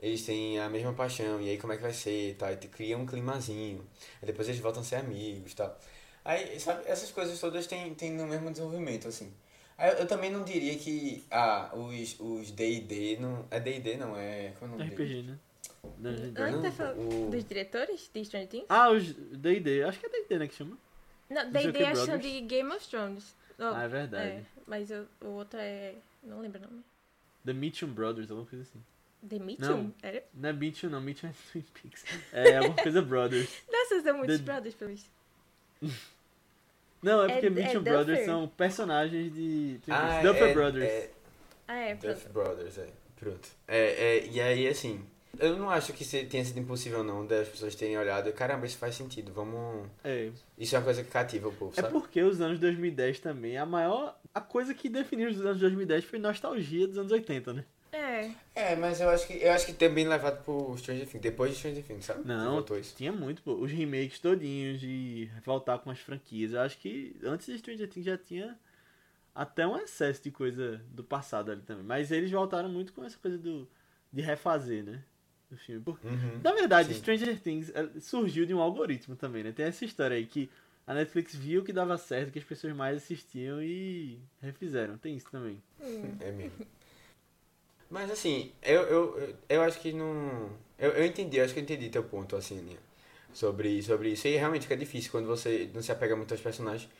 eles 0.00 0.24
têm 0.24 0.60
a 0.60 0.68
mesma 0.68 0.92
paixão, 0.92 1.40
e 1.40 1.50
aí 1.50 1.58
como 1.58 1.72
é 1.72 1.76
que 1.76 1.82
vai 1.82 1.92
ser 1.92 2.30
e 2.30 2.34
tal, 2.34 2.52
e 2.52 2.56
te 2.56 2.68
cria 2.68 2.96
um 2.96 3.04
climazinho, 3.06 3.84
aí 4.22 4.26
depois 4.26 4.48
eles 4.48 4.60
voltam 4.60 4.82
a 4.82 4.84
ser 4.84 4.96
amigos 4.96 5.52
e 5.52 5.56
tal. 5.56 5.76
Aí, 6.24 6.60
sabe, 6.60 6.82
essas 6.86 7.10
coisas 7.10 7.38
todas 7.40 7.66
têm, 7.66 7.94
têm 7.94 8.12
no 8.12 8.26
mesmo 8.26 8.50
desenvolvimento, 8.50 9.08
assim. 9.08 9.32
Aí 9.76 9.90
eu, 9.92 9.98
eu 9.98 10.06
também 10.06 10.30
não 10.30 10.44
diria 10.44 10.76
que, 10.76 11.24
ah, 11.30 11.70
os, 11.74 12.16
os 12.20 12.50
D&D 12.50 13.16
não, 13.20 13.44
é 13.50 13.58
D&D 13.58 13.96
não, 13.96 14.16
é, 14.16 14.52
como 14.58 14.72
é 14.72 14.74
o 14.74 14.78
nome 14.78 14.90
dele? 14.90 15.02
RPG, 15.04 15.22
né? 15.22 15.38
Dragons. 16.32 16.62
tá 16.62 16.72
falando 16.72 17.26
o- 17.26 17.30
dos 17.30 17.44
diretores 17.44 18.10
de 18.12 18.24
Stranger 18.24 18.48
Things? 18.48 18.66
Ah, 18.68 18.90
os 18.90 19.12
D&D. 19.12 19.82
Acho 19.84 19.98
que 20.00 20.06
é 20.06 20.08
D&D, 20.08 20.38
né, 20.38 20.46
que 20.48 20.54
chama? 20.54 20.76
Não, 21.30 21.48
ideia 21.48 21.90
acho 21.90 22.06
Brothers. 22.06 22.22
de 22.22 22.40
Game 22.42 22.70
of 22.72 22.86
Thrones. 22.88 23.34
Oh, 23.58 23.64
Ah, 23.74 23.82
é 23.82 23.88
verdade. 23.88 24.28
é, 24.28 24.42
mas 24.68 24.90
o, 24.90 25.06
o 25.24 25.28
outro 25.30 25.58
é. 25.58 25.94
Não 26.22 26.40
lembro 26.40 26.60
o 26.60 26.62
nome. 26.70 26.84
The 27.44 27.52
Mitchum 27.52 27.88
Brothers, 27.88 28.30
alguma 28.30 28.48
coisa 28.48 28.62
assim. 28.64 28.82
The 29.28 29.38
Mitchum? 29.38 29.66
Não. 29.66 29.94
Era? 30.02 30.22
Não 30.34 30.48
é 30.48 30.52
Mitchum, 30.52 30.88
não. 30.90 31.00
Mitchum 31.00 31.28
é 31.28 31.32
Twin 31.52 31.64
Peaks. 31.74 32.04
É 32.32 32.56
alguma 32.58 32.76
coisa 32.82 33.02
Brothers. 33.02 33.62
Nossa, 33.72 34.00
são 34.02 34.16
muitos 34.18 34.38
The- 34.38 34.42
brothers, 34.44 34.74
pelo 34.74 34.90
visto. 34.92 35.10
Não, 37.02 37.22
é 37.22 37.26
É- 37.26 37.32
porque 37.32 37.46
é 37.46 37.50
Mitchum 37.50 37.78
Duffer. 37.78 37.92
Brothers 37.92 38.24
são 38.24 38.48
personagens 38.48 39.32
de 39.32 39.78
Twin 39.84 39.94
Ah, 39.94 40.08
Peaks. 40.08 40.22
Duffer 40.22 40.48
é- 40.48 40.54
Brothers. 40.54 40.84
É, 40.90 41.10
Ah, 41.68 41.76
é, 41.78 41.94
Duff 41.94 42.28
pronto. 42.28 42.32
Brothers, 42.32 42.78
é. 42.78 42.88
Pronto. 43.16 43.48
É, 43.66 43.78
é, 44.18 44.26
e 44.26 44.40
aí, 44.40 44.68
assim, 44.68 45.04
eu 45.38 45.56
não 45.56 45.70
acho 45.70 45.92
que 45.92 46.04
tenha 46.26 46.44
sido 46.44 46.58
impossível, 46.60 47.02
não, 47.02 47.26
das 47.26 47.48
pessoas 47.48 47.74
terem 47.74 47.98
olhado 47.98 48.28
e, 48.28 48.32
caramba, 48.32 48.66
isso 48.66 48.78
faz 48.78 48.94
sentido, 48.94 49.32
vamos... 49.32 49.88
É. 50.04 50.30
Isso 50.56 50.74
é 50.74 50.78
uma 50.78 50.84
coisa 50.84 51.02
que 51.02 51.10
cativa 51.10 51.48
o 51.48 51.52
povo, 51.52 51.72
É 51.76 51.82
sabe? 51.82 51.92
porque 51.92 52.22
os 52.22 52.40
anos 52.40 52.58
2010 52.58 53.20
também, 53.20 53.56
a 53.56 53.66
maior... 53.66 54.18
A 54.34 54.40
coisa 54.40 54.72
que 54.74 54.88
definiu 54.88 55.28
os 55.28 55.40
anos 55.44 55.58
2010 55.60 56.04
foi 56.04 56.18
nostalgia 56.18 56.86
dos 56.86 56.98
anos 56.98 57.12
80, 57.12 57.52
né? 57.52 57.64
É. 57.92 58.30
É, 58.54 58.76
mas 58.76 59.00
eu 59.00 59.08
acho 59.08 59.26
que 59.26 59.34
eu 59.34 59.52
acho 59.52 59.66
que 59.66 59.72
também 59.72 60.06
levado 60.06 60.42
pro 60.44 60.76
Stranger 60.76 61.06
Things, 61.06 61.22
depois 61.22 61.52
de 61.52 61.56
Stranger 61.56 61.82
Things, 61.84 62.04
sabe? 62.04 62.26
Não, 62.26 62.64
isso. 62.78 62.94
tinha 62.96 63.10
muito, 63.12 63.42
pô. 63.42 63.54
Os 63.54 63.72
remakes 63.72 64.18
todinhos 64.18 64.80
de 64.80 65.30
voltar 65.44 65.78
com 65.78 65.90
as 65.90 65.98
franquias. 65.98 66.52
Eu 66.52 66.60
acho 66.60 66.78
que 66.78 67.16
antes 67.24 67.46
de 67.46 67.58
Stranger 67.58 67.88
Things 67.88 68.04
já 68.04 68.18
tinha 68.18 68.58
até 69.34 69.66
um 69.66 69.76
excesso 69.78 70.22
de 70.22 70.30
coisa 70.30 70.82
do 70.90 71.02
passado 71.02 71.50
ali 71.50 71.62
também. 71.62 71.84
Mas 71.84 72.10
eles 72.10 72.30
voltaram 72.30 72.68
muito 72.68 72.92
com 72.92 73.04
essa 73.04 73.16
coisa 73.18 73.38
do 73.38 73.66
de 74.12 74.22
refazer, 74.22 74.84
né? 74.84 75.02
Do 75.50 75.56
filme. 75.56 75.82
Por- 75.82 75.98
Uhum. 76.04 76.40
Na 76.42 76.52
verdade, 76.52 76.92
Sim. 76.92 77.00
Stranger 77.00 77.40
Things 77.40 77.70
eh, 77.74 77.88
surgiu 78.00 78.44
de 78.44 78.52
um 78.54 78.60
algoritmo 78.60 79.16
também, 79.16 79.42
né? 79.42 79.52
Tem 79.52 79.64
essa 79.66 79.84
história 79.84 80.16
aí 80.16 80.26
que 80.26 80.50
a 80.86 80.92
Netflix 80.94 81.34
viu 81.34 81.64
que 81.64 81.72
dava 81.72 81.96
certo, 81.98 82.30
que 82.32 82.38
as 82.38 82.44
pessoas 82.44 82.74
mais 82.76 82.98
assistiam 82.98 83.62
e 83.62 84.18
refizeram. 84.42 84.98
Tem 84.98 85.16
isso 85.16 85.30
também. 85.30 85.62
Hum. 85.80 86.16
É 86.20 86.30
mesmo. 86.30 86.66
Mas 87.90 88.10
assim, 88.10 88.52
eu, 88.62 88.82
eu, 88.82 89.18
eu, 89.18 89.36
eu 89.48 89.62
acho 89.62 89.80
que 89.80 89.92
não. 89.92 90.50
Eu, 90.78 90.90
eu 90.92 91.06
entendi, 91.06 91.38
eu 91.38 91.44
acho 91.44 91.54
que 91.54 91.60
eu 91.60 91.64
entendi 91.64 91.88
teu 91.88 92.04
ponto, 92.04 92.36
assim, 92.36 92.58
Aninha, 92.58 92.78
sobre, 93.32 93.82
sobre 93.82 94.10
isso. 94.10 94.28
E 94.28 94.36
realmente 94.36 94.62
fica 94.62 94.76
difícil 94.76 95.10
quando 95.10 95.26
você 95.26 95.70
não 95.74 95.80
se 95.82 95.90
apega 95.90 96.14
muito 96.14 96.32
aos 96.32 96.40
personagens. 96.40 96.90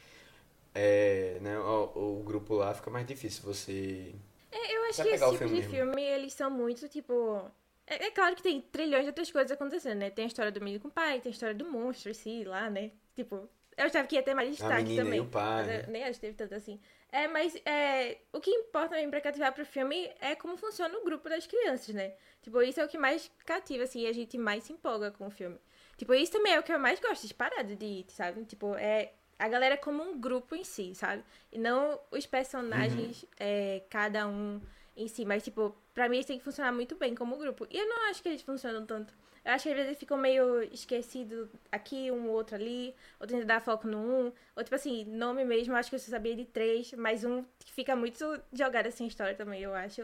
É, 0.75 1.39
né, 1.41 1.59
o, 1.59 2.21
o 2.21 2.23
grupo 2.25 2.55
lá 2.55 2.73
fica 2.73 2.91
mais 2.91 3.07
difícil 3.07 3.43
você 3.43 4.15
É, 4.53 4.77
eu 4.77 4.85
acho 4.85 5.03
que 5.03 5.09
esse 5.09 5.25
tipo 5.25 5.39
filme 5.39 5.55
de 5.55 5.61
mesmo. 5.61 5.71
filme, 5.71 6.03
eles 6.03 6.33
são 6.35 6.51
muito, 6.51 6.89
tipo... 6.89 7.51
É, 7.89 8.07
é 8.07 8.11
claro 8.11 8.37
que 8.37 8.43
tem 8.43 8.61
trilhões 8.61 9.03
de 9.03 9.09
outras 9.09 9.31
coisas 9.31 9.51
acontecendo, 9.51 9.99
né? 9.99 10.11
Tem 10.11 10.25
a 10.25 10.29
história 10.29 10.53
do 10.53 10.61
menino 10.61 10.81
com 10.81 10.89
o 10.89 10.93
pai, 10.93 11.21
tem 11.21 11.31
a 11.31 11.33
história 11.33 11.55
do 11.55 11.65
monstro 11.65 12.15
si, 12.15 12.45
lá, 12.45 12.69
né? 12.69 12.93
Tipo, 13.15 13.49
eu 13.77 13.87
achava 13.87 14.07
que 14.07 14.17
ia 14.17 14.23
ter 14.23 14.35
mais 14.35 14.51
destaque 14.51 14.83
menina 14.83 15.03
e 15.03 15.05
também. 15.05 15.21
o 15.21 15.27
pai, 15.27 15.65
né? 15.65 15.85
nem 15.89 16.05
acho 16.05 16.15
que 16.15 16.27
teve 16.27 16.37
tanto 16.37 16.55
assim. 16.55 16.81
É, 17.11 17.27
mas 17.27 17.55
é, 17.65 18.19
o 18.33 18.41
que 18.41 18.51
importa 18.51 18.97
mesmo 18.97 19.11
pra 19.11 19.21
cativar 19.21 19.53
pro 19.53 19.65
filme 19.65 20.11
é 20.21 20.35
como 20.35 20.57
funciona 20.57 20.99
o 20.99 21.05
grupo 21.05 21.29
das 21.29 21.47
crianças, 21.47 21.95
né? 21.95 22.13
Tipo, 22.43 22.61
isso 22.61 22.81
é 22.81 22.85
o 22.85 22.89
que 22.89 22.99
mais 22.99 23.31
cativa, 23.47 23.85
assim, 23.85 24.03
e 24.03 24.07
a 24.07 24.13
gente 24.13 24.37
mais 24.37 24.65
se 24.65 24.73
empolga 24.73 25.11
com 25.11 25.27
o 25.27 25.31
filme. 25.31 25.59
Tipo, 25.97 26.13
isso 26.15 26.33
também 26.33 26.53
é 26.53 26.59
o 26.59 26.63
que 26.63 26.73
eu 26.73 26.79
mais 26.79 27.01
gosto, 27.01 27.23
disparado 27.23 27.75
de 27.75 27.99
It, 27.99 28.13
sabe? 28.13 28.45
Tipo, 28.45 28.75
é 28.75 29.13
a 29.39 29.49
galera 29.49 29.77
como 29.77 30.03
um 30.03 30.21
grupo 30.21 30.55
em 30.55 30.65
si, 30.65 30.95
sabe? 30.95 31.25
E 31.53 31.59
não 31.59 32.01
os 32.11 32.27
personagens, 32.27 33.25
é, 33.39 33.83
cada 33.89 34.27
um 34.27 34.61
em 34.99 35.09
si. 35.09 35.25
Mas, 35.25 35.43
tipo, 35.43 35.75
pra 35.95 36.09
mim 36.09 36.17
eles 36.17 36.27
têm 36.27 36.39
que 36.39 36.45
funcionar 36.45 36.73
muito 36.73 36.97
bem 36.97 37.15
como 37.15 37.39
grupo. 37.39 37.67
E 37.71 37.79
eu 37.79 37.89
não 37.89 38.11
acho 38.11 38.23
que 38.23 38.29
eles 38.29 38.43
funcionam 38.43 38.85
tanto. 38.85 39.15
Eu 39.45 39.53
acho 39.53 39.63
que 39.63 39.71
às 39.71 39.75
vezes 39.77 39.89
eles 39.89 39.99
ficam 39.99 40.19
meio 40.19 40.63
esquecidos 40.65 41.49
aqui, 41.73 42.11
um 42.11 42.29
outro 42.29 42.57
ali, 42.57 42.95
ou 43.19 43.27
tenta 43.27 43.47
dar 43.47 43.61
foco 43.61 43.87
no 43.89 43.99
um. 43.99 44.33
Ou 44.55 44.63
tipo 44.63 44.75
assim, 44.75 45.05
nome 45.05 45.45
mesmo, 45.45 45.75
acho 45.75 45.89
que 45.89 45.97
eu 45.97 46.01
só 46.01 46.11
sabia 46.11 46.37
de 46.37 46.45
três, 46.45 46.93
mas 46.93 47.25
um 47.25 47.45
que 47.59 47.73
fica 47.73 47.97
muito 47.97 48.19
jogado 48.53 48.89
assim 48.89 49.05
em 49.05 49.09
história 49.09 49.35
também, 49.35 49.63
eu 49.63 49.75
acho. 49.75 50.03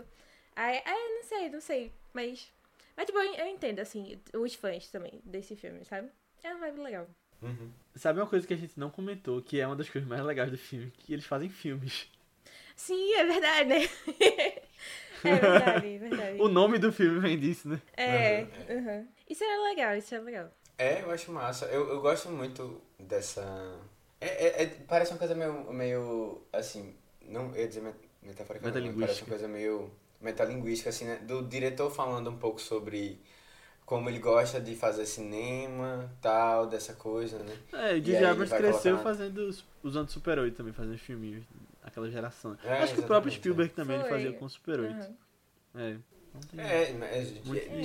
Aí, 0.57 0.81
aí 0.85 1.15
não 1.15 1.23
sei, 1.25 1.51
não 1.51 1.61
sei. 1.61 1.93
Mas. 2.13 2.51
Mas 2.97 3.07
tipo, 3.07 3.19
eu, 3.19 3.35
eu 3.35 3.47
entendo, 3.49 3.81
assim, 3.81 4.19
os 4.33 4.55
fãs 4.55 4.89
também 4.91 5.21
desse 5.25 5.57
filme, 5.57 5.85
sabe? 5.85 6.09
É 6.43 6.51
uma 6.55 6.61
vibe 6.61 6.81
legal. 6.81 7.09
Uhum. 7.43 7.71
Sabe 7.97 8.21
uma 8.21 8.27
coisa 8.27 8.47
que 8.47 8.55
a 8.55 8.57
gente 8.57 8.79
não 8.79 8.89
comentou, 8.89 9.43
que 9.43 9.61
é 9.61 9.67
uma 9.67 9.77
das 9.77 9.91
coisas 9.91 10.09
mais 10.09 10.23
legais 10.25 10.51
do 10.51 10.57
filme? 10.57 10.91
Que 10.91 11.13
eles 11.13 11.27
fazem 11.27 11.51
filmes. 11.51 12.09
Sim, 12.77 13.15
é 13.15 13.25
verdade, 13.25 13.69
né? 13.69 13.89
é 15.25 15.37
verdade, 15.37 15.95
é 15.95 15.99
verdade. 15.99 16.41
O 16.41 16.49
nome 16.49 16.79
do 16.79 16.93
filme 16.93 17.21
vem 17.21 17.39
disso, 17.39 17.69
né? 17.69 17.81
É, 17.97 18.47
uhum. 18.69 19.07
isso 19.29 19.43
era 19.45 19.63
legal, 19.69 19.97
isso 19.97 20.15
era 20.15 20.25
legal. 20.25 20.51
É, 20.77 21.03
eu 21.03 21.11
acho 21.11 21.31
massa. 21.31 21.67
Eu, 21.67 21.89
eu 21.89 22.01
gosto 22.01 22.29
muito 22.29 22.81
dessa. 22.99 23.43
É, 24.21 24.27
é- 24.47 24.63
é- 24.65 24.67
parece 24.89 25.13
uma 25.13 25.19
coisa 25.19 25.35
meio. 25.35 25.73
meio 25.73 26.43
assim. 26.53 26.95
Não 27.23 27.55
eu 27.55 27.63
ia 27.63 27.69
dizer 27.69 27.81
met- 27.81 27.97
metaforicamente, 28.23 28.89
mas 28.89 28.97
parece 29.01 29.23
uma 29.23 29.29
coisa 29.29 29.49
meio 29.49 29.91
metalinguística, 30.21 30.91
assim, 30.91 31.05
né? 31.07 31.17
Do 31.23 31.43
diretor 31.43 31.91
falando 31.91 32.29
um 32.31 32.37
pouco 32.37 32.61
sobre 32.61 33.21
como 33.87 34.09
ele 34.09 34.19
gosta 34.19 34.61
de 34.61 34.75
fazer 34.75 35.07
cinema, 35.07 36.11
tal, 36.21 36.67
dessa 36.67 36.95
coisa, 36.95 37.39
né? 37.39 37.57
É, 37.73 37.95
o 37.97 38.29
Abrams 38.31 38.51
vai 38.51 38.59
cresceu 38.61 38.97
colocar- 38.97 39.03
fazendo, 39.11 39.39
os- 39.47 39.65
usando 39.83 40.11
Super 40.11 40.39
8 40.39 40.57
também, 40.57 40.73
fazendo 40.73 40.99
filminhos, 40.99 41.45
aquela 41.85 42.11
geração. 42.11 42.57
É, 42.65 42.79
Acho 42.83 42.95
que 42.95 43.01
o 43.01 43.03
próprio 43.05 43.31
exatamente, 43.31 43.39
Spielberg 43.39 43.75
também 43.75 43.97
ele 43.97 44.09
Foi. 44.09 44.13
fazia 44.13 44.33
com 44.33 44.45
o 44.45 44.51
Super 44.51 44.81
8. 44.81 44.95
Uhum. 44.95 45.17
É. 45.81 45.97
É, 46.57 46.93
mas 46.95 47.29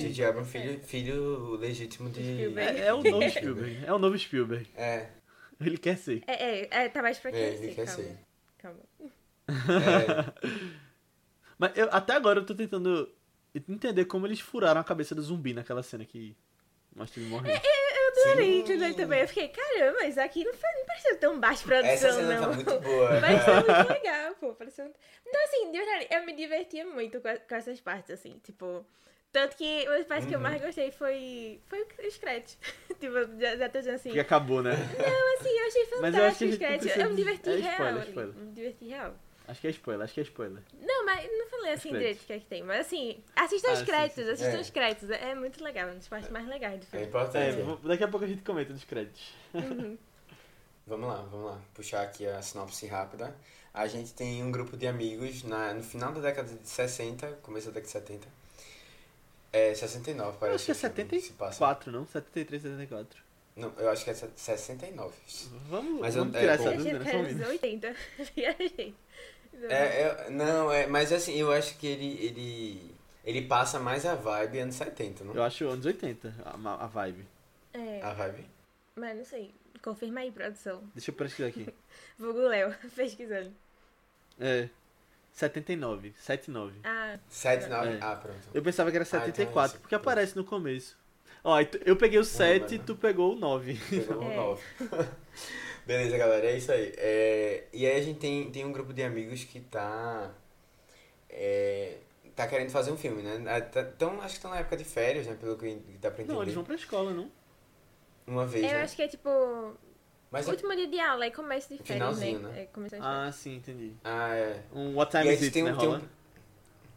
J.J. 0.00 0.24
Abrams, 0.24 0.50
filho, 0.50 0.80
filho 0.82 1.50
legítimo 1.56 2.10
de. 2.10 2.20
Spielberg. 2.20 2.80
É, 2.80 2.86
é 2.86 2.92
o 2.92 3.02
novo 3.02 3.30
Spielberg. 3.30 3.84
É 3.86 3.92
o 3.92 3.98
novo 3.98 4.18
Spielberg. 4.18 4.68
É, 4.74 5.08
Ele 5.60 5.78
quer 5.78 5.96
ser. 5.96 6.24
É, 6.26 6.32
é, 6.32 6.68
é, 6.70 6.88
tá 6.88 7.00
mais 7.00 7.18
pra 7.18 7.30
é, 7.30 7.32
crescer, 7.32 7.64
ele 7.64 7.74
quer 7.74 7.86
calma. 7.86 8.02
ser. 8.02 8.18
Calma. 8.58 8.80
É, 9.48 10.50
Mas 11.58 11.76
eu, 11.76 11.88
até 11.92 12.14
agora 12.14 12.40
eu 12.40 12.46
tô 12.46 12.54
tentando 12.54 13.08
entender 13.54 14.06
como 14.06 14.26
eles 14.26 14.40
furaram 14.40 14.80
a 14.80 14.84
cabeça 14.84 15.14
do 15.14 15.22
zumbi 15.22 15.52
naquela 15.52 15.82
cena 15.82 16.04
que 16.04 16.34
mostra 16.96 17.20
ele 17.20 17.30
morrendo. 17.30 17.54
Eu 17.54 17.79
adorei 18.10 18.52
Sim. 18.52 18.58
entender 18.60 18.94
também. 18.94 19.20
Eu 19.20 19.28
fiquei, 19.28 19.48
caramba, 19.48 19.98
mas 20.00 20.18
aqui 20.18 20.44
não, 20.44 20.52
foi, 20.54 20.70
não 20.78 20.86
pareceu 20.86 21.16
tão 21.18 21.40
baixo 21.40 21.72
essa 21.72 22.08
produção, 22.08 22.12
cena 22.12 22.34
não. 22.34 22.40
tá 22.42 22.52
muito 22.54 22.80
boa. 22.80 23.08
Pareceu 23.20 23.52
É. 23.54 23.76
muito 23.78 23.92
legal, 23.92 24.34
pô. 24.40 24.54
Pareceu... 24.54 24.84
muito- 24.84 24.98
Então, 25.26 25.44
assim, 25.44 25.70
de 25.72 25.78
verdade, 25.78 26.06
eu 26.10 26.24
me 26.26 26.32
divertia 26.34 26.84
muito 26.86 27.20
com, 27.20 27.28
a- 27.28 27.36
com 27.36 27.54
essas 27.54 27.80
partes, 27.80 28.10
assim, 28.10 28.40
tipo... 28.44 28.84
Tanto 29.32 29.56
que 29.56 29.84
uma 29.86 29.96
das 29.98 30.06
partes 30.08 30.26
que 30.28 30.34
eu 30.34 30.38
Uhum. 30.38 30.42
mais 30.42 30.60
gostei 30.60 30.90
foi, 30.90 31.60
foi 31.68 31.86
os 32.04 32.16
créditos. 32.18 32.58
tipo, 32.98 33.14
já, 33.38 33.56
já 33.56 33.68
tô 33.68 33.78
dizendo 33.78 33.94
assim... 33.94 34.08
Porque 34.08 34.18
acabou, 34.20 34.60
né? 34.60 34.72
Não, 34.72 35.34
assim, 35.38 35.56
eu 35.56 35.66
achei 35.68 35.86
Mas 36.00 36.14
eu 36.16 36.24
acho 36.24 36.38
que 36.38 36.44
fantástico 36.46 36.58
créditos. 36.58 36.82
precisa 36.86 37.04
Eu 37.04 37.10
me 37.10 37.16
diverti 37.16 37.48
é 37.50 37.54
real. 37.54 37.72
spoiler, 37.72 38.00
ali. 38.00 38.08
spoiler. 38.08 38.34
Me 38.34 38.52
diverti 38.52 38.84
real. 38.88 39.14
Acho 39.50 39.60
que 39.60 39.66
é 39.66 39.70
spoiler, 39.70 40.04
acho 40.04 40.14
que 40.14 40.20
é 40.20 40.22
spoiler. 40.22 40.62
Não, 40.80 41.04
mas 41.04 41.28
não 41.30 41.48
falei 41.48 41.72
assim 41.72 41.88
Os 41.92 41.98
direito 41.98 42.22
o 42.22 42.24
créditos. 42.24 42.26
que 42.26 42.32
é 42.32 42.38
que 42.38 42.46
tem. 42.46 42.62
Mas 42.62 42.86
assim, 42.86 43.18
assistam 43.34 43.70
Ah, 43.70 43.72
os 43.74 43.82
créditos, 43.82 44.14
sim, 44.14 44.24
sim. 44.24 44.30
assistam 44.32 44.58
É. 44.58 44.60
os 44.60 44.70
créditos. 44.70 45.10
É 45.10 45.34
muito 45.34 45.64
legal, 45.64 45.86
uma 45.88 45.94
das 45.96 46.08
partes 46.08 46.30
mais 46.30 46.46
legais 46.46 46.78
do 46.80 46.84
É 46.84 46.86
filme. 46.86 47.04
É, 47.04 47.08
importante. 47.08 47.62
vou- 47.62 47.76
daqui 47.78 48.04
a 48.04 48.08
pouco 48.08 48.24
a 48.24 48.28
gente 48.28 48.42
comenta 48.42 48.72
dos 48.72 48.84
créditos. 48.84 49.32
Uhum. 49.54 49.98
Vamos 50.86 51.08
lá, 51.08 51.16
vamos 51.30 51.46
lá. 51.50 51.60
Puxar 51.74 52.02
aqui 52.02 52.26
a 52.26 52.42
sinopse 52.42 52.84
rápida. 52.86 53.32
A 53.72 53.86
gente 53.86 54.12
tem 54.12 54.42
um 54.42 54.50
grupo 54.50 54.76
de 54.76 54.88
amigos 54.88 55.44
na, 55.44 55.72
no 55.74 55.82
final 55.84 56.10
da 56.12 56.20
década 56.20 56.52
de 56.52 56.68
60, 56.68 57.28
começo 57.42 57.66
da 57.66 57.74
década 57.74 57.86
de 57.86 57.92
70. 57.92 58.28
É 59.52 59.72
69, 59.74 60.30
Eu 60.30 60.38
parece. 60.40 60.54
acho 60.56 60.64
que 60.64 60.70
é 60.86 60.90
o 60.90 60.94
filme 61.06 61.20
se 61.20 61.32
passa. 61.34 61.52
74, 61.58 61.92
não? 61.92 62.06
73, 62.06 62.62
74. 62.62 63.22
Não, 63.56 63.72
eu 63.78 63.90
acho 63.90 64.02
que 64.04 64.10
é 64.10 64.14
69. 64.14 65.14
Vamos, 65.68 66.00
Mas 66.00 66.16
eu- 66.16 66.22
vamos 66.22 66.36
é, 66.36 66.40
tirar 66.40 66.56
pô. 66.56 66.62
essa 66.64 66.72
Eu 66.72 66.78
dúvida, 66.78 66.98
né? 66.98 67.04
que 67.04 67.10
Só 67.10 67.16
um 67.16 67.20
era 67.20 67.28
minuto. 67.28 67.46
nos 67.46 67.50
80. 67.62 67.96
É, 69.68 70.02
é, 70.02 70.30
não, 70.30 70.70
é, 70.72 70.86
mas 70.86 71.12
assim, 71.12 71.34
eu 71.36 71.52
acho 71.52 71.76
que 71.76 71.86
ele, 71.86 72.24
ele, 72.24 72.94
ele 73.24 73.42
passa 73.42 73.78
mais 73.78 74.06
a 74.06 74.14
vibe 74.14 74.58
anos 74.60 74.74
70, 74.76 75.24
não? 75.24 75.34
Eu 75.34 75.42
acho 75.42 75.66
anos 75.66 75.84
80, 75.84 76.34
a, 76.44 76.84
a 76.84 76.86
vibe. 76.86 77.26
É, 77.72 78.00
A 78.02 78.12
vibe? 78.14 78.46
mas 78.96 79.16
não 79.16 79.24
sei. 79.24 79.54
Confirma 79.82 80.20
aí, 80.20 80.30
produção. 80.30 80.82
Deixa 80.94 81.10
eu 81.10 81.14
pesquisar 81.14 81.48
aqui. 81.48 81.66
Vulgo 82.18 82.40
Léo, 82.40 82.74
pesquisando. 82.94 83.52
É. 84.38 84.68
79, 85.32 86.12
79. 86.18 86.80
Ah, 86.84 87.18
79? 87.28 87.88
É. 87.88 87.98
Ah, 88.02 88.16
pronto. 88.16 88.48
Eu 88.52 88.62
pensava 88.62 88.90
que 88.90 88.96
era 88.96 89.04
então 89.06 89.18
é 89.20 89.22
74, 89.22 89.72
esse. 89.72 89.80
porque 89.80 89.94
aparece 89.94 90.36
no 90.36 90.44
começo. 90.44 90.98
Ó, 91.42 91.56
eu 91.86 91.96
peguei 91.96 92.18
o 92.18 92.24
7 92.24 92.74
e 92.74 92.78
mano. 92.78 92.86
tu 92.86 92.96
pegou 92.96 93.34
o 93.34 93.38
9. 93.38 93.74
Pegou 93.88 94.22
É. 94.22 94.26
um 94.26 94.36
9. 94.36 94.62
Beleza, 95.90 96.16
galera, 96.16 96.46
é 96.46 96.56
isso 96.56 96.70
aí. 96.70 96.92
É, 96.96 97.64
e 97.72 97.84
aí 97.84 97.96
a 97.96 98.00
gente 98.00 98.20
tem, 98.20 98.48
tem 98.48 98.64
um 98.64 98.70
grupo 98.70 98.92
de 98.92 99.02
amigos 99.02 99.42
que 99.42 99.58
tá. 99.58 100.32
É, 101.28 101.96
tá 102.36 102.46
querendo 102.46 102.70
fazer 102.70 102.92
um 102.92 102.96
filme, 102.96 103.22
né? 103.22 103.42
Então, 103.96 104.20
acho 104.20 104.28
que 104.28 104.34
estão 104.34 104.52
na 104.52 104.58
época 104.60 104.76
de 104.76 104.84
férias, 104.84 105.26
né? 105.26 105.34
Pelo 105.34 105.56
que 105.56 105.66
dá 106.00 106.12
pra 106.12 106.22
entender. 106.22 106.32
Não, 106.32 106.42
eles 106.42 106.54
vão 106.54 106.62
pra 106.62 106.76
escola, 106.76 107.12
não? 107.12 107.28
Uma 108.24 108.46
vez, 108.46 108.66
eu 108.66 108.70
né? 108.70 108.82
acho 108.84 108.94
que 108.94 109.02
é 109.02 109.08
tipo. 109.08 109.28
Mas 110.30 110.46
é- 110.46 110.52
último 110.52 110.76
dia 110.76 110.86
de 110.86 111.00
aula 111.00 111.26
e 111.26 111.32
começo 111.32 111.76
de 111.76 111.82
férias, 111.82 111.88
né? 111.88 112.26
Finalzinho, 112.26 112.38
né? 112.38 112.62
É, 112.62 112.66
começo 112.66 112.94
de 112.94 113.02
férias. 113.02 113.26
Ah, 113.26 113.32
sim, 113.32 113.56
entendi. 113.56 113.92
Ah, 114.04 114.36
é. 114.36 114.62
Um 114.72 114.94
What 114.94 115.10
Time 115.10 115.34
Is 115.34 115.42
It, 115.42 115.50
tem 115.50 115.64
um- 115.64 115.72
né, 115.72 115.76
tem 115.76 115.88
um-? 115.88 116.08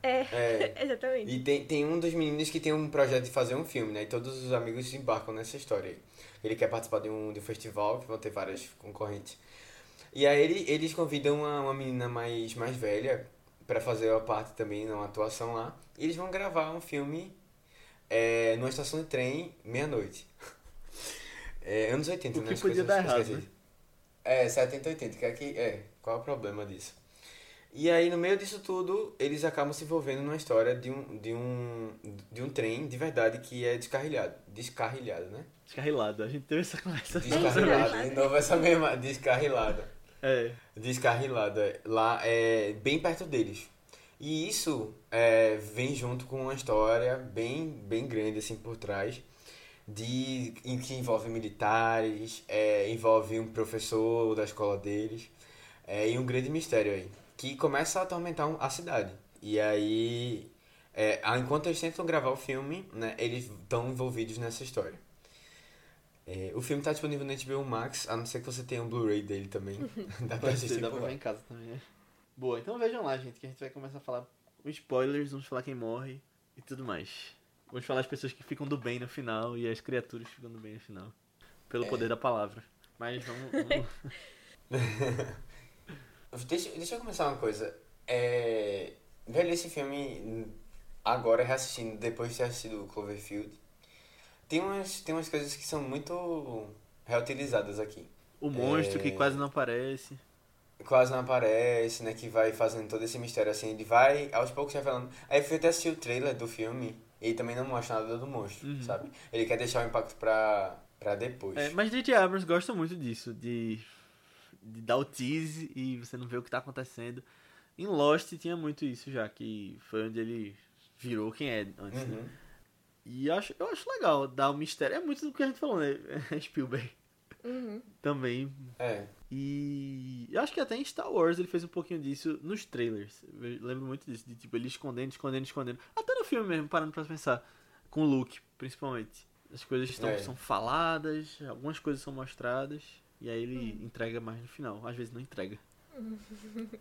É, 0.04 0.20
É. 0.32 0.74
exatamente. 0.86 1.32
E 1.32 1.40
tem, 1.40 1.66
tem 1.66 1.84
um 1.84 2.00
dos 2.00 2.14
meninos 2.14 2.52
que 2.52 2.60
tem 2.60 2.72
um 2.72 2.88
projeto 2.92 3.24
de 3.24 3.32
fazer 3.32 3.56
um 3.56 3.66
filme, 3.66 3.92
né? 3.92 4.04
E 4.04 4.06
todos 4.06 4.44
os 4.44 4.54
amigos 4.54 4.94
embarcam 4.94 5.34
nessa 5.34 5.58
história 5.58 5.90
aí. 5.90 5.98
Ele 6.44 6.56
quer 6.56 6.68
participar 6.68 7.00
de 7.00 7.10
um, 7.10 7.32
de 7.32 7.40
um 7.40 7.44
festival, 7.44 8.00
que 8.00 8.08
vão 8.08 8.18
ter 8.18 8.30
várias 8.30 8.70
concorrentes. 8.80 9.38
E 10.14 10.28
aí 10.28 10.42
ele, 10.42 10.66
eles 10.70 10.94
convidam 10.94 11.40
uma, 11.40 11.62
uma 11.62 11.74
menina 11.74 12.08
mais, 12.08 12.54
mais 12.56 12.76
velha 12.76 13.28
pra 13.66 13.80
fazer 13.80 14.12
a 14.12 14.20
parte 14.20 14.54
também, 14.54 14.90
uma 14.92 15.06
atuação 15.06 15.54
lá. 15.54 15.76
E 15.98 16.04
eles 16.04 16.16
vão 16.16 16.30
gravar 16.30 16.72
um 16.72 16.82
filme 16.82 17.36
é, 18.10 18.56
numa 18.58 18.70
estação 18.70 19.00
de 19.02 19.08
trem, 19.08 19.56
meia-noite. 19.64 20.28
É, 21.66 21.92
anos 21.92 22.10
80, 22.10 22.40
O 22.40 22.42
né? 22.42 22.54
que 22.54 22.60
podia 22.60 22.84
dar 22.84 22.98
errado, 22.98 23.38
né? 23.38 23.44
É, 24.26 24.50
70, 24.50 24.90
80, 24.90 25.18
que 25.18 25.26
aqui, 25.26 25.58
é, 25.58 25.84
qual 26.02 26.18
é 26.18 26.20
o 26.20 26.22
problema 26.22 26.66
disso? 26.66 26.94
E 27.74 27.90
aí, 27.90 28.10
no 28.10 28.18
meio 28.18 28.38
disso 28.38 28.60
tudo, 28.60 29.16
eles 29.18 29.44
acabam 29.44 29.74
se 29.74 29.84
envolvendo 29.84 30.22
numa 30.22 30.36
história 30.36 30.76
de 30.76 30.92
um, 30.92 31.18
de 31.18 31.34
um, 31.34 31.90
de 32.32 32.44
um 32.44 32.50
trem 32.50 32.86
de 32.86 32.98
verdade 32.98 33.40
que 33.40 33.66
é 33.66 33.78
descarrilhado. 33.78 34.36
Descarrilhado, 34.50 35.26
né? 35.30 35.46
Descarrilado, 35.74 36.22
a 36.22 36.28
gente 36.28 36.44
teve 36.44 36.62
essa 36.62 36.80
conversa. 36.80 37.20
Descarrilado. 37.20 38.10
De 38.10 38.16
novo 38.16 38.36
essa 38.36 38.56
mesma, 38.56 38.96
descarrilada. 38.96 39.90
É. 40.22 40.52
Descarrilada. 40.78 41.82
Lá, 41.84 42.22
é 42.24 42.74
bem 42.74 43.00
perto 43.00 43.24
deles. 43.26 43.68
E 44.20 44.48
isso 44.48 44.94
é, 45.10 45.56
vem 45.56 45.96
junto 45.96 46.26
com 46.26 46.44
uma 46.44 46.54
história 46.54 47.18
bem, 47.18 47.70
bem 47.88 48.08
grande, 48.08 48.38
assim, 48.38 48.56
por 48.56 48.78
trás. 48.78 49.20
De, 49.88 50.54
em 50.64 50.78
que 50.78 50.94
envolve 50.94 51.28
militares, 51.28 52.44
é, 52.48 52.88
envolve 52.92 53.40
um 53.40 53.48
professor 53.52 54.36
da 54.36 54.44
escola 54.44 54.78
deles. 54.78 55.28
É, 55.88 56.08
e 56.08 56.20
um 56.20 56.26
grande 56.26 56.52
mistério 56.52 56.94
aí. 56.94 57.10
Que 57.36 57.56
começa 57.56 58.00
a 58.00 58.04
atormentar 58.04 58.48
a 58.60 58.70
cidade. 58.70 59.12
E 59.42 59.60
aí, 59.60 60.52
é, 60.94 61.20
enquanto 61.40 61.66
eles 61.66 61.82
tentam 61.82 62.06
gravar 62.06 62.30
o 62.30 62.38
filme, 62.38 62.88
né, 62.94 63.16
eles 63.18 63.46
estão 63.46 63.90
envolvidos 63.90 64.38
nessa 64.38 64.64
história. 64.64 65.03
É, 66.26 66.52
o 66.56 66.62
filme 66.62 66.80
está 66.82 66.92
disponível 66.92 67.26
no 67.26 67.34
HBO 67.36 67.66
Max, 67.70 68.08
a 68.10 68.16
não 68.16 68.26
ser 68.26 68.40
que 68.40 68.46
você 68.46 68.64
tenha 68.64 68.82
um 68.82 68.88
Blu-ray 68.88 69.22
dele 69.22 69.48
também. 69.48 69.78
Dá 70.22 70.38
pra 70.38 70.52
assistir 70.52 70.80
dá 70.80 70.90
pra 70.90 71.00
ver 71.00 71.12
em 71.14 71.18
casa 71.18 71.44
também, 71.48 71.66
né? 71.68 71.82
Boa, 72.36 72.60
então 72.60 72.80
vejam 72.80 73.04
lá, 73.04 73.18
gente, 73.18 73.40
que 73.40 73.46
a 73.46 73.50
gente 73.50 73.60
vai 73.60 73.70
começar 73.70 73.98
a 73.98 74.02
falar 74.02 74.26
os 74.64 74.72
spoilers, 74.76 75.32
vamos 75.32 75.46
falar 75.46 75.62
quem 75.62 75.76
morre 75.76 76.22
e 76.58 76.62
tudo 76.62 76.84
mais. 76.84 77.36
Vamos 77.68 77.86
falar 77.86 78.00
as 78.00 78.08
pessoas 78.08 78.32
que 78.34 78.44
ficam 78.44 78.66
do 78.66 78.78
bem 78.78 79.00
no 79.00 79.08
final 79.08 79.58
e 79.58 79.68
as 79.70 79.82
criaturas 79.82 80.28
que 80.28 80.36
ficam 80.36 80.52
do 80.52 80.60
bem 80.60 80.76
no 80.76 80.80
final. 80.80 81.12
Pelo 81.70 81.86
É. 81.86 81.90
poder 81.90 82.08
da 82.08 82.18
palavra. 82.18 82.64
Mas 82.98 83.24
vamos. 83.24 83.52
vamos... 86.32 86.46
Deixa, 86.46 86.70
deixa 86.70 86.96
eu 86.96 87.00
começar 87.00 87.28
uma 87.28 87.38
coisa. 87.38 87.76
É, 88.08 88.94
Velho, 89.28 89.50
esse 89.52 89.70
filme, 89.70 90.46
agora 91.04 91.44
reassistindo, 91.44 91.98
depois 91.98 92.32
de 92.32 92.38
ter 92.38 92.44
assistido 92.44 92.84
o 92.84 92.88
Cloverfield, 92.88 93.50
tem 94.48 94.60
umas, 94.62 95.02
tem 95.02 95.14
umas 95.16 95.30
coisas 95.30 95.56
que 95.56 95.66
são 95.66 95.82
muito 95.82 96.68
reutilizadas 97.06 97.80
aqui. 97.80 98.08
O 98.40 98.50
monstro 98.50 99.00
que 99.00 99.10
É. 99.10 99.12
quase 99.12 99.38
não 99.38 99.46
aparece. 99.46 100.18
Quase 100.86 101.12
não 101.12 101.20
aparece, 101.20 102.04
né? 102.04 102.14
Que 102.14 102.28
vai 102.28 102.52
fazendo 102.52 102.90
todo 102.90 103.04
esse 103.04 103.18
mistério 103.18 103.52
assim, 103.52 103.70
ele 103.70 103.84
vai 103.86 104.30
aos 104.34 104.52
poucos 104.52 104.74
revelando. 104.74 105.10
Aí 105.30 105.40
eu 105.40 105.44
fui 105.46 105.58
até 105.58 105.70
assistir 105.70 105.90
o 105.90 105.96
trailer 105.96 106.36
do 106.36 106.48
filme 106.48 106.96
e 107.22 107.28
ele 107.28 107.36
também 107.36 107.56
não 107.56 107.66
mostra 107.66 108.00
nada 108.02 108.18
do 108.18 108.28
monstro, 108.28 108.68
Uhum. 108.68 108.82
sabe? 108.84 109.10
Ele 109.32 109.46
quer 109.46 109.58
deixar 109.58 109.84
o 109.86 109.88
impacto 109.88 110.16
pra, 110.18 110.78
pra 111.00 111.16
depois. 111.16 111.58
É, 111.58 111.70
mas 111.70 111.90
J.J. 111.90 112.14
Abrams 112.16 112.46
gosta 112.46 112.74
muito 112.74 112.98
disso, 112.98 113.34
de, 113.34 113.80
de 114.62 114.82
dar 114.82 114.98
o 114.98 115.06
tease 115.06 115.72
e 115.74 115.98
você 116.00 116.18
não 116.18 116.28
vê 116.28 116.36
o 116.38 116.44
que 116.44 116.50
tá 116.52 116.58
acontecendo. 116.58 117.24
Em 117.78 117.88
Lost 117.88 118.34
tinha 118.38 118.58
muito 118.58 118.84
isso 118.84 119.10
já, 119.10 119.28
que 119.30 119.78
foi 119.90 120.08
onde 120.10 120.20
ele 120.20 120.56
virou 121.00 121.32
quem 121.32 121.50
é 121.50 121.66
antes, 121.80 122.06
né? 122.08 122.26
Uhum. 123.06 123.12
E 123.12 123.28
eu 123.28 123.34
acho, 123.36 123.56
eu 123.60 123.68
acho 123.68 123.90
legal 123.90 124.28
dar 124.28 124.50
o 124.50 124.58
mistério. 124.58 124.96
É 124.96 125.00
muito 125.00 125.26
do 125.26 125.32
que 125.34 125.44
a 125.44 125.48
gente 125.48 125.60
falou, 125.60 125.78
né? 125.80 125.98
Spielberg 126.42 126.90
Uhum. 127.44 127.82
também. 128.02 128.52
É. 128.80 129.06
E 129.30 130.30
eu 130.32 130.40
acho 130.42 130.54
que 130.54 130.60
até 130.62 130.78
em 130.78 130.86
Star 130.86 131.12
Wars 131.12 131.38
ele 131.40 131.48
fez 131.48 131.64
um 131.64 131.68
pouquinho 131.68 132.00
disso 132.02 132.40
nos 132.42 132.64
trailers. 132.66 133.22
Eu 133.34 133.66
lembro 133.68 133.86
muito 133.86 134.06
disso, 134.10 134.24
de 134.28 134.36
tipo, 134.36 134.56
ele 134.56 134.68
escondendo, 134.68 135.12
escondendo, 135.12 135.44
escondendo. 135.44 135.80
Até 135.96 136.14
no 136.16 136.24
filme 136.24 136.48
mesmo, 136.48 136.70
parando 136.70 136.92
pra 136.92 137.04
pensar. 137.04 137.46
Com 137.90 138.04
o 138.04 138.06
Luke, 138.06 138.40
principalmente. 138.58 139.28
As 139.54 139.64
coisas 139.64 139.90
estão, 139.90 140.10
É. 140.10 140.18
são 140.18 140.36
faladas, 140.36 141.38
algumas 141.50 141.78
coisas 141.80 142.02
são 142.02 142.14
mostradas. 142.14 142.84
E 143.20 143.30
aí 143.30 143.44
ele 143.44 143.58
Hum. 143.82 143.86
entrega 143.86 144.20
mais 144.22 144.40
no 144.42 144.48
final. 144.48 144.86
Às 144.88 144.96
vezes 144.96 145.14
não 145.14 145.20
entrega. 145.22 145.58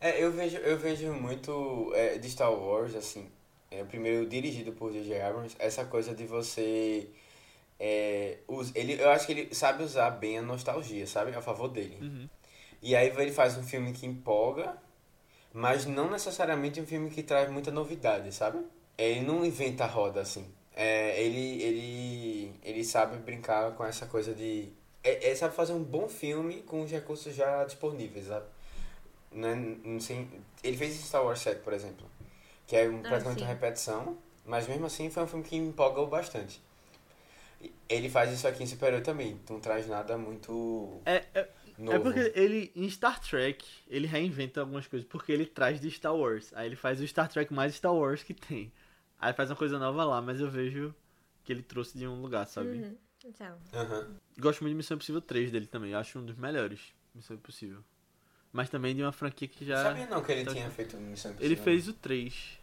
É, 0.00 0.22
eu 0.24 0.32
vejo, 0.32 0.56
eu 0.56 0.78
vejo 0.78 1.12
muito 1.12 1.92
é, 1.94 2.16
de 2.16 2.28
Star 2.30 2.50
Wars, 2.52 2.94
assim, 2.94 3.30
é, 3.70 3.84
primeiro 3.84 4.26
dirigido 4.26 4.72
por 4.72 4.92
J.J. 4.92 5.20
Abrams, 5.20 5.56
essa 5.58 5.84
coisa 5.84 6.14
de 6.14 6.26
você. 6.26 7.08
É, 7.78 8.38
ele, 8.74 9.00
eu 9.00 9.10
acho 9.10 9.26
que 9.26 9.32
ele 9.32 9.54
sabe 9.54 9.82
usar 9.82 10.10
bem 10.10 10.38
a 10.38 10.42
nostalgia, 10.42 11.06
sabe? 11.06 11.34
A 11.34 11.40
favor 11.40 11.68
dele. 11.68 11.98
Uhum. 12.00 12.28
E 12.82 12.96
aí 12.96 13.08
ele 13.08 13.32
faz 13.32 13.56
um 13.56 13.62
filme 13.62 13.92
que 13.92 14.06
empolga, 14.06 14.76
mas 15.52 15.86
não 15.86 16.10
necessariamente 16.10 16.80
um 16.80 16.86
filme 16.86 17.10
que 17.10 17.22
traz 17.22 17.50
muita 17.50 17.70
novidade, 17.70 18.32
sabe? 18.32 18.58
Ele 18.98 19.20
não 19.20 19.44
inventa 19.44 19.84
a 19.84 19.86
roda 19.86 20.20
assim. 20.20 20.46
É, 20.74 21.22
ele, 21.22 21.62
ele, 21.62 22.54
ele 22.62 22.84
sabe 22.84 23.16
brincar 23.18 23.72
com 23.72 23.84
essa 23.84 24.06
coisa 24.06 24.34
de. 24.34 24.72
É, 25.02 25.30
é, 25.30 25.34
sabe 25.34 25.54
fazer 25.54 25.72
um 25.72 25.82
bom 25.82 26.08
filme 26.08 26.62
com 26.62 26.82
os 26.82 26.90
recursos 26.90 27.34
já 27.34 27.64
disponíveis, 27.64 28.26
sabe? 28.26 28.46
Não, 29.32 29.48
é- 29.48 29.54
não 29.54 30.00
sei, 30.00 30.26
ele 30.62 30.76
fez 30.76 30.94
Star 30.94 31.24
Wars 31.24 31.40
7, 31.40 31.62
por 31.62 31.72
exemplo, 31.72 32.06
que 32.70 32.76
é 32.76 32.88
um- 32.88 33.02
praticamente 33.02 33.40
sim. 33.40 33.44
uma 33.44 33.52
repetição, 33.54 34.16
mas 34.46 34.66
mesmo 34.68 34.86
assim 34.86 35.10
foi 35.10 35.24
um 35.24 35.26
filme 35.26 35.44
que 35.44 35.56
empolgou 35.56 36.06
bastante. 36.06 36.62
Ele 37.88 38.08
faz 38.08 38.32
isso 38.32 38.46
aqui 38.48 38.62
em 38.62 38.66
Super 38.66 39.02
também, 39.02 39.38
não 39.48 39.60
traz 39.60 39.86
nada 39.86 40.16
muito 40.16 41.00
É, 41.04 41.24
é, 41.34 41.48
novo. 41.78 41.96
é 41.96 41.98
porque 41.98 42.32
ele, 42.34 42.72
em 42.74 42.88
Star 42.88 43.20
Trek, 43.20 43.64
ele 43.88 44.06
reinventa 44.06 44.60
algumas 44.60 44.86
coisas. 44.86 45.08
Porque 45.08 45.32
ele 45.32 45.46
traz 45.46 45.80
de 45.80 45.90
Star 45.90 46.14
Wars. 46.14 46.52
Aí 46.54 46.66
ele 46.66 46.76
faz 46.76 47.00
o 47.00 47.06
Star 47.06 47.28
Trek 47.28 47.52
mais 47.52 47.74
Star 47.74 47.94
Wars 47.94 48.22
que 48.22 48.34
tem. 48.34 48.72
Aí 49.18 49.32
faz 49.32 49.50
uma 49.50 49.56
coisa 49.56 49.78
nova 49.78 50.04
lá, 50.04 50.20
mas 50.22 50.40
eu 50.40 50.50
vejo 50.50 50.94
que 51.44 51.52
ele 51.52 51.62
trouxe 51.62 51.98
de 51.98 52.06
um 52.06 52.20
lugar, 52.22 52.46
sabe? 52.46 52.68
Uhum. 52.76 52.96
Então. 53.24 53.58
Aham. 53.74 54.16
Gosto 54.38 54.62
muito 54.62 54.72
de 54.72 54.76
Missão 54.76 54.94
Impossível 54.94 55.20
3 55.20 55.50
dele 55.50 55.66
também. 55.66 55.92
Eu 55.92 55.98
acho 55.98 56.18
um 56.18 56.24
dos 56.24 56.36
melhores. 56.36 56.80
Missão 57.14 57.36
Impossível. 57.36 57.82
Mas 58.52 58.70
também 58.70 58.94
de 58.96 59.02
uma 59.02 59.12
franquia 59.12 59.48
que 59.48 59.64
já. 59.64 59.82
Sabia 59.82 60.06
não 60.06 60.22
que 60.22 60.32
ele 60.32 60.42
Então, 60.42 60.54
tinha 60.54 60.70
feito 60.70 60.96
Missão 60.96 61.32
Ele 61.32 61.56
Impossível. 61.56 61.64
fez 61.64 61.88
o 61.88 61.92
3. 61.94 62.59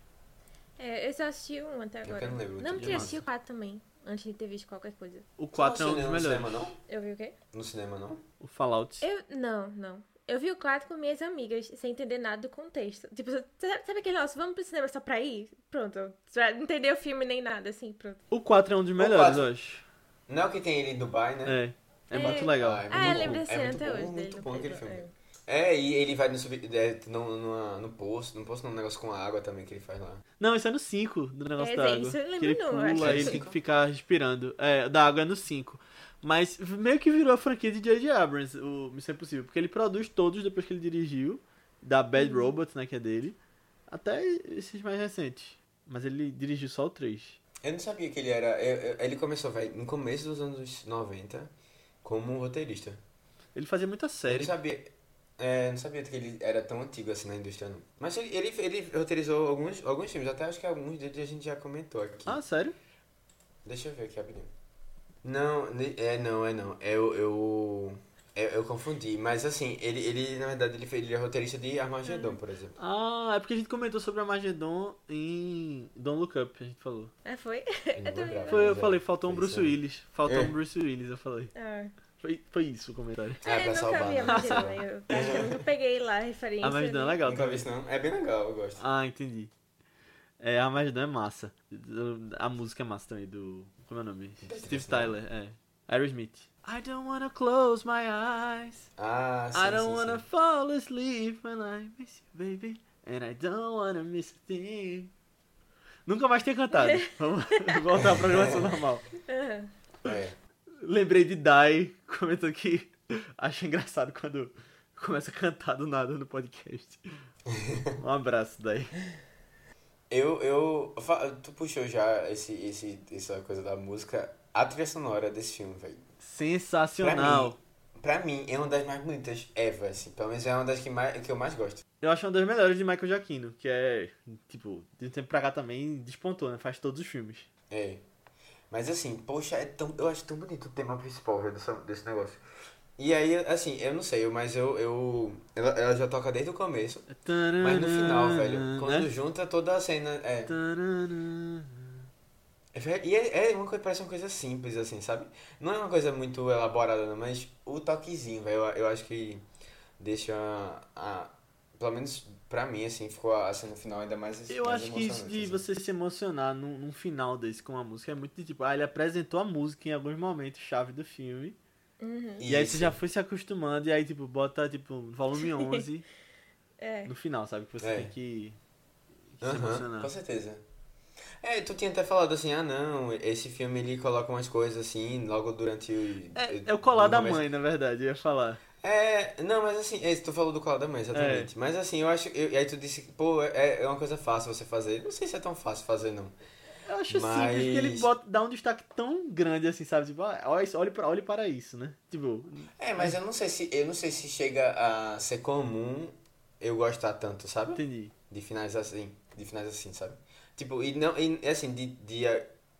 É, 0.79 1.07
eu 1.07 1.13
só 1.13 1.23
assisti 1.23 1.61
um 1.61 1.81
até 1.81 1.99
Eu 2.01 2.03
agora. 2.05 2.27
não 2.29 2.37
lembro 2.37 2.53
Não, 2.61 2.71
muito 2.71 2.77
tinha 2.83 2.89
de 2.89 2.95
assistido 2.95 3.21
o 3.21 3.25
4 3.25 3.47
também. 3.47 3.81
Antes 4.05 4.23
de 4.23 4.33
ter 4.33 4.47
visto 4.47 4.67
qualquer 4.67 4.93
coisa. 4.93 5.19
O 5.37 5.47
4 5.47 5.83
é 5.83 5.85
um 5.85 5.89
dos 5.95 6.03
no 6.05 6.11
melhores. 6.11 6.23
cinema, 6.23 6.49
não? 6.49 6.71
Eu 6.87 7.01
vi 7.01 7.11
o 7.11 7.17
quê? 7.17 7.33
No 7.53 7.63
cinema, 7.63 7.97
não? 7.99 8.17
O 8.39 8.47
Fallout. 8.47 9.03
Eu. 9.05 9.23
Não, 9.37 9.67
não. 9.71 10.03
Eu 10.27 10.39
vi 10.39 10.51
o 10.51 10.55
4 10.55 10.87
com 10.87 10.95
minhas 10.95 11.21
amigas, 11.21 11.67
sem 11.75 11.91
entender 11.91 12.17
nada 12.17 12.41
do 12.41 12.49
contexto. 12.49 13.07
Tipo, 13.13 13.31
sabe, 13.31 13.45
sabe 13.85 13.99
aquele 13.99 14.15
negócio, 14.15 14.37
vamos 14.37 14.55
pro 14.55 14.63
cinema 14.63 14.87
só 14.87 14.99
pra 14.99 15.19
ir? 15.19 15.49
Pronto. 15.71 16.13
Você 16.25 16.39
vai 16.39 16.53
entender 16.57 16.91
o 16.93 16.97
filme 16.97 17.25
nem 17.25 17.41
nada, 17.41 17.69
assim, 17.69 17.91
pronto. 17.93 18.17
O 18.29 18.39
4 18.41 18.73
é 18.73 18.77
um 18.77 18.83
dos 18.83 18.93
melhores, 18.95 19.17
4. 19.35 19.41
eu 19.41 19.51
acho. 19.51 19.85
Não 20.27 20.41
é 20.43 20.45
o 20.45 20.51
que 20.51 20.61
tem 20.61 20.79
ele 20.81 20.91
em 20.91 20.97
Dubai, 20.97 21.35
né? 21.35 21.45
É. 22.09 22.15
É, 22.15 22.15
É. 22.15 22.19
muito 22.19 22.45
legal. 22.45 22.71
Ah, 22.71 22.83
é 22.83 22.89
Ah, 22.91 22.97
eu 22.97 23.03
muito 23.07 23.17
lembro 23.19 23.33
bom. 23.33 23.39
desse 23.39 23.53
É 23.53 23.57
muito 23.63 23.75
até 23.75 23.85
bom, 23.85 23.93
hoje 23.93 24.01
dele. 24.05 24.13
muito 24.21 24.35
no 24.37 24.41
bom 24.43 24.53
aquele 24.53 24.75
filme. 24.75 24.93
é. 24.93 25.07
É, 25.49 25.79
e 25.79 25.93
ele 25.93 26.13
vai 26.13 26.27
no, 26.27 26.37
sub, 26.37 26.53
é, 26.73 26.99
no, 27.07 27.37
no, 27.37 27.79
no 27.81 27.89
posto, 27.89 28.37
no 28.37 28.45
posto 28.45 28.65
não, 28.65 28.71
um 28.71 28.75
negócio 28.75 28.99
com 28.99 29.13
água 29.13 29.39
também 29.39 29.63
que 29.63 29.73
ele 29.73 29.79
faz 29.79 29.97
lá. 30.01 30.17
Não, 30.37 30.53
isso 30.53 30.67
é 30.67 30.71
no 30.71 30.77
5 30.77 31.27
do 31.27 31.47
negócio 31.47 31.71
É, 31.73 31.77
da 31.77 31.85
água. 31.93 32.05
isso 32.07 32.17
eu 32.17 32.33
ele 32.33 32.55
pula 32.55 32.91
acho 32.91 33.05
ele 33.05 33.31
tem 33.31 33.39
que 33.39 33.49
ficar 33.49 33.85
respirando. 33.85 34.53
É, 34.57 34.89
da 34.89 35.05
água 35.05 35.21
é 35.21 35.25
no 35.25 35.37
5. 35.37 35.79
Mas 36.21 36.57
meio 36.57 36.99
que 36.99 37.09
virou 37.09 37.31
a 37.31 37.37
franquia 37.37 37.71
de 37.71 37.79
J.J. 37.79 38.09
Abrams, 38.11 38.57
o 38.59 38.91
Missão 38.93 39.15
Impossível. 39.15 39.45
Porque 39.45 39.57
ele 39.57 39.69
produz 39.69 40.09
todos 40.09 40.43
depois 40.43 40.65
que 40.65 40.73
ele 40.73 40.81
dirigiu. 40.81 41.39
Da 41.81 42.03
Bad 42.03 42.33
Uhum. 42.33 42.41
Robot, 42.41 42.71
né, 42.75 42.85
que 42.85 42.95
é 42.95 42.99
dele. 42.99 43.33
Até 43.89 44.21
esses 44.25 44.81
mais 44.81 44.99
recentes. 44.99 45.57
Mas 45.87 46.03
ele 46.03 46.29
dirigiu 46.31 46.67
só 46.67 46.87
o 46.87 46.89
3. 46.89 47.21
Eu 47.63 47.71
não 47.71 47.79
sabia 47.79 48.09
que 48.09 48.19
ele 48.19 48.29
era. 48.29 48.61
eu- 48.61 48.75
eu- 48.91 48.97
ele 48.99 49.15
começou, 49.15 49.49
velho, 49.51 49.73
no 49.77 49.85
começo 49.85 50.25
dos 50.27 50.41
anos 50.41 50.83
90 50.85 51.49
como 52.03 52.37
roteirista. 52.39 52.97
Ele 53.55 53.65
fazia 53.65 53.87
muita 53.87 54.07
Eu 54.07 54.09
série. 54.09 54.39
não 54.39 54.45
sabia. 54.45 54.83
É, 55.39 55.69
não 55.69 55.77
sabia 55.77 56.01
que 56.01 56.15
ele 56.15 56.37
era 56.39 56.61
tão 56.63 56.81
antigo 56.81 57.11
assim 57.11 57.27
na 57.27 57.35
indústria, 57.35 57.69
não. 57.69 57.79
Mas 57.99 58.17
ele, 58.17 58.35
ele, 58.35 58.53
ele 58.57 58.89
roteirizou 58.97 59.47
alguns, 59.47 59.85
alguns 59.85 60.11
filmes, 60.11 60.27
até 60.29 60.45
acho 60.45 60.59
que 60.59 60.65
alguns 60.65 60.97
deles 60.97 61.17
a 61.17 61.25
gente 61.25 61.45
já 61.45 61.55
comentou 61.55 62.01
aqui. 62.01 62.23
Ah, 62.25 62.41
sério? 62.41 62.73
Deixa 63.65 63.89
eu 63.89 63.93
ver 63.95 64.05
aqui 64.05 64.17
rapidinho. 64.17 64.45
Não, 65.23 65.67
é 65.97 66.17
não, 66.17 66.45
é 66.45 66.53
não. 66.53 66.77
Eu, 66.81 67.13
eu, 67.13 67.97
eu, 68.35 68.47
eu 68.49 68.63
confundi. 68.63 69.15
Mas 69.17 69.45
assim, 69.45 69.77
ele, 69.81 69.99
ele 69.99 70.39
na 70.39 70.47
verdade, 70.47 70.75
ele, 70.75 70.85
fez, 70.87 71.03
ele 71.03 71.13
é 71.13 71.17
roteirista 71.17 71.57
de 71.57 71.79
Armageddon, 71.79 72.35
por 72.35 72.49
exemplo. 72.49 72.75
Ah, 72.79 73.33
é 73.35 73.39
porque 73.39 73.53
a 73.53 73.57
gente 73.57 73.69
comentou 73.69 73.99
sobre 73.99 74.21
a 74.21 74.23
Armageddon 74.23 74.95
em 75.09 75.87
Don't 75.95 76.19
Look 76.19 76.35
Up, 76.39 76.55
a 76.59 76.63
gente 76.63 76.79
falou. 76.79 77.09
Ah, 77.25 77.35
foi? 77.37 77.57
Eu 77.85 78.47
Foi, 78.49 78.67
eu 78.67 78.71
é, 78.71 78.75
falei, 78.75 78.99
faltou 78.99 79.31
um 79.31 79.35
Bruce. 79.35 79.59
Willis. 79.59 80.01
Faltou 80.13 80.37
É. 80.37 80.41
um 80.41 80.51
Bruce 80.51 80.79
Willis, 80.79 81.09
eu 81.09 81.17
falei. 81.17 81.47
Ah. 81.55 81.85
Foi, 82.17 82.43
foi 82.49 82.63
isso 82.65 82.91
o 82.91 82.95
comentário. 82.95 83.35
Ah, 83.45 83.51
É, 83.51 83.63
pra 83.63 83.75
salvar, 83.75 84.07
vi 84.09 84.15
né? 84.15 84.19
a 84.19 84.23
Armageddon, 84.23 84.83
eu, 84.83 85.01
que 85.01 85.13
eu 85.37 85.43
nunca 85.43 85.59
peguei 85.59 85.99
lá 85.99 86.17
a 86.17 86.19
referência. 86.19 86.65
A 86.65 86.67
Armageddon 86.67 86.97
é 86.97 87.01
né? 87.01 87.07
legal 87.11 87.31
Nunca 87.31 87.47
vi 87.47 87.55
isso 87.55 87.69
não. 87.69 87.89
É 87.89 87.99
bem 87.99 88.11
legal, 88.11 88.49
eu 88.49 88.55
gosto. 88.55 88.79
Ah, 88.83 89.05
entendi. 89.05 89.49
É, 90.39 90.59
a 90.59 90.65
Armageddon 90.65 91.01
é 91.01 91.05
massa. 91.05 91.53
A 92.37 92.49
música 92.49 92.83
é 92.83 92.85
massa 92.85 93.09
também, 93.09 93.27
do... 93.27 93.65
Como 93.87 93.99
é 93.99 94.03
o 94.03 94.05
nome? 94.05 94.31
Steve 94.57 94.77
né? 94.77 94.83
Tyler, 94.89 95.23
é. 95.31 95.47
Aerosmith. 95.87 96.49
I 96.67 96.81
don't 96.81 97.07
wanna 97.07 97.29
close 97.29 97.85
my 97.85 98.03
eyes. 98.09 98.91
Ah, 98.97 99.49
sim, 99.53 99.59
I 99.59 99.71
don't 99.71 99.85
sim, 99.89 99.95
wanna 99.95 100.19
sim. 100.19 100.25
fall 100.25 100.71
asleep 100.71 101.39
when 101.45 101.61
I 101.61 101.89
miss 101.97 102.19
you, 102.19 102.25
baby. 102.33 102.81
And 103.05 103.23
I 103.23 103.33
don't 103.33 103.75
wanna 103.77 104.03
miss 104.03 104.33
a 104.33 104.47
thing. 104.47 105.09
Nunca 106.05 106.27
mais 106.27 106.43
tinha 106.43 106.55
cantado. 106.55 106.91
Vamos 107.17 107.45
voltar 107.83 108.11
à 108.11 108.15
programação 108.15 108.59
normal. 108.59 109.01
É. 109.29 109.63
Lembrei 110.87 111.25
de 111.25 111.35
Dai 111.35 111.93
comentando 112.17 112.53
que 112.53 112.89
acha 113.37 113.65
engraçado 113.65 114.13
quando 114.17 114.49
começa 114.95 115.29
a 115.29 115.33
cantar 115.33 115.73
do 115.73 115.85
nada 115.85 116.17
no 116.17 116.25
podcast. 116.25 116.99
Um 118.03 118.09
abraço, 118.09 118.61
Dai. 118.61 118.85
Eu, 120.11 120.41
eu. 120.41 120.93
Tu 121.41 121.53
puxou 121.53 121.87
já 121.87 122.29
esse, 122.29 122.51
esse, 122.53 122.99
essa 123.09 123.39
coisa 123.41 123.61
da 123.63 123.75
música. 123.75 124.29
A 124.53 124.65
trilha 124.65 124.85
sonora 124.85 125.29
desse 125.31 125.57
filme, 125.57 125.73
velho. 125.75 125.97
Sensacional. 126.19 127.57
Pra 128.01 128.23
mim, 128.25 128.45
é 128.49 128.57
uma 128.57 128.67
das 128.67 128.85
mais 128.85 129.01
bonitas 129.01 129.49
ever, 129.55 129.91
assim. 129.91 130.11
Pelo 130.11 130.29
menos 130.29 130.45
é 130.45 130.53
uma 130.53 130.65
das 130.65 130.79
que, 130.81 130.89
mais, 130.89 131.21
que 131.21 131.31
eu 131.31 131.37
mais 131.37 131.53
gosto. 131.53 131.85
Eu 132.01 132.11
acho 132.11 132.25
uma 132.25 132.33
das 132.33 132.45
melhores 132.45 132.77
de 132.77 132.83
Michael 132.83 133.07
Giacchino, 133.07 133.53
que 133.53 133.69
é, 133.69 134.09
tipo, 134.49 134.83
de 134.99 135.07
um 135.07 135.09
tempo 135.09 135.29
pra 135.29 135.41
cá 135.41 135.51
também 135.51 135.99
despontou, 135.99 136.51
né? 136.51 136.57
Faz 136.57 136.79
todos 136.79 136.99
os 136.99 137.07
filmes. 137.07 137.37
É. 137.71 137.97
Mas 138.71 138.89
assim, 138.89 139.15
poxa, 139.17 139.55
é 139.57 139.65
tão, 139.65 139.93
eu 139.97 140.07
acho 140.07 140.23
tão 140.25 140.37
bonito 140.37 140.65
o 140.67 140.71
tema 140.71 140.97
principal 140.97 141.41
dessa, 141.51 141.73
desse 141.73 142.05
negócio. 142.05 142.37
E 142.99 143.13
aí, 143.13 143.35
assim, 143.45 143.77
eu 143.79 143.93
não 143.93 144.03
sei, 144.03 144.27
mas 144.27 144.55
eu. 144.55 144.77
eu 144.79 145.31
ela, 145.55 145.69
ela 145.71 145.95
já 145.95 146.07
toca 146.07 146.31
desde 146.31 146.49
o 146.49 146.53
começo. 146.53 147.01
Mas 147.63 147.79
no 147.79 147.87
final, 147.87 148.29
velho, 148.29 148.59
quando 148.79 149.03
Né? 149.03 149.09
junta 149.09 149.45
toda 149.47 149.75
a 149.75 149.79
cena. 149.81 150.09
É. 150.23 150.45
É 152.73 152.79
E 153.07 153.15
é, 153.15 153.51
é 153.51 153.55
uma 153.55 153.65
coisa, 153.65 153.83
parece 153.83 154.01
uma 154.01 154.09
coisa 154.09 154.29
simples, 154.29 154.77
assim, 154.77 155.01
sabe? 155.01 155.25
Não 155.59 155.73
é 155.73 155.77
uma 155.79 155.89
coisa 155.89 156.11
muito 156.11 156.49
elaborada, 156.51 157.05
não, 157.07 157.15
mas 157.15 157.47
o 157.65 157.79
toquezinho, 157.79 158.43
velho, 158.43 158.57
eu, 158.57 158.65
eu 158.83 158.87
acho 158.87 159.05
que 159.05 159.37
deixa 159.99 160.33
a, 160.35 160.81
a- 160.95 161.29
Pelo 161.79 161.91
menos 161.91 162.27
pra 162.49 162.65
mim, 162.65 162.85
assim, 162.85 163.09
ficou 163.09 163.33
a 163.35 163.53
cena 163.53 163.75
final 163.75 163.99
ainda 164.01 164.15
mais 164.17 164.49
Eu 164.49 164.65
mais 164.65 164.81
acho 164.81 164.91
que 164.93 165.01
isso 165.01 165.25
de 165.27 165.41
assim. 165.41 165.47
você 165.47 165.75
se 165.75 165.89
emocionar 165.91 166.53
num, 166.55 166.77
num 166.77 166.91
final 166.91 167.37
desse 167.37 167.61
com 167.63 167.77
a 167.77 167.83
música 167.83 168.11
é 168.11 168.15
muito 168.15 168.35
de 168.35 168.43
tipo, 168.45 168.63
ah, 168.63 168.73
ele 168.73 168.83
apresentou 168.83 169.39
a 169.39 169.43
música 169.43 169.89
em 169.89 169.93
alguns 169.93 170.17
momentos 170.17 170.61
chave 170.61 170.93
do 170.93 171.03
filme. 171.03 171.55
Uhum. 172.01 172.37
E 172.39 172.55
aí 172.55 172.65
você 172.65 172.77
já 172.77 172.91
foi 172.91 173.07
se 173.07 173.19
acostumando, 173.19 173.89
e 173.89 173.91
aí, 173.91 174.05
tipo, 174.05 174.27
bota, 174.27 174.69
tipo, 174.69 175.11
volume 175.11 175.53
11 175.55 176.03
É. 176.77 177.05
no 177.05 177.15
final, 177.15 177.47
sabe? 177.47 177.65
Que 177.65 177.73
você 177.73 177.87
É. 177.87 177.95
tem 177.97 178.07
que 178.09 178.53
se 179.39 179.45
Aham, 179.45 179.57
emocionar. 179.57 180.01
com 180.01 180.09
certeza. 180.09 180.57
É, 181.41 181.61
tu 181.61 181.73
tinha 181.73 181.89
até 181.91 182.03
falado 182.03 182.33
assim, 182.33 182.53
ah 182.53 182.63
não, 182.63 183.11
esse 183.13 183.49
filme 183.49 183.79
ele 183.79 183.97
coloca 183.97 184.31
umas 184.31 184.47
coisas 184.47 184.77
assim, 184.87 185.25
logo 185.27 185.51
durante 185.51 185.91
o... 185.91 186.31
É, 186.35 186.61
é 186.67 186.73
o 186.73 186.79
colar 186.79 187.07
da 187.07 187.17
começo. 187.17 187.37
mãe, 187.37 187.49
na 187.49 187.59
verdade, 187.59 188.03
eu 188.03 188.09
ia 188.09 188.15
falar. 188.15 188.59
É, 188.83 189.41
não, 189.43 189.61
mas 189.63 189.77
assim, 189.77 189.99
é, 190.03 190.15
tu 190.15 190.31
falou 190.31 190.51
do 190.53 190.61
colar 190.61 190.77
da 190.77 190.87
mãe, 190.87 191.01
exatamente. 191.01 191.57
Mas 191.57 191.75
assim, 191.75 192.01
eu 192.01 192.07
acho, 192.07 192.29
eu, 192.29 192.51
e 192.51 192.57
aí 192.57 192.65
tu 192.65 192.77
disse 192.77 193.01
que, 193.01 193.11
pô, 193.11 193.41
é, 193.43 193.81
é 193.81 193.87
uma 193.87 193.97
coisa 193.97 194.15
fácil 194.17 194.53
você 194.53 194.63
fazer. 194.63 195.03
Não 195.03 195.11
sei 195.11 195.27
se 195.27 195.35
é 195.35 195.39
tão 195.39 195.55
fácil 195.55 195.85
fazer, 195.85 196.11
não. 196.11 196.31
Eu 196.87 196.95
acho 196.97 197.19
Mas- 197.19 197.51
simples 197.51 197.63
que 197.63 197.77
ele 197.77 197.99
bota, 197.99 198.23
dá 198.27 198.41
um 198.43 198.49
destaque 198.49 198.83
tão 198.95 199.29
grande 199.29 199.67
assim, 199.67 199.83
sabe? 199.83 200.05
Tipo, 200.05 200.21
ah, 200.23 200.41
olhe, 200.45 200.91
para, 200.91 201.07
olhe 201.07 201.21
para 201.21 201.47
isso, 201.47 201.77
né? 201.77 201.93
Tipo, 202.09 202.45
É, 202.79 202.93
mas 202.93 203.13
eu 203.13 203.21
não 203.21 203.33
sei 203.33 203.49
se, 203.49 203.69
eu 203.73 203.85
não 203.85 203.93
sei 203.93 204.09
se 204.09 204.29
chega 204.29 204.71
a 204.71 205.19
ser 205.19 205.39
comum 205.39 206.07
eu 206.61 206.77
gostar 206.77 207.13
tanto, 207.13 207.47
sabe? 207.47 207.73
entendi. 207.73 208.09
De 208.31 208.41
finais 208.41 208.75
assim, 208.75 209.11
de 209.35 209.43
finais 209.45 209.67
assim, 209.67 209.91
sabe? 209.91 210.13
Tipo, 210.55 210.81
e 210.81 210.93
não, 210.95 211.17
e, 211.17 211.39
assim, 211.47 211.73
de, 211.73 211.87
de 211.87 212.25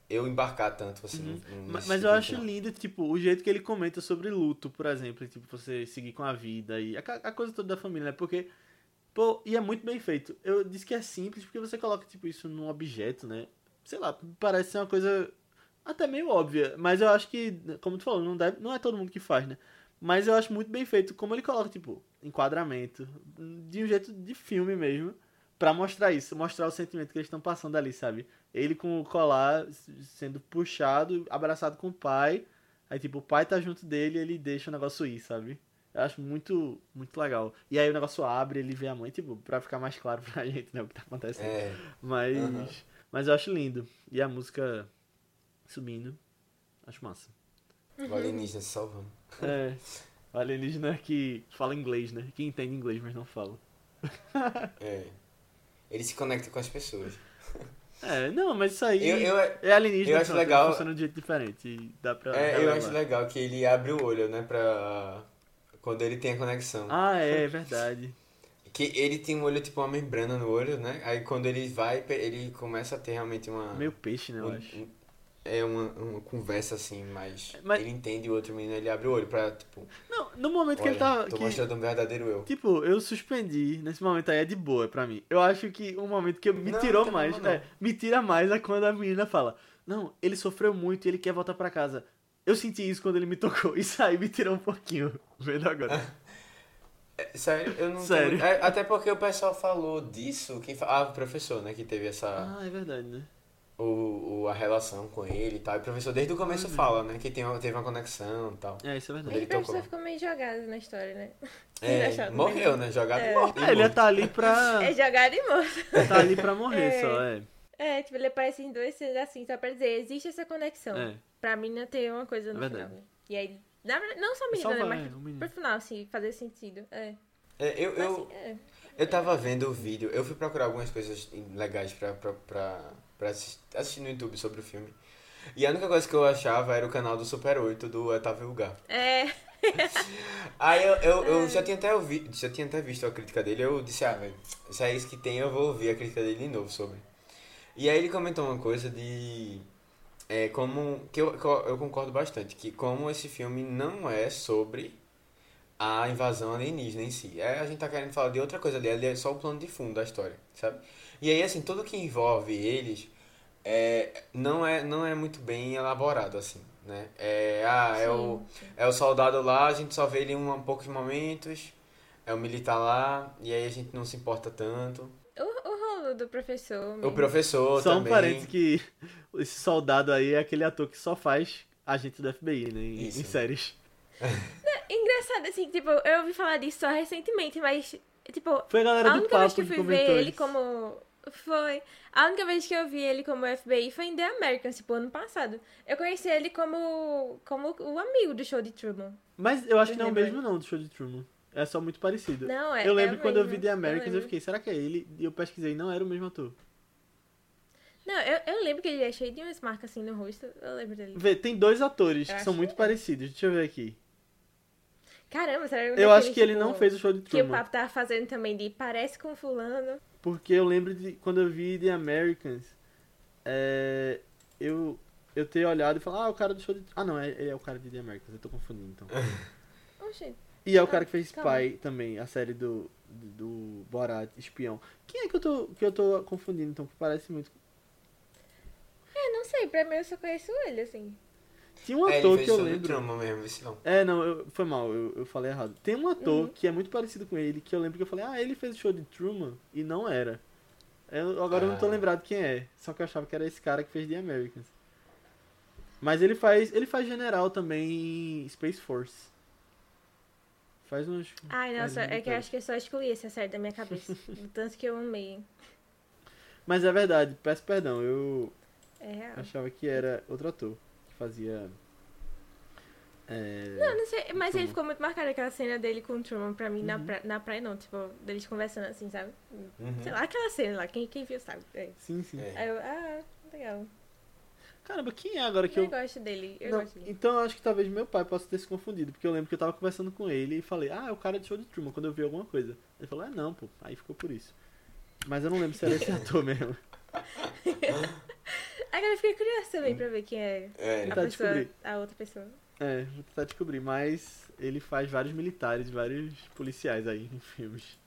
eu 0.10 0.28
embarcar 0.28 0.76
tanto, 0.76 1.06
assim. 1.06 1.41
Uhum. 1.52 1.65
Mas 1.67 1.84
tipo 1.84 1.93
eu 1.93 2.00
de 2.00 2.08
acho 2.08 2.36
lindo, 2.36 2.72
tipo, 2.72 3.04
o 3.04 3.20
jeito 3.20 3.43
que 3.43 3.50
ele 3.50 3.60
comenta 3.60 4.00
sobre 4.00 4.30
luto, 4.30 4.70
por 4.70 4.86
exemplo, 4.86 5.28
tipo, 5.28 5.46
você 5.50 5.86
seguir 5.86 6.13
com 6.13 6.24
a 6.24 6.34
vida 6.34 6.80
e 6.80 6.96
a, 6.96 7.02
a 7.02 7.32
coisa 7.32 7.52
toda 7.52 7.76
da 7.76 7.82
família, 7.82 8.06
né? 8.06 8.12
Porque, 8.12 8.50
pô, 9.13 9.41
e 9.46 9.58
é 9.58 9.60
muito 9.60 9.86
bem 9.86 10.00
feito. 10.00 10.36
Eu 10.43 10.63
disse 10.63 10.86
que 10.86 10.93
é 10.93 11.02
simples 11.02 11.43
porque 11.43 11.60
você 11.60 11.78
coloca, 11.78 12.06
tipo, 12.06 12.28
isso 12.28 12.48
num 12.48 12.70
objeto, 12.70 13.28
né? 13.28 13.48
Sei 13.84 14.00
lá, 14.00 14.17
parece 14.39 14.72
ser 14.72 14.80
uma 14.80 14.88
coisa 14.88 15.32
até 15.84 16.08
meio 16.08 16.30
óbvia, 16.30 16.76
mas 16.78 17.02
eu 17.02 17.10
acho 17.10 17.30
que, 17.30 17.60
como 17.82 17.98
tu 17.98 18.04
falou, 18.04 18.22
não, 18.22 18.36
deve, 18.36 18.60
não 18.60 18.74
é 18.74 18.80
todo 18.80 18.98
mundo 18.98 19.12
que 19.12 19.20
faz, 19.20 19.48
né? 19.48 19.58
Mas 20.00 20.28
eu 20.28 20.34
acho 20.36 20.54
muito 20.54 20.70
bem 20.70 20.86
feito 20.86 21.13
como 21.13 21.34
ele 21.34 21.41
coloca, 21.41 21.70
tipo, 21.70 22.04
enquadramento, 22.22 23.08
de 23.70 23.84
um 23.84 23.88
jeito 23.88 24.13
de 24.13 24.36
filme 24.36 24.76
mesmo, 24.76 25.13
pra 25.58 25.74
mostrar 25.74 26.12
isso, 26.12 26.36
mostrar 26.36 26.67
o 26.67 26.72
sentimento 26.72 27.12
que 27.12 27.17
eles 27.17 27.28
estão 27.28 27.39
passando 27.39 27.76
ali, 27.76 27.91
sabe? 27.91 28.28
Ele 28.58 28.76
com 28.76 29.00
o 29.02 29.06
colar 29.06 29.65
sendo 30.02 30.39
puxado, 30.39 31.26
abraçado 31.30 31.78
com 31.78 31.89
o 31.89 31.93
pai, 31.93 32.46
aí 32.89 33.00
tipo, 33.00 33.20
o 33.20 33.22
pai 33.22 33.46
tá 33.46 33.60
junto 33.62 33.86
dele 33.86 34.17
e 34.17 34.22
ele 34.22 34.38
deixa 34.38 34.70
o 34.70 34.74
negócio 34.74 35.06
ir, 35.06 35.20
sabe? 35.20 35.60
Eu 35.93 36.02
acho 36.02 36.22
muito, 36.22 36.80
muito 36.93 37.20
legal. 37.20 37.54
E 37.72 37.80
aí 37.80 37.89
o 37.89 37.93
negócio 37.93 38.24
abre, 38.24 38.60
ele 38.60 38.76
vê 38.76 38.88
a 38.88 38.93
mãe, 38.96 39.10
tipo, 39.10 39.36
pra 39.38 39.60
ficar 39.60 39.80
mais 39.80 39.98
claro 39.98 40.22
pra 40.32 40.46
gente, 40.46 40.70
né, 40.74 40.82
o 40.82 40.88
que 40.88 40.93
tá 40.93 41.02
acontecendo. 41.02 41.46
É, 41.48 41.74
Mas, 42.02 42.38
Aham. 42.38 42.67
mas 43.12 43.28
eu 43.28 43.34
acho 43.34 43.52
lindo. 43.52 43.88
E 44.12 44.22
a 44.22 44.28
música 44.28 44.88
subindo, 45.65 46.17
acho 46.86 47.04
massa. 47.04 47.30
o 47.98 48.13
alienígena 48.13 48.62
se 48.62 48.67
salvando. 48.67 49.08
É, 49.41 49.76
o 50.34 50.38
alienígena 50.38 50.98
que 50.98 51.43
fala 51.50 51.74
inglês, 51.74 52.12
né? 52.12 52.28
Que 52.36 52.43
entende 52.43 52.74
inglês, 52.74 53.02
mas 53.02 53.13
não 53.15 53.26
fala. 53.26 53.58
É. 54.80 55.08
Ele 55.89 56.04
se 56.04 56.13
conecta 56.15 56.50
com 56.50 56.60
as 56.60 56.70
pessoas. 56.70 57.13
É, 58.04 58.30
não, 58.30 58.54
mas 58.54 58.74
isso 58.74 58.86
aí 58.86 59.08
Eu, 59.08 59.18
eu, 59.18 59.38
é 59.62 59.72
alienígena, 59.72 60.18
eu 60.18 60.22
acho 60.22 60.32
ele 60.32 60.40
legal- 60.40 60.70
funciona 60.72 60.94
de 60.94 61.00
jeito 61.00 61.16
diferente. 61.16 61.92
Dá 62.02 62.14
pra 62.14 62.36
é, 62.36 62.64
eu 62.64 62.72
acho 62.74 62.90
legal 62.92 63.26
que 63.28 63.40
ele 63.40 63.66
abre 63.66 63.92
o 63.92 64.04
olho, 64.04 64.28
né, 64.28 64.44
pra... 64.48 65.24
Quando 65.82 66.02
ele 66.02 66.18
tem 66.18 66.34
a 66.34 66.38
conexão. 66.38 66.86
Ah, 66.90 67.18
é, 67.20 67.44
é 67.44 67.48
verdade. 67.48 68.14
Que 68.74 68.92
ele 68.96 69.18
tem 69.18 69.38
um 69.38 69.44
olho, 69.44 69.60
tipo, 69.62 69.82
uma 69.82 69.88
membrana 69.88 70.38
no 70.38 70.50
olho, 70.50 70.78
né? 70.78 71.02
Aí 71.06 71.22
quando 71.22 71.46
ele 71.48 71.68
vai, 71.70 72.04
ele 72.10 72.52
começa 72.52 72.96
a 72.96 73.00
ter 73.00 73.14
realmente 73.14 73.50
uma... 73.50 73.74
Meio 73.74 73.92
peixe, 73.92 74.32
né, 74.34 74.40
eu 74.40 74.48
um- 74.48 74.52
acho. 74.52 74.76
um- 74.78 74.88
é 75.50 75.64
uma, 75.64 75.84
uma 75.94 76.22
conversa, 76.22 76.76
assim, 76.76 77.04
mas, 77.06 77.56
Mas- 77.64 77.80
ele 77.82 77.90
entende 77.90 78.30
o 78.30 78.34
outro 78.34 78.54
menino, 78.54 78.76
ele 78.76 78.90
abre 78.90 79.08
o 79.08 79.12
olho 79.12 79.28
pra, 79.28 79.52
tipo... 79.52 79.88
Não, 80.10 80.30
no 80.36 80.50
momento 80.52 80.78
que 80.78 80.84
Olha, 80.84 80.90
ele 80.92 81.00
tá. 81.00 81.24
tô 81.26 81.38
que- 81.38 81.44
mostrando 81.44 81.74
um 81.76 81.80
verdadeiro 81.80 82.26
eu. 82.26 82.44
Tipo, 82.44 82.84
eu 82.84 83.00
suspendi, 83.02 83.80
nesse 83.84 84.04
momento 84.04 84.30
aí 84.30 84.38
é 84.40 84.46
de 84.46 84.56
boa 84.56 84.88
pra 84.88 85.08
mim. 85.08 85.24
Eu 85.30 85.40
acho 85.42 85.70
que 85.72 85.96
um 85.98 86.08
momento 86.08 86.40
que 86.40 86.52
me 86.52 86.72
Não, 86.72 86.80
tirou 86.80 87.06
não 87.06 87.12
mais, 87.14 87.38
é, 87.46 87.64
me 87.80 87.94
tira 87.94 88.22
mais 88.22 88.52
é 88.52 88.60
quando 88.60 88.84
a 88.86 88.94
menina 88.94 89.26
fala, 89.26 89.56
não, 89.86 90.14
ele 90.22 90.36
sofreu 90.36 90.74
muito 90.74 91.06
e 91.06 91.10
ele 91.10 91.18
quer 91.18 91.34
voltar 91.34 91.54
pra 91.54 91.70
casa. 91.70 92.04
Eu 92.46 92.56
senti 92.56 92.88
isso 92.90 93.02
quando 93.02 93.16
ele 93.18 93.26
me 93.26 93.36
tocou, 93.36 93.76
isso 93.78 94.02
aí 94.04 94.18
me 94.18 94.30
tirou 94.30 94.56
um 94.56 94.60
pouquinho, 94.60 95.18
vendo 95.40 95.68
agora. 95.68 96.00
É, 97.20 97.36
Sério, 97.36 97.74
eu 97.80 97.90
não 97.90 98.00
Sério. 98.02 98.38
tenho- 98.38 98.44
é, 98.46 98.62
até 98.62 98.84
porque 98.84 99.10
o 99.10 99.18
pessoal 99.18 99.52
falou 99.52 100.00
disso, 100.02 100.60
quem. 100.60 100.78
Ah, 100.82 101.02
o 101.02 101.14
professor, 101.14 101.64
né, 101.64 101.74
que 101.74 101.84
teve 101.84 102.06
essa... 102.06 102.28
Ah, 102.60 102.64
é 102.64 102.70
verdade, 102.70 103.08
né? 103.08 103.24
O, 103.78 104.42
o- 104.44 104.48
a 104.48 104.54
relação 104.54 105.08
com 105.10 105.24
ele 105.26 105.58
e 105.58 105.60
tal. 105.60 105.76
E 105.76 105.78
o 105.78 105.82
professor 105.82 106.12
desde 106.12 106.34
o 106.34 106.38
começo 106.38 106.66
Uhum. 106.68 106.74
fala, 106.74 107.04
né, 107.04 107.20
que 107.20 107.30
tem, 107.30 107.46
uma- 107.46 107.60
teve 107.60 107.76
uma 107.76 107.84
conexão 107.84 108.54
e 108.54 108.58
tal. 108.58 108.78
É, 108.84 108.98
isso 108.98 109.12
é 109.12 109.16
verdade. 109.16 109.36
Ele 109.38 109.46
o 109.46 109.50
professor 109.50 109.74
tocou. 109.74 109.84
ficou 109.84 110.00
meio 110.00 110.20
jogado 110.20 110.62
na 110.68 110.78
história, 110.78 111.13
né? 111.13 111.32
É, 111.80 112.30
morreu, 112.32 112.56
mesmo. 112.72 112.78
né, 112.78 112.92
jogado 112.92 113.22
É. 113.22 113.32
e 113.32 113.36
morto. 113.36 113.63
É, 113.63 113.72
ele 113.72 113.82
ia 113.82 113.90
tá 113.92 114.08
ali 114.08 114.28
pra. 114.28 114.80
É 114.84 114.94
jogado 114.94 115.34
e 115.36 115.42
morto. 115.48 116.08
tá 116.08 116.18
ali 116.20 116.36
pra 116.36 116.56
morrer 116.56 116.82
É. 116.86 117.02
só, 117.02 117.22
é. 117.24 117.42
É, 117.78 118.02
tipo, 118.02 118.16
ele 118.16 118.26
aparece 118.26 118.63
em 118.63 118.72
dois 118.72 118.96
cenas 118.96 119.16
assim, 119.18 119.46
só 119.46 119.56
pra 119.58 119.70
dizer, 119.70 120.00
existe 120.02 120.28
essa 120.28 120.44
conexão. 120.44 120.98
É. 120.98 121.13
Pra 121.40 121.56
menina 121.56 121.86
ter 121.86 122.12
uma 122.12 122.26
coisa 122.26 122.52
no 122.52 122.58
É 122.63 122.68
verdade. 122.70 122.90
final. 122.90 123.04
E 123.30 123.36
aí, 123.38 123.62
na 123.84 124.00
verdade, 124.00 124.20
não 124.20 124.36
só 124.36 124.46
a 124.46 124.52
menina, 124.52 124.74
né? 124.74 124.84
Mas 124.86 125.00
é, 125.06 125.16
o 125.16 125.20
menino. 125.20 125.38
pro 125.40 125.50
final, 125.50 125.74
assim, 125.78 126.08
fazer 126.12 126.32
sentido. 126.32 126.84
É. 126.90 127.13
É, 127.60 127.74
eu, 127.78 127.92
Mas, 127.92 128.00
eu, 128.00 128.13
assim, 128.24 128.34
é. 128.34 128.56
eu 128.98 129.08
tava 129.08 129.38
vendo 129.38 129.70
o 129.70 129.72
vídeo, 129.74 130.10
eu 130.12 130.24
fui 130.26 130.36
procurar 130.36 130.66
algumas 130.66 130.90
coisas 130.90 131.30
legais 131.54 131.94
pra, 131.94 132.13
pra, 132.13 132.34
pra, 132.34 132.82
pra 133.17 133.30
assis- 133.30 133.60
assistir 133.75 134.01
no 134.01 134.10
YouTube 134.10 134.38
sobre 134.38 134.60
o 134.60 134.63
filme. 134.63 134.93
E 135.56 135.65
a 135.65 135.69
única 135.69 135.88
coisa 135.88 136.08
que 136.08 136.13
eu 136.13 136.25
achava 136.25 136.75
era 136.75 136.86
o 136.86 136.89
canal 136.89 137.17
do 137.17 137.25
Super 137.25 137.58
8 137.58 137.88
do 137.88 138.08
Otávio 138.10 138.47
Lugar. 138.47 138.75
É, 138.89 139.27
Aí 140.60 140.86
eu, 140.86 140.95
eu, 140.97 141.23
eu 141.25 141.49
já, 141.49 141.62
tinha 141.63 141.75
até 141.77 141.93
ouvi, 141.93 142.30
já 142.34 142.49
tinha 142.49 142.67
até 142.67 142.82
visto 142.82 143.06
a 143.06 143.12
crítica 143.12 143.43
dele, 143.43 143.63
eu 143.63 143.82
disse, 143.82 144.06
ah, 144.06 144.13
velho, 144.13 144.34
se 144.71 144.84
é 144.84 144.93
isso 144.95 145.08
que 145.08 145.17
tem, 145.17 145.38
eu 145.38 145.51
vou 145.51 145.67
ouvir 145.67 145.89
a 145.89 145.95
crítica 145.95 146.21
dele 146.21 146.36
de 146.38 146.47
novo 146.47 146.69
sobre. 146.69 146.97
E 147.75 147.89
aí 147.89 147.97
ele 147.97 148.10
comentou 148.10 148.45
uma 148.45 148.58
coisa 148.60 148.89
de. 148.89 149.60
É, 150.30 150.49
como. 150.49 151.01
Que 151.12 151.21
eu, 151.21 151.38
que 151.38 151.45
eu 151.45 151.51
eu 151.67 151.77
concordo 151.77 152.12
bastante, 152.12 152.56
que 152.56 152.71
como 152.71 153.10
esse 153.10 153.27
filme 153.30 153.63
não 153.63 154.10
é 154.10 154.30
sobre 154.30 154.93
a 155.80 156.10
invasão 156.10 156.53
alienígena 156.56 157.03
em 157.03 157.12
si. 157.12 157.39
É, 157.39 157.60
a 157.60 157.65
gente 157.65 157.80
tá 157.80 157.88
querendo 157.89 158.13
falar 158.13 158.30
de 158.30 158.39
outra 158.39 158.60
coisa 158.60 158.77
ali, 158.77 158.89
ali 158.89 159.06
é 159.08 159.15
só 159.15 159.32
o 159.32 159.36
plano 159.36 159.60
de 159.60 159.67
fundo 159.67 159.93
da 159.95 160.03
história, 160.03 160.36
sabe? 160.56 160.80
E 161.21 161.32
aí, 161.32 161.41
assim, 161.43 161.62
tudo 161.62 161.84
que 161.84 161.97
envolve 161.97 162.53
eles 162.53 163.08
é, 163.63 164.23
não, 164.34 164.65
é, 164.65 164.84
não 164.84 165.06
é 165.06 165.13
muito 165.13 165.39
bem 165.39 165.75
elaborado, 165.75 166.38
assim, 166.38 166.62
né? 166.86 167.08
É, 167.17 167.65
ah, 167.67 167.97
é 167.99 168.10
o. 168.10 168.41
sim. 168.58 168.65
É 168.77 168.88
o 168.88 168.93
soldado 168.93 169.41
lá, 169.41 169.67
a 169.67 169.73
gente 169.73 169.93
só 169.93 170.06
vê 170.06 170.19
ele 170.19 170.34
em 170.34 170.36
um, 170.36 170.62
poucos 170.62 170.88
momentos. 170.88 171.73
É 172.25 172.34
o 172.34 172.38
militar 172.38 172.77
lá, 172.77 173.34
e 173.41 173.53
aí 173.53 173.65
a 173.65 173.69
gente 173.69 173.89
não 173.93 174.03
se 174.03 174.17
importa 174.17 174.51
tanto. 174.51 175.10
O, 175.39 175.69
o 175.69 176.01
rolo 176.01 176.13
do 176.13 176.27
professor. 176.27 176.95
O 176.95 176.97
mesmo. 176.97 177.12
professor 177.13 177.82
Só 177.82 177.91
um 177.91 177.97
também. 177.99 178.12
parênteses 178.12 178.47
que 178.47 178.82
esse 179.38 179.60
soldado 179.60 180.12
aí 180.12 180.34
é 180.34 180.39
aquele 180.39 180.63
ator 180.63 180.88
que 180.88 180.97
só 180.97 181.15
faz 181.15 181.65
agente 181.86 182.21
do 182.21 182.34
FBI, 182.34 182.73
né? 182.73 182.82
Em, 182.82 183.08
Isso. 183.08 183.21
em 183.21 183.23
séries. 183.23 183.75
Engraçado, 184.89 185.47
assim, 185.47 185.69
tipo, 185.69 185.89
eu 185.89 186.19
ouvi 186.21 186.34
falar 186.34 186.58
disso 186.58 186.80
só 186.80 186.89
recentemente, 186.89 187.60
mas, 187.60 187.95
tipo, 188.32 188.63
Foi 188.69 188.82
a 188.82 188.84
galera 188.84 189.10
a 189.10 189.13
do 189.13 189.19
única 189.19 189.39
vez 189.39 189.53
papo 189.53 189.67
que 189.67 189.73
eu 189.73 189.75
fui 189.75 189.86
ver 189.86 190.10
ele 190.10 190.30
isso. 190.30 190.38
como. 190.38 190.97
Foi. 191.32 191.82
A 192.12 192.28
única 192.28 192.46
vez 192.46 192.66
que 192.68 192.74
eu 192.74 192.88
vi 192.88 193.02
ele 193.02 193.24
como 193.24 193.46
FBI 193.46 193.92
foi 193.92 194.06
em 194.06 194.16
The 194.16 194.26
Americans, 194.38 194.78
tipo, 194.78 194.94
ano 194.94 195.10
passado. 195.12 195.60
Eu 195.86 195.98
conheci 195.98 196.30
ele 196.30 196.50
como, 196.50 197.40
como 197.46 197.76
o 197.80 198.00
amigo 198.00 198.34
do 198.34 198.44
show 198.44 198.62
de 198.62 198.72
Truman. 198.72 199.13
Mas 199.36 199.68
eu 199.68 199.80
acho 199.80 199.92
que 199.94 199.98
não 199.98 200.08
é 200.08 200.10
o 200.10 200.13
mesmo 200.13 200.42
não 200.42 200.58
do 200.58 200.63
show 200.66 200.78
de 200.80 200.90
Truman. 200.90 201.26
É 201.54 201.66
só 201.66 201.82
muito 201.82 202.00
parecido. 202.00 202.48
Não, 202.48 202.76
é. 202.76 202.88
eu 202.88 202.92
é 202.92 202.94
lembro 202.94 203.18
o 203.18 203.20
quando 203.20 203.38
eu 203.38 203.44
mesmo, 203.44 203.58
vi 203.58 203.62
The 203.63 203.72
Americans, 203.72 204.08
eu, 204.08 204.13
lembro. 204.13 204.22
fiquei, 204.24 204.40
será 204.40 204.60
que 204.60 204.70
é 204.70 204.76
ele? 204.76 205.08
E 205.18 205.24
eu 205.24 205.32
pesquisei, 205.32 205.74
não 205.76 205.92
era 205.92 206.04
o 206.04 206.08
mesmo 206.08 206.28
ator. 206.28 206.54
Não, 208.06 208.20
eu, 208.22 208.40
eu 208.48 208.63
lembro 208.63 208.82
que 208.82 208.88
ele 208.88 209.04
é 209.04 209.12
cheio 209.12 209.34
de 209.34 209.42
umas 209.42 209.60
marcas 209.60 209.92
assim 209.92 210.02
no 210.02 210.13
rosto. 210.16 210.46
Eu 210.62 210.76
lembro 210.76 210.96
dele. 210.96 211.16
Vê, 211.18 211.36
tem 211.36 211.58
dois 211.58 211.82
atores 211.82 212.30
Eu 212.30 212.36
que 212.36 212.42
são 212.44 212.54
muito 212.54 212.70
que- 212.72 212.78
parecidos. 212.78 213.30
Deixa 213.32 213.48
eu 213.48 213.52
ver 213.52 213.66
aqui. 213.66 213.98
Caramba, 215.30 215.68
será 215.68 215.84
Eu 215.84 216.10
acho 216.12 216.32
que 216.32 216.39
ele 216.39 216.56
não 216.56 216.74
fez 216.74 216.93
o 216.93 216.99
show 216.99 217.12
de 217.12 217.20
tipo, 217.20 217.32
Que 217.32 217.38
o 217.38 217.39
Truman. 217.39 217.58
papo 217.58 217.72
tava 217.72 217.89
fazendo 217.89 218.28
também 218.28 218.56
de 218.56 218.70
parece 218.70 219.20
com 219.20 219.36
fulano. 219.36 219.99
Porque 220.28 220.51
eu 220.51 220.65
lembro 220.65 220.93
de 220.93 221.13
quando 221.13 221.39
eu 221.39 221.49
vi 221.49 221.80
The 221.80 221.89
Americans, 221.89 222.75
é, 223.45 224.19
eu, 224.59 224.99
eu 225.34 225.45
ter 225.45 225.65
olhado 225.65 225.95
e 225.95 225.99
falar, 226.01 226.25
ah, 226.25 226.30
o 226.30 226.34
cara 226.34 226.53
do 226.53 226.59
show 226.59 226.75
de. 226.75 226.84
Ah, 226.93 227.05
não, 227.05 227.17
é, 227.17 227.30
ele 227.30 227.49
é 227.49 227.55
o 227.55 227.59
cara 227.59 227.80
de 227.80 227.89
The 227.89 227.99
Americans, 227.99 228.34
eu 228.34 228.39
tô 228.39 228.49
confundindo 228.49 228.89
então. 228.89 229.07
Oxi. 230.05 230.36
E 230.65 230.75
é 230.75 230.84
o 230.84 230.88
cara 230.88 231.05
que 231.05 231.11
fez 231.11 231.32
calma. 231.32 231.63
Spy 231.63 231.78
também, 231.78 232.19
a 232.19 232.28
série 232.28 232.53
do, 232.53 232.91
do, 233.07 233.28
do 233.38 233.86
Borat, 233.89 234.30
espião. 234.36 234.82
Quem 235.07 235.21
é 235.21 235.30
que 235.30 235.36
eu 235.38 235.39
tô, 235.39 235.67
que 235.67 235.86
eu 235.86 235.93
tô 235.93 236.21
confundindo 236.23 236.71
então? 236.71 236.86
Que 236.86 236.95
parece 236.99 237.32
muito. 237.32 237.49
É, 239.15 239.32
não 239.32 239.45
sei, 239.45 239.65
pra 239.67 239.86
mim 239.86 239.95
eu 239.95 240.03
só 240.03 240.17
conheço 240.17 240.51
ele, 240.65 240.82
assim. 240.82 241.15
Tinha 241.86 241.97
um 241.97 242.07
É, 242.09 242.17
ele 242.17 242.19
ator 242.19 242.36
fez 242.38 242.45
que 242.45 242.51
eu 242.51 242.61
lembro. 242.63 242.88
Truman 242.88 243.17
mesmo, 243.17 243.45
esse 243.45 243.63
não. 243.63 243.78
É, 243.84 244.03
não, 244.03 244.23
eu, 244.23 244.45
foi 244.51 244.65
mal, 244.65 244.91
eu, 244.93 245.13
eu 245.15 245.25
falei 245.25 245.51
errado. 245.51 245.73
Tem 245.84 245.95
um 245.95 246.07
ator 246.09 246.45
Uhum. 246.45 246.47
que 246.53 246.67
é 246.67 246.71
muito 246.71 246.89
parecido 246.89 247.25
com 247.25 247.38
ele, 247.38 247.61
que 247.61 247.75
eu 247.75 247.80
lembro 247.80 247.97
que 247.97 248.03
eu 248.03 248.07
falei, 248.07 248.25
ah, 248.25 248.41
ele 248.41 248.55
fez 248.55 248.75
o 248.75 248.78
show 248.78 248.91
de 248.91 249.03
Truman, 249.03 249.53
e 249.73 249.84
não 249.84 250.07
era. 250.07 250.39
Eu- 251.11 251.41
agora 251.43 251.65
eu 251.65 251.69
não 251.71 251.78
tô 251.78 251.86
Ah. 251.86 251.89
lembrado 251.89 252.21
quem 252.21 252.38
é, 252.38 252.67
só 252.78 252.91
que 252.93 253.01
eu 253.01 253.05
achava 253.05 253.25
que 253.25 253.34
era 253.36 253.45
esse 253.47 253.61
cara 253.61 253.84
que 253.84 253.91
fez 253.91 254.07
The 254.09 254.17
Americans. 254.17 254.65
Mas 256.01 256.21
ele 256.21 256.36
faz, 256.36 256.71
ele 256.73 256.86
faz 256.86 257.07
general 257.07 257.49
também 257.49 258.43
em 258.43 258.49
Space 258.49 258.80
Force. 258.80 259.30
Faz 260.86 261.07
uns... 261.07 261.34
Ai, 261.49 261.78
nossa, 261.78 262.01
é 262.01 262.21
que 262.21 262.30
eu 262.30 262.36
acho 262.36 262.49
que 262.49 262.55
eu 262.57 262.61
só 262.61 262.73
excluí 262.75 263.11
essa 263.11 263.30
série 263.30 263.49
da 263.49 263.57
minha 263.59 263.73
cabeça. 263.73 264.13
do 264.28 264.47
tanto 264.49 264.78
que 264.78 264.86
eu 264.86 264.95
amei. 264.97 265.39
Mas 266.65 266.84
é 266.84 266.91
verdade, 266.91 267.36
peço 267.41 267.63
perdão, 267.63 268.01
eu 268.01 268.51
É 268.99 269.11
real. 269.11 269.34
achava 269.38 269.69
que 269.69 269.88
era 269.88 270.23
outro 270.28 270.47
ator 270.49 270.78
fazia. 271.18 271.70
É... 273.30 273.76
Não, 273.78 273.97
não 273.97 274.05
sei, 274.05 274.20
mas 274.34 274.51
Truman. 274.51 274.59
ele 274.61 274.68
ficou 274.68 274.84
muito 274.86 275.01
marcado 275.01 275.30
aquela 275.30 275.51
cena 275.51 275.78
dele 275.78 276.01
com 276.01 276.13
o 276.13 276.24
Truman 276.24 276.53
pra 276.53 276.70
mim 276.70 276.82
na, 276.84 276.95
Uhum. 276.95 277.05
pra, 277.05 277.22
na 277.26 277.39
praia, 277.39 277.59
não. 277.59 277.76
Tipo, 277.76 278.09
deles 278.22 278.47
conversando 278.47 278.86
assim, 278.86 279.09
sabe? 279.09 279.32
Uhum. 279.51 280.01
Sei 280.01 280.11
lá, 280.11 280.22
aquela 280.22 280.49
cena 280.49 280.78
lá, 280.78 280.88
quem, 280.88 281.05
quem 281.07 281.26
viu 281.26 281.39
sabe. 281.39 281.61
É. 281.74 281.89
Sim, 281.97 282.24
sim. 282.24 282.39
É. 282.39 282.53
Aí 282.57 282.68
eu, 282.70 282.78
ah, 282.80 283.20
legal. 283.51 283.86
Caramba, 284.86 285.11
quem 285.11 285.36
é 285.38 285.41
agora 285.41 285.68
que 285.68 285.78
Eu, 285.78 285.84
eu. 285.84 285.89
gosto 285.89 286.18
dele, 286.22 286.55
eu 286.61 286.72
Não, 286.72 286.80
gosto 286.80 286.93
dele. 286.97 287.11
então 287.11 287.34
eu 287.34 287.39
acho 287.39 287.57
que 287.57 287.61
talvez 287.61 287.89
meu 287.89 288.05
pai 288.05 288.24
possa 288.24 288.47
ter 288.47 288.57
se 288.57 288.65
confundido, 288.65 289.11
porque 289.11 289.28
eu 289.28 289.32
lembro 289.34 289.49
que 289.49 289.55
eu 289.55 289.59
tava 289.59 289.74
conversando 289.74 290.09
com 290.13 290.30
ele 290.30 290.59
e 290.59 290.61
falei, 290.61 290.89
ah, 290.89 291.07
é 291.09 291.11
o 291.11 291.18
cara 291.18 291.38
de 291.38 291.45
show 291.45 291.57
de 291.57 291.65
Truman, 291.65 291.91
quando 291.91 292.05
eu 292.05 292.13
vi 292.13 292.24
alguma 292.24 292.45
coisa. 292.45 292.78
Ele 292.97 293.05
falou, 293.07 293.26
ah, 293.26 293.30
não, 293.30 293.53
pô, 293.53 293.68
aí 293.82 293.97
ficou 293.97 294.15
por 294.15 294.32
isso. 294.32 294.55
Mas 295.28 295.43
eu 295.43 295.49
não 295.49 295.59
lembro 295.59 295.78
se 295.78 295.84
era 295.86 295.95
esse 295.95 296.09
ator 296.09 296.41
mesmo. 296.41 296.74
Agora 298.98 299.14
eu 299.14 299.18
fiquei 299.18 299.34
curiosa 299.36 299.70
também 299.72 299.95
pra 299.95 300.08
ver 300.08 300.24
quem 300.24 300.39
é 300.39 300.70
É, 300.78 300.95
a 300.95 301.04
Tentar 301.04 301.16
pessoa, 301.16 301.28
descobrir. 301.54 301.70
a 301.84 301.98
outra 301.98 302.16
pessoa. 302.16 302.48
É, 302.80 303.04
vou 303.04 303.24
tentar 303.24 303.43
descobrir, 303.43 303.80
mas 303.80 304.50
ele 304.60 304.80
faz 304.80 305.10
vários 305.10 305.34
militares, 305.34 305.89
vários 305.89 306.34
policiais 306.56 307.08
aí 307.08 307.30
em 307.32 307.39
filmes. 307.39 308.00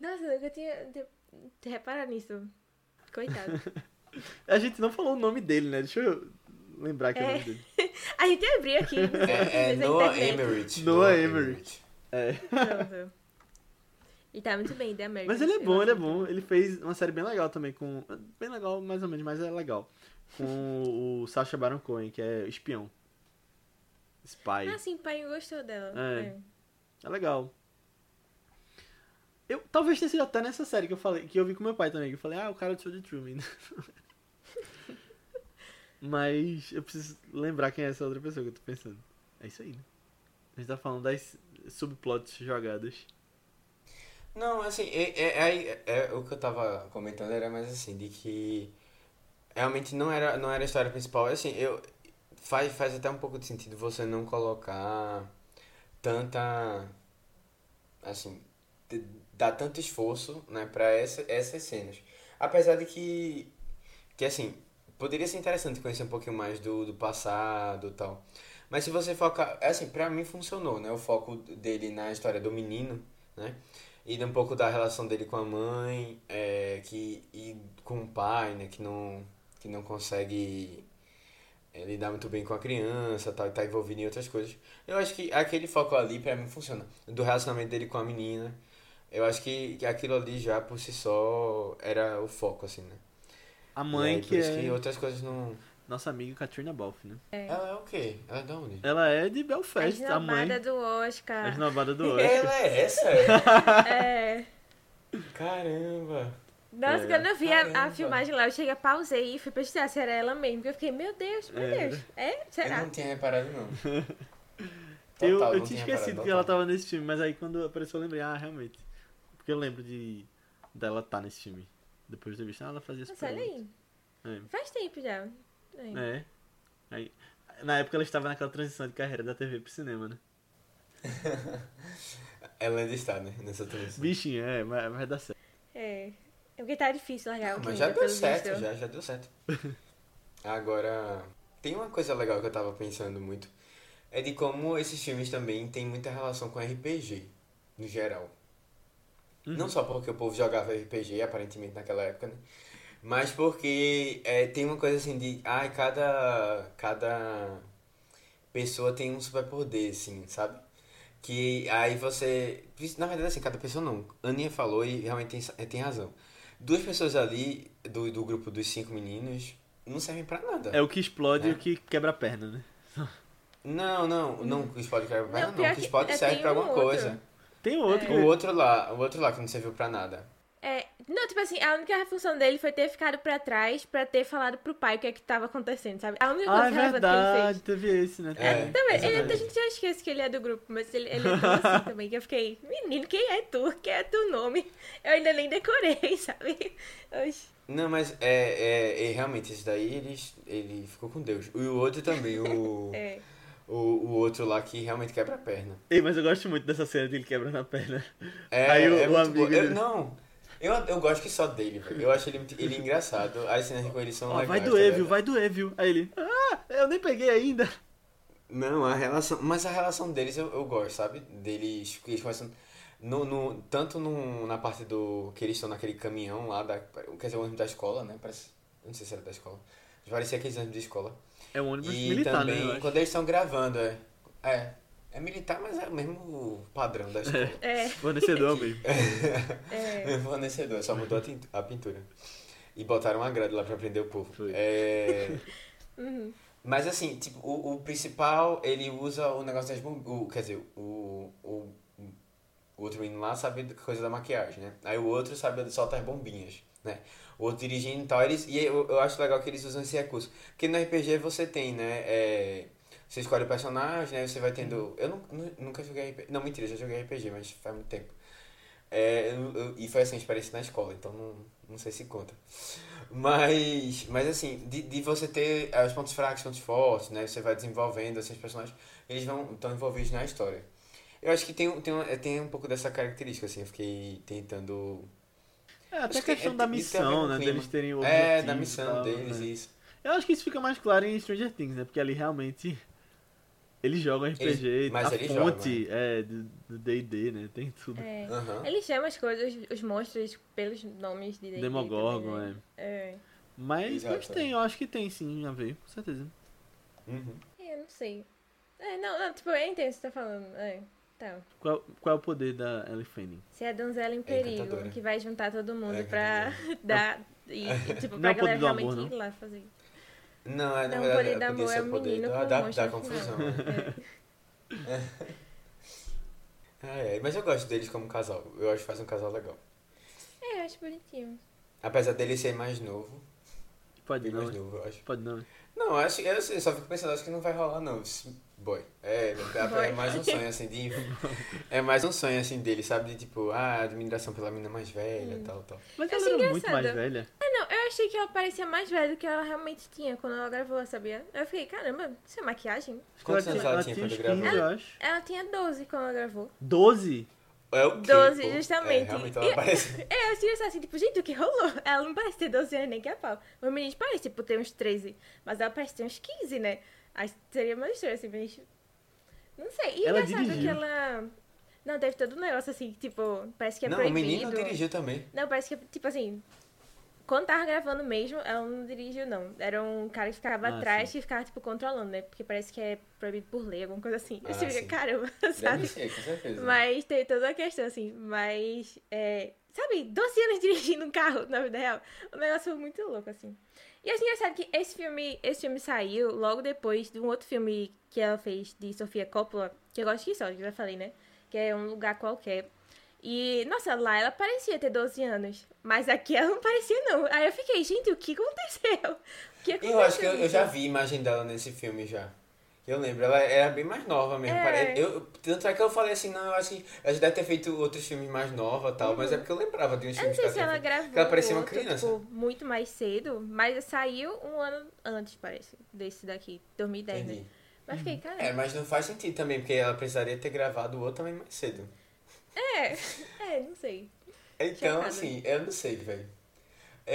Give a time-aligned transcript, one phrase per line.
[0.00, 0.74] Nossa, eu nunca tinha
[1.66, 2.48] reparado nisso.
[3.12, 3.60] Coitado.
[4.48, 5.80] A gente não falou o nome dele, né?
[5.80, 6.28] Deixa eu
[6.78, 7.64] lembrar que é o nome dele.
[8.18, 8.96] A gente abriu aqui.
[8.98, 10.18] é, é Noah.
[10.18, 10.82] Emmerich.
[10.82, 11.80] Noah Emmerich.
[12.10, 12.32] É.
[12.32, 13.12] Pronto.
[14.32, 15.40] E tá muito bem, The Americans.
[15.40, 16.26] Mas ele é bom, ele é bom.
[16.26, 18.04] Ele fez uma série bem legal também com.
[18.38, 19.90] Bem legal, mais ou menos, mas é legal.
[20.36, 22.88] Com o Sacha Baron Cohen, que é espião.
[24.24, 24.68] Spy.
[24.72, 25.92] Ah, sim, pai gostou dela.
[25.98, 26.36] É.
[27.02, 27.52] É legal.
[29.48, 31.74] Eu, talvez tenha sido até nessa série que eu falei, que eu vi com meu
[31.74, 33.38] pai também, que eu falei, ah, o cara do show de Truman.
[36.00, 38.98] Mas eu preciso lembrar quem é essa outra pessoa que eu tô pensando.
[39.40, 39.84] É isso aí, né?
[40.56, 41.36] A gente tá falando das
[41.68, 43.06] subplots jogadas.
[44.34, 48.08] Não, assim, é, é, é- é- o que eu tava comentando era mais assim, de
[48.08, 48.72] que
[49.56, 51.26] realmente não era, não era a história principal.
[51.26, 51.82] Assim, eu,
[52.36, 55.30] faz, faz até um pouco de sentido você não colocar
[56.02, 56.88] tanta,
[58.02, 58.40] assim,
[59.34, 62.02] dar tanto esforço, né, pra essa, essas cenas.
[62.38, 63.52] Apesar de que,
[64.16, 64.54] que assim,
[64.98, 68.24] poderia ser interessante conhecer um pouquinho mais do, do passado e tal.
[68.70, 72.52] Mas se você focar, assim, pra mim funcionou, né, o foco dele na história do
[72.52, 73.02] menino,
[73.36, 73.54] né,
[74.04, 78.54] e um pouco da relação dele com a mãe, é, que, e com o pai,
[78.54, 79.24] né, que não,
[79.60, 80.84] que não consegue
[81.72, 84.56] é, lidar muito bem com a criança, tal, e tá envolvido em outras coisas.
[84.86, 86.86] Eu acho que aquele foco ali, pra mim, funciona.
[87.06, 88.54] Do relacionamento dele com a menina,
[89.12, 92.96] eu acho que, que aquilo ali já, por si só, era o foco, assim, né?
[93.74, 95.56] A mãe aí, por que isso é que outras coisas não...
[95.90, 97.16] nossa amiga Katrina Balfe, né?
[97.32, 98.16] Ela é o quê?
[98.28, 98.80] Ela é de onde?
[98.82, 100.44] Ela é de A Belfast, a mãe.
[100.44, 101.48] esnobada do A Oscar.
[101.50, 102.30] esnobada do Oscar.
[102.30, 103.10] Ela é essa?
[103.92, 104.44] É.
[105.34, 106.32] Caramba!
[106.72, 107.06] Nossa, É.
[107.08, 110.12] quando eu vi a, a filmagem lá, eu cheguei, pausei e fui pesquisar se era
[110.12, 110.58] ela mesmo.
[110.58, 111.88] Porque eu fiquei, meu Deus, meu É.
[111.88, 112.00] Deus.
[112.16, 112.40] É?
[112.40, 112.78] Eu Será?
[112.82, 113.68] não tinha reparado, não.
[115.20, 116.30] Eu, Total, eu não tinha reparado, esquecido que total.
[116.32, 118.78] ela tava nesse filme, mas aí quando apareceu eu lembrei, ah, realmente.
[119.36, 120.24] Porque eu lembro de
[120.74, 121.68] dela estar nesse filme.
[122.08, 123.66] Depois de ter visto, ah, ela fazia Nossa, super olha aí.
[124.24, 124.40] É.
[124.48, 125.28] Faz tempo já.
[125.80, 126.16] É.
[126.16, 126.24] É.
[126.90, 127.12] Aí,
[127.62, 130.18] na época ela estava naquela transição de carreira da TV pro cinema, né?
[132.58, 133.32] Ela ainda está, né?
[133.42, 134.02] Nessa transição.
[134.02, 135.38] Bichinho, é, mas vai dar certo.
[135.74, 136.12] É.
[136.56, 138.60] É porque tá difícil largar o Mas já deu certo, visto.
[138.60, 139.30] já, já deu certo.
[140.44, 141.24] Agora,
[141.62, 143.48] tem uma coisa legal que eu tava pensando muito.
[144.10, 147.26] É de como esses filmes também têm muita relação com RPG,
[147.78, 148.28] no geral.
[149.46, 149.54] Uhum.
[149.54, 152.34] Não só porque o povo jogava RPG, aparentemente, naquela época, né?
[153.02, 155.40] Mas porque é, tem uma coisa assim de...
[155.44, 156.70] Ai, cada...
[156.76, 157.58] Cada
[158.52, 160.58] pessoa tem um superpoder, assim, sabe?
[161.22, 162.64] Que aí você...
[162.98, 164.04] Na verdade, assim, cada pessoa não.
[164.22, 166.12] Aninha falou e realmente tem, tem razão.
[166.58, 169.54] Duas pessoas ali, do, do grupo dos cinco meninos,
[169.86, 170.70] não servem pra nada.
[170.70, 171.54] É o que explode e É.
[171.54, 172.64] o que quebra a perna, né?
[173.64, 176.36] Não, não, não, o que explode quebra pra Não, não, o que explode é, serve
[176.36, 176.84] pra um alguma outro.
[176.86, 177.20] coisa.
[177.62, 178.12] Tem outro.
[178.12, 180.26] O outro lá, o outro lá que não serviu pra nada.
[181.10, 184.24] É, não, tipo assim, a única função dele foi ter ficado pra trás pra ter
[184.24, 186.16] falado pro pai o que é que tava acontecendo, sabe?
[186.20, 187.32] A única coisa Ah, é relevante que ele fez.
[187.34, 188.34] verdade, teve esse, né?
[188.38, 188.54] É.
[188.66, 189.32] Também, ele, exatamente.
[189.32, 192.08] a gente já esquece que ele é do grupo, mas ele, ele é assim também,
[192.08, 193.72] que eu fiquei, menino, quem é tu?
[193.82, 194.70] Quem é teu nome?
[195.04, 196.76] Eu ainda nem decorei, sabe?
[197.26, 197.48] Oxi.
[197.66, 198.26] Não, mas é,
[198.98, 201.50] é, é, realmente, esse daí ele, ele ficou com Deus.
[201.54, 203.18] E o outro também, o, É.
[203.68, 205.76] o, o outro lá que realmente quebra a perna.
[205.88, 208.04] Ei, mas eu gosto muito dessa cena dele quebrando a perna.
[208.50, 209.52] É, Aí o- é o amigo.
[209.52, 210.16] Eu- não,
[210.60, 212.02] eu, eu gosto que só dele, velho.
[212.02, 213.46] Eu acho ele, ele engraçado.
[213.48, 214.48] As cenas com ele são Ó, legais.
[214.48, 214.96] vai tá doer, ligado?
[214.96, 215.06] viu?
[215.06, 215.72] Vai doer, viu?
[215.78, 217.68] Aí ele, ah, eu nem peguei ainda.
[218.48, 219.38] Não, a relação.
[219.40, 221.20] Mas a relação deles eu, eu gosto, sabe?
[221.20, 222.00] Deles.
[222.04, 222.50] que Eles começam.
[223.00, 225.32] No, no, tanto no, na parte do.
[225.34, 226.78] que eles estão naquele caminhão lá, da,
[227.18, 228.16] quer dizer, o ônibus da escola, né?
[228.20, 228.48] Parece,
[228.84, 229.58] não sei se era da escola.
[230.10, 231.14] Parecia aqueles ônibus de escola.
[231.54, 232.64] É um ônibus E militar, também, né?
[232.64, 232.80] eu acho.
[232.80, 233.96] quando eles estão gravando, é.
[234.42, 234.74] É.
[235.12, 237.50] É militar, mas é o mesmo padrão da escola.
[237.60, 238.80] É, Fornecedor mesmo.
[239.72, 240.12] é.
[240.12, 241.18] É fornecedor, só mudou
[241.52, 242.00] a, a pintura.
[242.76, 244.32] E botaram uma grade lá pra prender o povo.
[244.32, 244.52] Foi.
[244.54, 245.30] É.
[245.98, 246.32] Uhum.
[246.64, 250.32] Mas assim, tipo, o, o principal, ele usa o negócio das bombinhas.
[250.32, 251.68] Quer dizer, o, o,
[252.76, 254.72] o outro menino lá sabe coisa da maquiagem, né?
[254.84, 256.62] Aí o outro sabe soltar as bombinhas.
[256.82, 257.00] né?
[257.38, 258.22] O outro dirigindo e tal.
[258.22, 260.30] Eles, e eu, eu acho legal que eles usam esse recurso.
[260.52, 261.98] Porque no RPG você tem, né?
[262.06, 262.66] É,
[263.10, 264.26] você escolhe o personagem, né?
[264.28, 264.94] Você vai tendo.
[264.98, 266.32] Eu nu- nunca joguei RPG.
[266.32, 268.10] Não, mentira, já joguei RPG, mas faz muito tempo.
[268.90, 271.36] É, eu- eu- e foi assim, experiência na escola, então não,
[271.68, 272.34] não sei se conta.
[273.10, 277.26] Mas, mas assim, de, de você ter eh, os pontos fracos, pontos fortes, né?
[277.26, 278.76] Você vai desenvolvendo esses personagens,
[279.08, 280.64] eles vão estão envolvidos na história.
[281.22, 285.04] Eu acho que tem, um- tem, tem um pouco dessa característica, assim, eu fiquei tentando.
[285.90, 287.38] É, até a Acho que questão é- da missão, né?
[287.38, 289.46] Deles terem o É, da missão tal, deles, né?
[289.46, 289.70] isso.
[290.02, 291.84] Eu acho que isso fica mais claro em Stranger Things, né?
[291.84, 292.78] Porque ali realmente
[293.82, 297.48] eles jogam RPG, Eles- mas a eles fonte é do D&D, né?
[297.52, 298.00] Tem tudo.
[298.00, 298.26] É.
[298.26, 298.66] Aham.
[298.66, 302.56] Ele chama as coisas, os monstros, pelos nomes de D&D Demogorgon, também, né?
[302.76, 303.14] é.
[303.56, 304.32] Mas, Exato, mas é.
[304.32, 306.26] tem, eu acho que tem sim a ver, com certeza.
[307.06, 307.34] Uhum.
[307.58, 308.24] É, eu não sei.
[308.78, 310.46] É, não, não, tipo, eu entendo o que você tá falando.
[310.56, 310.80] É,
[311.18, 311.38] tá.
[311.58, 313.42] Qual, qual é o poder da Ellie Fanning?
[313.52, 314.88] Se é a donzela em perigo, encantadora.
[314.88, 316.52] que vai juntar todo mundo É pra
[316.82, 317.20] dar.
[317.46, 319.62] E, e, tipo, Não pra é galera realmente amor, ir lá fazer.
[320.44, 322.86] Não, é, na Não, o verdade, poder é, é o poder menino da, monstro da
[322.86, 323.36] no confusão.
[323.36, 323.94] final.
[324.86, 325.00] É.
[326.82, 328.46] Ah, é, mas eu gosto deles como casal.
[328.56, 329.56] Eu acho que faz um casal legal.
[330.40, 331.38] É, eu acho bonitinho.
[331.82, 333.20] Apesar dele ser mais novo.
[334.06, 334.58] Pode Bem não, mais né?
[334.60, 335.02] novo, eu acho.
[335.02, 335.36] pode não.
[335.38, 335.46] né?
[335.76, 338.02] Não, eu acho, eu sei, só fico pensando, acho que não vai rolar não.
[338.60, 338.84] Boy.
[339.02, 339.86] É, é, Boy.
[339.86, 340.90] é mais um sonho assim de.
[341.70, 343.10] É mais um sonho assim dele, sabe?
[343.10, 345.80] De tipo, ah, admiração pela menina mais velha e tal, tal.
[345.96, 346.94] Mas Eu ela era muito mais engraçado.
[346.94, 347.26] velha.
[347.40, 350.36] Ah, não, eu achei que ela parecia mais velha do que ela realmente tinha quando
[350.36, 351.24] ela gravou, sabia?
[351.32, 353.00] Eu fiquei, caramba, isso é maquiagem?
[353.24, 354.42] Quantos ela anos ela ela tinha quando gravou?
[354.42, 354.86] 15, eu acho.
[355.00, 356.50] Ela tinha 12 quando ela gravou.
[356.60, 357.28] 12?
[357.72, 358.12] É o quê?
[358.12, 358.50] 12, pô?
[358.50, 359.02] justamente.
[359.02, 360.06] É, realmente ela E- parece.
[360.10, 361.72] É, eu achei assim, tipo, gente, o que rolou?
[361.84, 363.40] Ela não parece ter 12 anos nem que a pau.
[363.62, 365.16] Os meninos parecem, tipo, ter uns 13.
[365.44, 366.80] Mas ela parece ter uns 15, né?
[367.14, 368.60] Aí seria mais estranho, assim, mas...
[369.58, 369.98] Não sei.
[369.98, 370.62] E Ela engraçado dirigiu.
[370.62, 371.28] que ela...
[371.84, 374.26] Não, deve ter um negócio assim, tipo, parece que é não, o proibido.
[374.26, 375.26] menino dirigiu também.
[375.32, 376.42] Não, parece que, tipo assim,
[377.26, 379.54] quando tava gravando mesmo, ela não dirigiu, não.
[379.58, 381.18] Era um cara que ficava Ah, atrás sim.
[381.18, 382.20] e ficava, tipo, controlando, né?
[382.22, 384.42] Porque parece que é proibido por lei, alguma coisa assim.
[384.44, 385.86] Ah, você fica, caramba, Deve sabe?
[385.88, 386.62] ser, com certeza.
[386.62, 388.12] Mas tem toda a questão, assim.
[388.12, 392.00] Mas, é, sabe, 12 anos dirigindo um carro na vida real.
[392.32, 393.56] O negócio foi muito louco, assim.
[394.02, 397.94] E assim, engraçado que esse filme, esse filme saiu logo depois de um outro filme
[398.08, 400.96] que ela fez de Sofia Coppola, que eu gosto de só, que eu já falei,
[400.96, 401.12] né?
[401.50, 402.70] Que é um lugar qualquer.
[403.22, 405.66] E, nossa, lá ela parecia ter 12 anos.
[405.82, 407.26] Mas aqui ela não parecia, não.
[407.26, 409.12] Aí eu fiquei, gente, o que aconteceu?
[409.60, 409.98] O que aconteceu?
[409.98, 412.32] Eu acho que eu, eu já vi a imagem dela nesse filme já.
[412.90, 414.56] Eu lembro, ela era bem mais nova mesmo.
[414.56, 414.62] É.
[414.62, 417.32] pare- Eu, tanto é que eu falei assim, não, eu acho que ela já deve
[417.36, 420.16] ter feito outros filmes mais nova e tal, mas é porque eu lembrava de uns
[420.18, 420.82] Eu não filmes sei que se ela feito.
[420.82, 422.06] gravou ela parecia uma outro, criança.
[422.06, 427.32] tipo, muito mais cedo, mas saiu um ano antes, parece, desse daqui, 2010, né?
[427.34, 427.46] Entendi.
[427.86, 431.00] Mas fiquei, cara, É, mas não faz sentido também, porque ela precisaria ter gravado o
[431.00, 431.88] outro também mais cedo.
[432.56, 432.86] é,
[433.56, 434.08] é, não sei.
[434.58, 436.26] Então, assim, eu não sei, velho.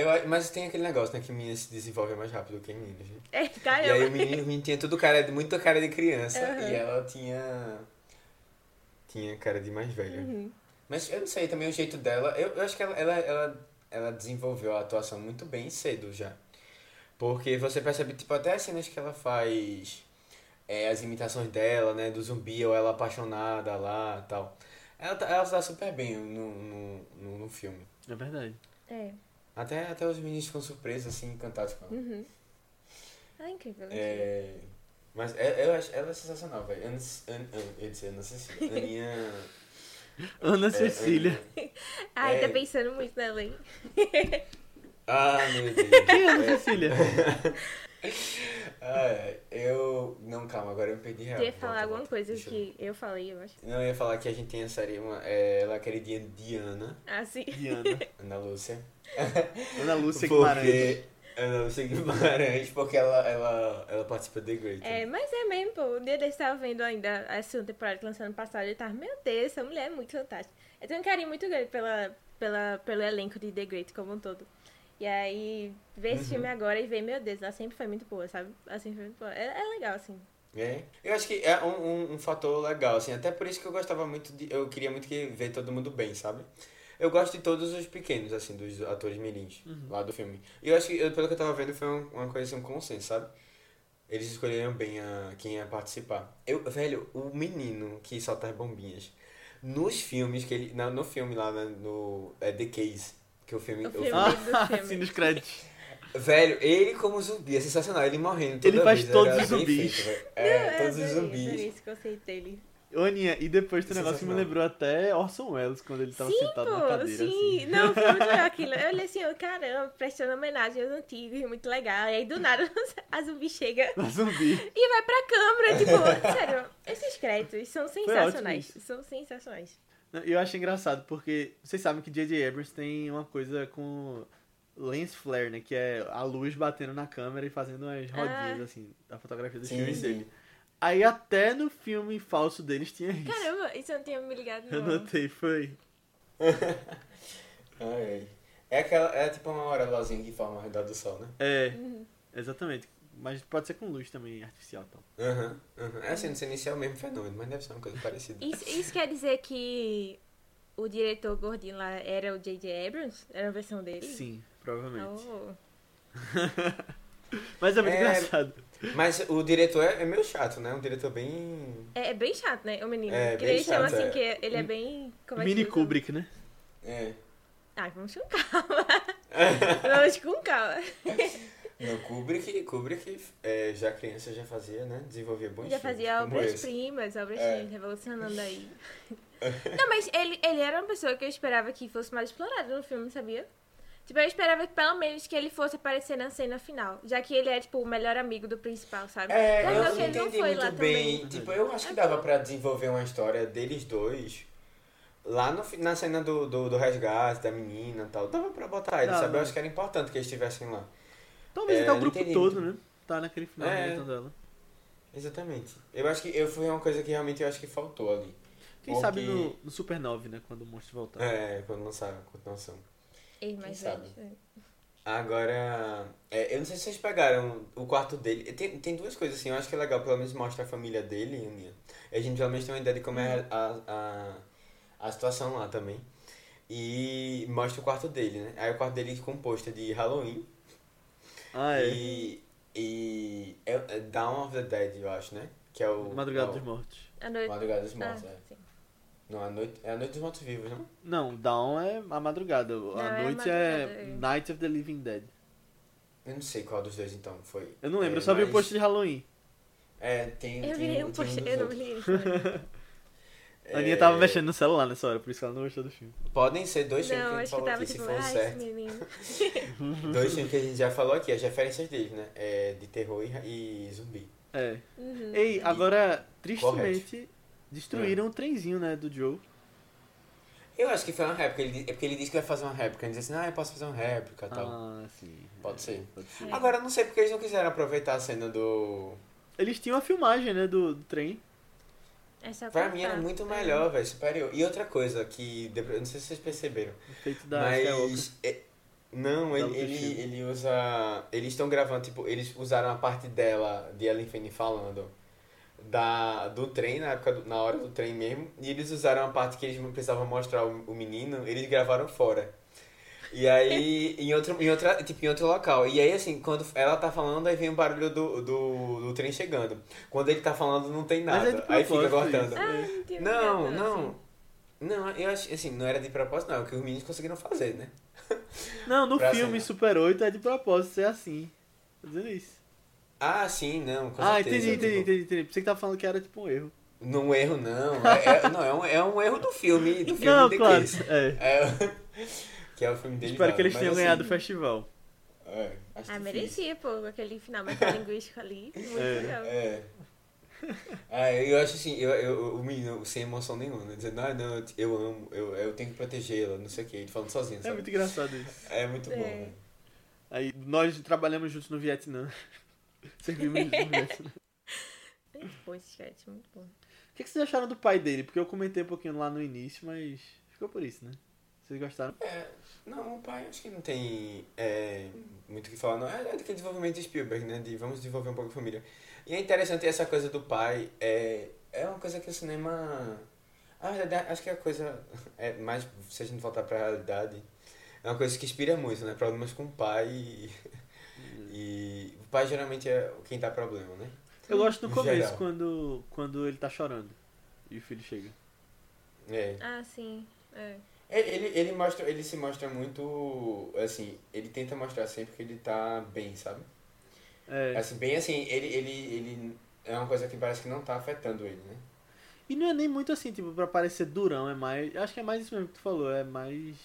[0.01, 3.17] Eu, mas tem aquele negócio, né, que menina se desenvolve mais rápido que meninos, né?
[3.31, 4.05] É, E aí caramba.
[4.07, 6.69] o menino, o menino tinha tudo cara de, muito cara de criança Aham.
[6.69, 7.77] e ela tinha.
[9.07, 10.21] Tinha cara de mais velha.
[10.21, 10.51] Uhum.
[10.89, 12.31] Mas eu não sei, também o jeito dela.
[12.37, 16.33] Eu, eu acho que ela, ela, ela, ela desenvolveu a atuação muito bem cedo já.
[17.17, 20.03] Porque você percebe, tipo, até as cenas que ela faz.
[20.67, 22.11] é, as imitações dela, né?
[22.11, 24.57] Do zumbi ou ela apaixonada lá e tal.
[24.99, 27.85] Ela, tá- ela tá super bem no, no, no, no filme.
[28.09, 28.55] É verdade.
[28.89, 29.11] É,
[29.55, 31.93] Até, até os meninos ficam surpresos, assim, encantados com ela.
[31.95, 32.25] uhum.
[33.39, 33.87] Ah, incrível.
[33.91, 34.49] É,
[35.13, 36.85] mas é- eu acho ela é sensacional, velho.
[36.87, 36.97] Ana,
[37.27, 38.77] Ana, Ana, eu ia dizer Ana Cecília.
[38.77, 39.31] Aninha.
[40.41, 41.41] Ana é, Cecília.
[41.57, 41.71] Aninha.
[42.15, 43.53] Ai, é- tá pensando muito nela, hein?
[45.07, 46.05] Ah, meu Deus.
[46.07, 46.89] Quem é Ana Cecília?
[48.81, 50.15] Ah, é, eu.
[50.21, 51.37] Não, calma, agora eu me perdi real.
[51.39, 52.09] Tu ia Volta, falar alguma volta.
[52.09, 53.55] coisa Deixa eu- que eu falei, eu acho.
[53.63, 56.19] Não, eu ia falar que a gente tem a série, uma, é, ela é queridinha
[56.35, 57.45] Diana, Ah, sim.
[57.45, 57.99] Diana.
[58.19, 58.79] Ana Lúcia.
[59.81, 60.65] Ana Lúcia Guimarães.
[60.65, 61.03] Porque.
[61.37, 64.87] Ana Lúcia Guimarães, porque ela, ela, ela participa de The Great.
[64.87, 65.83] É, mas é mesmo, pô.
[65.97, 68.63] Um dia desse tava vendo ainda a segunda temporada que lançou ano passado.
[68.63, 70.55] Ele tava, meu Deus, essa mulher é muito fantástica.
[70.81, 74.19] Eu tenho um carinho muito grande pela, pela, pelo elenco de The Great como um
[74.19, 74.47] todo.
[74.97, 76.29] E aí, ver esse Uhum.
[76.29, 78.49] filme agora e ver, meu Deus, ela sempre foi muito boa, sabe?
[78.65, 79.33] Ela sempre foi muito boa.
[79.33, 80.17] É, é legal, assim.
[80.55, 80.83] É.
[81.03, 83.73] Eu acho que é um, um, um fator legal, assim, até por isso que eu
[83.73, 84.47] gostava muito de.
[84.49, 86.45] Eu queria muito que ver todo mundo bem, sabe?
[86.99, 90.41] Eu gosto de todos os pequenos, assim, dos atores mirins lá do filme.
[90.63, 92.55] E eu acho que, eu- pelo que eu tava vendo, foi um- uma coisa assim,
[92.55, 93.27] um consenso, sabe?
[94.09, 96.39] Eles escolheram bem a, quem ia participar.
[96.45, 99.11] Eu, velho, o menino que solta as bombinhas.
[99.63, 100.73] Nos filmes que ele.
[100.73, 102.35] na- no filme lá na- no.
[102.39, 103.13] É The Case.
[103.47, 103.85] Que o filme.
[103.85, 104.35] O o filme Ah, do
[104.77, 104.87] filme.
[104.87, 105.65] sim, nos créditos.
[106.13, 108.05] Velho, ele como zumbi é sensacional.
[108.05, 109.95] Ele morrendo toda Ele faz vez, todos os zumbis.
[109.95, 111.47] feito, é, Não, todos os adorei, zumbis.
[111.47, 112.59] adorei esse conceito dele.
[112.73, 116.13] Ô, Aninha, e depois tem um negócio que me lembrou até Orson Welles, quando ele
[116.13, 117.57] tava sim, sentado na pô, cadeira, sim.
[117.57, 117.65] assim.
[117.65, 118.73] Não, foi muito legal aquilo.
[118.73, 122.07] Eu olhei assim, ó, caramba, prestando homenagem aos antigos, muito legal.
[122.09, 122.69] E aí, do nada,
[123.11, 124.53] a zumbi chega Na zumbi.
[124.75, 128.65] e vai pra câmera, tipo, sério, esses créditos são sensacionais.
[128.79, 129.77] São sensacionais.
[130.23, 132.47] E eu acho engraçado, porque vocês sabem que J.J.
[132.47, 134.23] Abrams tem uma coisa com
[134.77, 135.59] lens flare, né?
[135.59, 138.63] Que é a luz batendo na câmera e fazendo umas rodinhas, Ah.
[138.63, 140.01] assim, da fotografia dos Sim, filmes sim.
[140.03, 140.27] dele.
[140.85, 143.25] Aí até no filme falso deles tinha isso.
[143.25, 144.99] Caramba, isso eu não tinha me ligado, Eu não.
[144.99, 145.75] notei, foi.
[147.79, 148.27] Ai, ai.
[148.69, 149.15] É aquela.
[149.15, 151.27] É tipo uma auréolazinha que forma ao redor do sol, né?
[151.39, 152.05] É, Uhum.
[152.35, 152.87] exatamente.
[153.17, 155.03] Mas pode ser com luz também, artificial e tal.
[155.17, 155.99] Aham, aham.
[156.03, 157.97] É assim, não sei nem se é o mesmo fenômeno, mas deve ser uma coisa
[158.01, 158.45] parecida.
[158.45, 160.19] Isso, isso quer dizer que
[160.77, 162.87] o diretor gordinho lá era o J.J.
[162.87, 163.25] Abrams?
[163.33, 164.05] Era a versão dele?
[164.05, 165.23] Sim, provavelmente.
[165.23, 165.53] Oh.
[167.59, 168.53] Mas é muito É, engraçado.
[168.93, 170.73] Mas o diretor é, é meio chato, né?
[170.73, 171.87] Um diretor bem.
[171.95, 173.15] É, é bem chato, né, o menino?
[173.15, 174.09] É, que bem ele chama assim, é.
[174.09, 175.13] que ele é bem...
[175.27, 175.65] Como é Mini?
[175.65, 176.27] Kubrick, né?
[176.83, 177.13] É.
[177.75, 178.87] Ah, vamos com calma.
[179.81, 180.81] vamos com calma.
[181.77, 185.03] No Kubrick, Kubrick é, já criança já fazia, né?
[185.07, 187.23] Desenvolvia bons Já fazia obras-primas, É.
[187.23, 188.69] obras-primas, revolucionando aí.
[189.77, 192.81] Não, mas ele, ele era uma pessoa que eu esperava que fosse mais explorada no
[192.81, 193.45] filme, sabia?
[194.05, 196.99] Tipo, eu esperava pelo menos que ele fosse aparecer na cena final.
[197.03, 199.33] Já que ele é, tipo, o melhor amigo do principal, sabe?
[199.33, 201.17] É, Mas eu não, não que ele não entendi foi muito lá bem.
[201.17, 201.27] também.
[201.27, 204.45] Tipo, eu acho que dava pra desenvolver uma história deles dois
[205.23, 208.27] lá no, na cena do, do, do resgate da menina e tal.
[208.27, 209.23] Dava pra botar eles, Dava.
[209.25, 209.37] sabe?
[209.37, 210.83] Eu acho que era importante que eles estivessem lá.
[211.51, 212.75] Talvez É, até o grupo entendi todo, né?
[213.07, 213.97] Tá naquele final É.
[213.97, 214.31] dela.
[215.15, 215.75] Exatamente.
[215.93, 218.35] Eu acho que eu, foi uma coisa que realmente eu acho que faltou ali.
[218.83, 220.41] Quem Porque- sabe no, no Supernova, né?
[220.47, 221.23] Quando o monstro voltar.
[221.23, 222.75] É, quando lançaram a continuação.
[223.41, 224.01] Ei, mais Quem sabe?
[224.09, 224.15] velhos.
[224.17, 224.31] né?
[225.03, 228.51] Agora, é, eu não sei se vocês pegaram o quarto dele.
[228.53, 231.03] Tem, tem duas coisas assim, eu acho que é legal, pelo menos mostra a família
[231.03, 231.73] dele, Aninha.
[232.11, 235.67] A gente pelo menos tem uma ideia de como é a, a, a situação lá
[235.67, 235.99] também.
[236.69, 238.53] E mostra o quarto dele, né?
[238.57, 240.43] Aí o quarto dele é composto de Halloween
[241.53, 241.87] Ah, é.
[241.89, 242.43] e,
[242.75, 245.47] e é, é Dawn of the Dead, eu acho, né?
[245.71, 246.11] Que é o.
[246.15, 246.99] Madrugada é o- dos Mortos.
[247.21, 247.49] A noite...
[247.49, 248.35] Madrugada dos Ah, Mortos, é.
[248.49, 248.55] sim.
[249.29, 250.85] Não, a noite, é a Noite dos Mortos Vivos, não?
[251.03, 252.75] Não, Dawn é a madrugada.
[252.75, 254.05] Não, a é a noite é, madrugada, é.
[254.19, 255.23] Night of the Living Dead.
[256.25, 257.69] Eu não sei qual dos dois então foi.
[257.81, 259.23] Eu não lembro, É, eu só vi o post de Halloween.
[259.99, 260.65] É, tem.
[260.65, 261.39] Eu virei um post...
[261.41, 262.61] dos Eu não vi né?
[263.73, 265.83] A Aninha tava É, mexendo no celular nessa hora, por isso que ela não gostou
[265.83, 266.13] do filme.
[266.31, 268.59] Podem ser dois filmes Não, que a gente falou aqui, se tipo, for ah, certo.
[270.13, 272.27] Dois filmes que a gente já falou aqui, as referências deles, né?
[272.35, 274.27] É de terror e, e zumbi.
[274.53, 274.77] É.
[274.97, 275.31] Uhum.
[275.33, 277.27] Ei, agora, tristemente,
[277.71, 278.29] destruíram É.
[278.29, 279.39] o trenzinho, né, do Joe.
[280.77, 282.73] Eu acho que foi uma réplica, ele, é porque ele disse que vai fazer uma
[282.73, 283.05] réplica.
[283.05, 284.67] Ele disse assim, ah, eu posso fazer uma réplica e tal.
[284.67, 285.37] Ah, sim.
[285.61, 286.05] Pode ser.
[286.13, 286.49] Pode ser.
[286.49, 286.51] É.
[286.51, 289.13] Agora, eu não sei porque eles não quiseram aproveitar a cena do...
[289.57, 291.39] Eles tinham a filmagem, né, do, do trem.
[292.43, 292.91] É Pra cortar.
[292.93, 293.45] mim era muito É.
[293.45, 294.49] melhor, velho, superior.
[294.53, 296.91] E outra coisa que, depois- não sei se vocês perceberam,
[297.23, 298.33] Feito da mas...
[298.43, 298.59] é-
[299.13, 301.23] não, ele, ele, ele usa...
[301.31, 305.09] Eles estão gravando, tipo, eles usaram a parte dela, de Ellen Fanning falando,
[305.89, 309.29] da, do trem, na, época do- na hora do trem mesmo, e eles usaram a
[309.29, 312.53] parte que eles não precisavam mostrar o, o menino, eles gravaram fora.
[313.33, 315.87] E aí, em outro, em, outra, tipo, em outro local.
[315.87, 319.31] E aí, assim, quando ela tá falando, aí vem o barulho do, do, do trem
[319.31, 319.81] chegando.
[320.09, 321.65] Quando ele tá falando, não tem Mas nada.
[321.69, 322.53] é aí fica cortando.
[322.57, 323.99] Ah, não tinha Não, não.
[323.99, 324.15] assim.
[324.79, 326.57] Não, eu acho, assim, não era de propósito, não.
[326.57, 327.89] É o que os meninos conseguiram fazer, né?
[328.87, 329.59] Não, no Pra filme cena.
[329.59, 331.49] Super 8 é de propósito ser assim.
[332.01, 332.64] Tô dizendo isso.
[333.19, 334.57] Ah, sim, não, com ah, certeza.
[334.57, 335.43] entendi, entendi, tipo, entendi, entendi.
[335.45, 336.71] Pensei que tava falando que era tipo um erro.
[337.01, 337.95] Num erro, não.
[338.05, 340.03] É, é- não, é um, é um erro do filme.
[340.03, 340.81] Do filme Não, The claro.
[340.81, 341.03] Case.
[341.07, 341.27] É.
[341.39, 341.91] É,
[342.75, 343.33] que é o filme dele.
[343.33, 344.89] Espero que eles tenham assim, ganhado o festival.
[345.45, 348.71] É, acho Ah, merecia, pô, aquele final metalinguístico ali.
[348.75, 349.19] Muito É.
[349.21, 349.43] legal.
[349.45, 349.83] É.
[351.09, 353.95] Ah, eu acho assim, eu, eu, o menino sem emoção nenhuma, né?
[353.95, 357.07] Dizendo, ah, não, eu, amo, eu, eu tenho que protegê-la, não sei o que, ele
[357.07, 357.75] falando sozinho, É sabe?
[357.75, 358.65] muito engraçado isso.
[358.69, 359.35] É muito bom, É.
[359.35, 359.49] né?
[360.31, 362.29] Aí nós trabalhamos juntos no Vietnã.
[363.27, 364.31] No Vietnã.
[365.33, 366.61] Muito bom esse sketch, muito bom.
[366.61, 368.23] O que que vocês acharam do pai dele?
[368.23, 371.11] Porque eu comentei um pouquinho lá no início, mas ficou por isso, né?
[371.65, 372.13] Vocês gostaram?
[372.21, 372.47] É,
[372.85, 375.09] não, o pai acho que não tem é,
[375.47, 376.07] muito o que falar, não.
[376.07, 377.59] É, é daquele desenvolvimento de Spielberg, né?
[377.59, 378.83] De vamos desenvolver um pouco a família.
[379.25, 383.19] E é interessante essa coisa do pai, é, é uma coisa que o cinema.
[383.81, 385.03] Na verdade, acho que é a coisa.
[385.37, 387.41] É mais, se a gente voltar pra realidade,
[388.03, 389.15] é uma coisa que inspira muito, né?
[389.15, 390.07] Problemas com o pai.
[390.07, 390.51] E,
[391.51, 394.09] e o pai geralmente é quem dá problema, né?
[394.47, 395.37] Eu gosto no No começo, geral.
[395.37, 397.09] quando, quando ele tá chorando
[397.69, 398.29] e o filho chega.
[399.27, 399.57] É.
[399.59, 400.25] Ah, sim.
[400.53, 400.77] É.
[401.09, 405.57] Ele, ele, ele mostra, ele se mostra muito, assim, ele tenta mostrar sempre que ele
[405.59, 406.61] tá bem, sabe?
[407.47, 407.75] É.
[407.77, 411.45] Assim, bem assim, ele, ele, ele é uma coisa que parece que não tá afetando
[411.45, 411.75] ele, né?
[412.49, 414.95] E não é nem muito assim, tipo, pra parecer durão, é mais.
[414.95, 416.75] Acho que é mais isso mesmo que tu falou, é mais.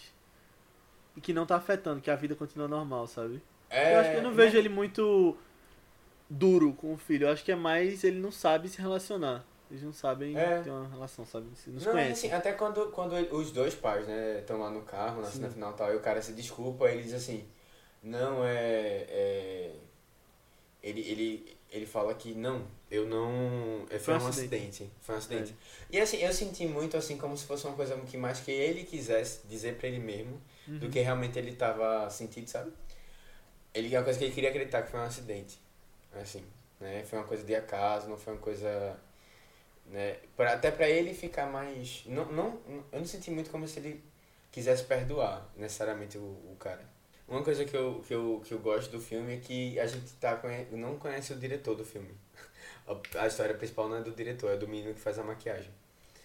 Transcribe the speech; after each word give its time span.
E 1.16 1.20
que 1.20 1.32
não 1.32 1.45
tá 1.47 1.57
afetando, 1.57 2.01
que 2.01 2.11
a 2.11 2.16
vida 2.16 2.34
continua 2.34 2.68
normal, 2.68 3.07
sabe? 3.07 3.43
É, 3.70 3.94
eu 3.94 4.00
acho 4.00 4.10
que 4.10 4.16
eu 4.16 4.22
não 4.22 4.32
vejo 4.34 4.56
ele 4.58 4.68
muito 4.68 5.36
duro 6.28 6.72
com 6.74 6.92
o 6.94 6.96
filho. 6.98 7.26
Eu 7.26 7.32
acho 7.32 7.44
que 7.44 7.52
é 7.52 7.56
mais 7.56 8.02
ele 8.04 8.18
não 8.20 8.32
sabe 8.32 8.68
se 8.68 8.80
relacionar. 8.80 9.44
Eles 9.70 9.82
não 9.84 9.92
sabem 9.92 10.36
É. 10.36 10.60
ter 10.60 10.70
uma 10.70 10.88
relação, 10.88 11.24
sabe? 11.24 11.46
Não 11.46 11.54
se 11.54 11.70
Não, 11.70 11.92
conhecem. 11.92 12.12
assim, 12.12 12.32
até 12.32 12.52
quando, 12.52 12.90
quando 12.90 13.16
ele- 13.16 13.28
os 13.30 13.52
dois 13.52 13.72
pais, 13.74 14.04
né, 14.06 14.40
estão 14.40 14.58
lá 14.58 14.68
no 14.68 14.82
carro, 14.82 15.20
na 15.20 15.28
Sim. 15.28 15.38
cena 15.38 15.50
final 15.50 15.70
e 15.72 15.76
tal, 15.76 15.92
e 15.92 15.96
o 15.96 16.00
cara 16.00 16.20
se 16.20 16.32
desculpa, 16.32 16.90
ele 16.90 17.02
diz 17.04 17.14
assim, 17.14 17.46
não, 18.02 18.44
é... 18.44 19.06
é... 19.08 19.74
Ele, 20.82 21.00
ele, 21.02 21.56
ele 21.70 21.86
fala 21.86 22.14
que 22.14 22.34
não, 22.34 22.66
eu 22.90 23.06
não... 23.06 23.84
é, 23.90 23.98
Foi, 23.98 24.14
Foi 24.14 24.14
um 24.14 24.26
acidente. 24.28 24.54
acidente. 24.66 24.90
Foi 25.02 25.14
um 25.14 25.18
acidente. 25.18 25.54
E 25.90 26.00
assim, 26.00 26.16
eu 26.16 26.32
senti 26.32 26.66
muito 26.66 26.96
assim, 26.96 27.16
como 27.18 27.36
se 27.36 27.44
fosse 27.44 27.66
uma 27.66 27.76
coisa 27.76 27.94
que 27.98 28.16
mais 28.16 28.40
que 28.40 28.50
ele 28.50 28.82
quisesse 28.84 29.46
dizer 29.46 29.76
pra 29.76 29.86
ele 29.88 29.98
mesmo, 29.98 30.40
do 30.66 30.86
Uhum. 30.86 30.90
que 30.90 30.98
realmente 31.00 31.38
ele 31.38 31.52
tava 31.54 32.08
sentindo, 32.10 32.48
sabe? 32.48 32.72
Ele, 33.74 33.94
é 33.94 33.98
uma 33.98 34.04
coisa 34.04 34.18
que 34.18 34.24
ele 34.26 34.34
queria 34.34 34.50
acreditar 34.50 34.82
que 34.82 34.90
foi 34.90 35.00
um 35.00 35.04
acidente, 35.04 35.58
assim, 36.12 36.44
né? 36.80 37.04
Foi 37.04 37.18
uma 37.18 37.26
coisa 37.26 37.44
de 37.44 37.54
acaso, 37.54 38.08
não 38.08 38.16
foi 38.18 38.34
uma 38.34 38.40
coisa, 38.40 38.98
né? 39.86 40.16
Pra, 40.36 40.54
até 40.54 40.70
pra 40.70 40.88
ele 40.88 41.14
ficar 41.14 41.46
mais, 41.46 42.02
não, 42.06 42.26
não, 42.32 42.60
eu 42.92 42.98
não 43.00 43.06
senti 43.06 43.30
muito 43.30 43.50
como 43.50 43.66
se 43.68 43.78
ele 43.80 44.02
quisesse 44.52 44.84
perdoar 44.84 45.46
necessariamente 45.56 46.18
o, 46.18 46.22
o 46.22 46.56
cara. 46.58 46.84
Uma 47.28 47.42
coisa 47.44 47.64
que 47.64 47.76
eu, 47.76 48.02
que, 48.06 48.14
eu, 48.14 48.42
que 48.44 48.52
eu 48.54 48.58
gosto 48.58 48.90
do 48.90 49.00
filme 49.00 49.34
é 49.36 49.38
que 49.38 49.78
a 49.80 49.86
gente 49.86 50.12
tá, 50.14 50.36
conhe- 50.36 50.66
não 50.72 50.98
conhece 50.98 51.32
o 51.32 51.36
diretor 51.38 51.76
do 51.76 51.84
filme. 51.84 52.10
A, 52.88 53.24
a 53.24 53.26
história 53.28 53.54
principal 53.54 53.88
não 53.88 53.98
é 53.98 54.02
do 54.02 54.10
diretor, 54.12 54.50
é 54.52 54.56
do 54.56 54.66
menino 54.68 54.94
que 54.94 55.00
faz 55.00 55.18
a 55.18 55.22
maquiagem. 55.24 55.70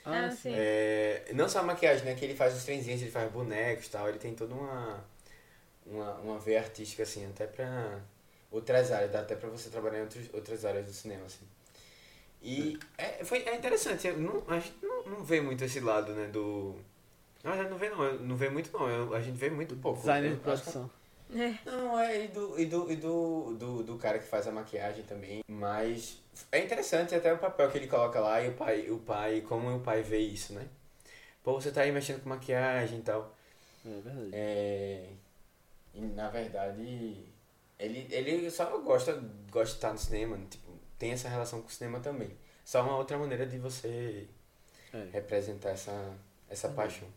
Ah, 0.06 0.30
Ah, 0.30 0.32
sim. 0.32 0.52
sim. 0.52 0.54
É, 0.54 1.32
não 1.34 1.50
só 1.50 1.60
a 1.60 1.64
maquiagem, 1.64 2.06
né? 2.06 2.16
Que 2.16 2.26
ele 2.26 2.36
faz 2.36 2.56
os 2.56 2.64
trenzinhos, 2.64 3.02
ele 3.02 3.12
faz 3.12 3.32
bonecos 3.32 3.88
e 3.88 3.90
tal. 3.92 4.10
Ele 4.10 4.20
tem 4.20 4.34
toda 4.36 4.54
uma, 4.56 5.04
uma, 5.86 6.14
uma 6.16 6.40
veia 6.40 6.60
artística, 6.60 7.04
assim, 7.04 7.26
até 7.28 7.46
pra 7.48 8.00
outras 8.52 8.92
áreas. 8.92 9.12
Dá 9.12 9.22
até 9.22 9.36
pra 9.36 9.50
você 9.50 9.70
trabalhar 9.70 10.00
em 10.00 10.02
outros, 10.02 10.34
outras 10.34 10.66
áreas 10.66 10.86
do 10.86 10.94
cinema, 10.94 11.26
assim. 11.26 11.46
E 12.42 12.78
é, 12.98 13.24
foi, 13.24 13.40
é 13.44 13.56
interessante. 13.56 14.12
Não, 14.12 14.44
a 14.48 14.60
gente 14.60 14.76
não, 14.82 15.04
não 15.04 15.24
vê 15.24 15.42
muito 15.42 15.64
esse 15.64 15.80
lado, 15.80 16.14
né? 16.14 16.28
Do... 16.28 16.76
Não, 17.44 17.56
não 17.70 17.78
vê 17.78 17.90
não. 17.90 18.20
Não 18.20 18.36
vê 18.36 18.50
muito 18.50 18.72
não. 18.78 18.88
eu- 18.90 19.14
a 19.16 19.22
gente 19.22 19.38
vê 19.38 19.50
muito 19.50 19.76
pouco. 19.78 20.00
Designer 20.00 20.34
de 20.34 20.40
produção. 20.40 20.90
É. 21.34 21.56
não, 21.66 22.00
é, 22.00 22.26
e 22.26 22.28
do, 22.28 22.60
e 22.60 22.66
do, 22.68 22.92
e 22.92 22.96
do, 22.96 23.54
do, 23.58 23.84
do 23.84 23.98
cara 23.98 24.20
que 24.20 24.28
faz 24.28 24.48
a 24.48 24.52
maquiagem 24.52 25.04
também. 25.06 25.42
Mas 25.48 26.22
é 26.52 26.60
interessante 26.64 27.16
até 27.16 27.34
o 27.34 27.40
papel 27.40 27.72
que 27.72 27.80
ele 27.80 27.88
coloca 27.88 28.20
lá 28.20 28.42
e 28.44 28.50
o 28.50 28.54
pai, 28.54 28.90
o 28.92 29.00
pai, 29.00 29.42
como 29.42 29.76
o 29.76 29.80
pai 29.80 30.04
vê 30.04 30.20
isso, 30.20 30.54
né? 30.54 30.68
Pô, 31.44 31.54
você 31.60 31.72
tá 31.72 31.82
aí 31.82 31.92
mexendo 31.92 32.22
com 32.22 32.30
maquiagem 32.30 33.00
e 33.00 33.02
tal. 33.02 33.36
É 33.86 33.90
verdade. 33.90 34.30
É, 34.34 35.10
e 35.96 36.02
na 36.02 36.30
verdade, 36.30 37.26
ele, 37.80 38.08
ele 38.12 38.52
só 38.52 38.78
gosta, 38.80 39.14
gosta 39.52 39.72
de 39.72 39.78
estar 39.78 39.92
no 39.94 39.98
cinema, 40.00 40.38
tipo, 40.50 40.72
tem 40.98 41.12
essa 41.12 41.28
relação 41.30 41.62
com 41.62 41.68
o 41.68 41.72
cinema 41.72 42.00
também. 42.00 42.32
Só 42.64 42.82
uma 42.84 42.98
outra 42.98 43.18
maneira 43.18 43.46
de 43.46 43.58
você 43.58 44.28
É. 44.94 45.10
representar 45.12 45.70
essa, 45.72 46.14
essa 46.50 46.70
paixão. 46.70 47.08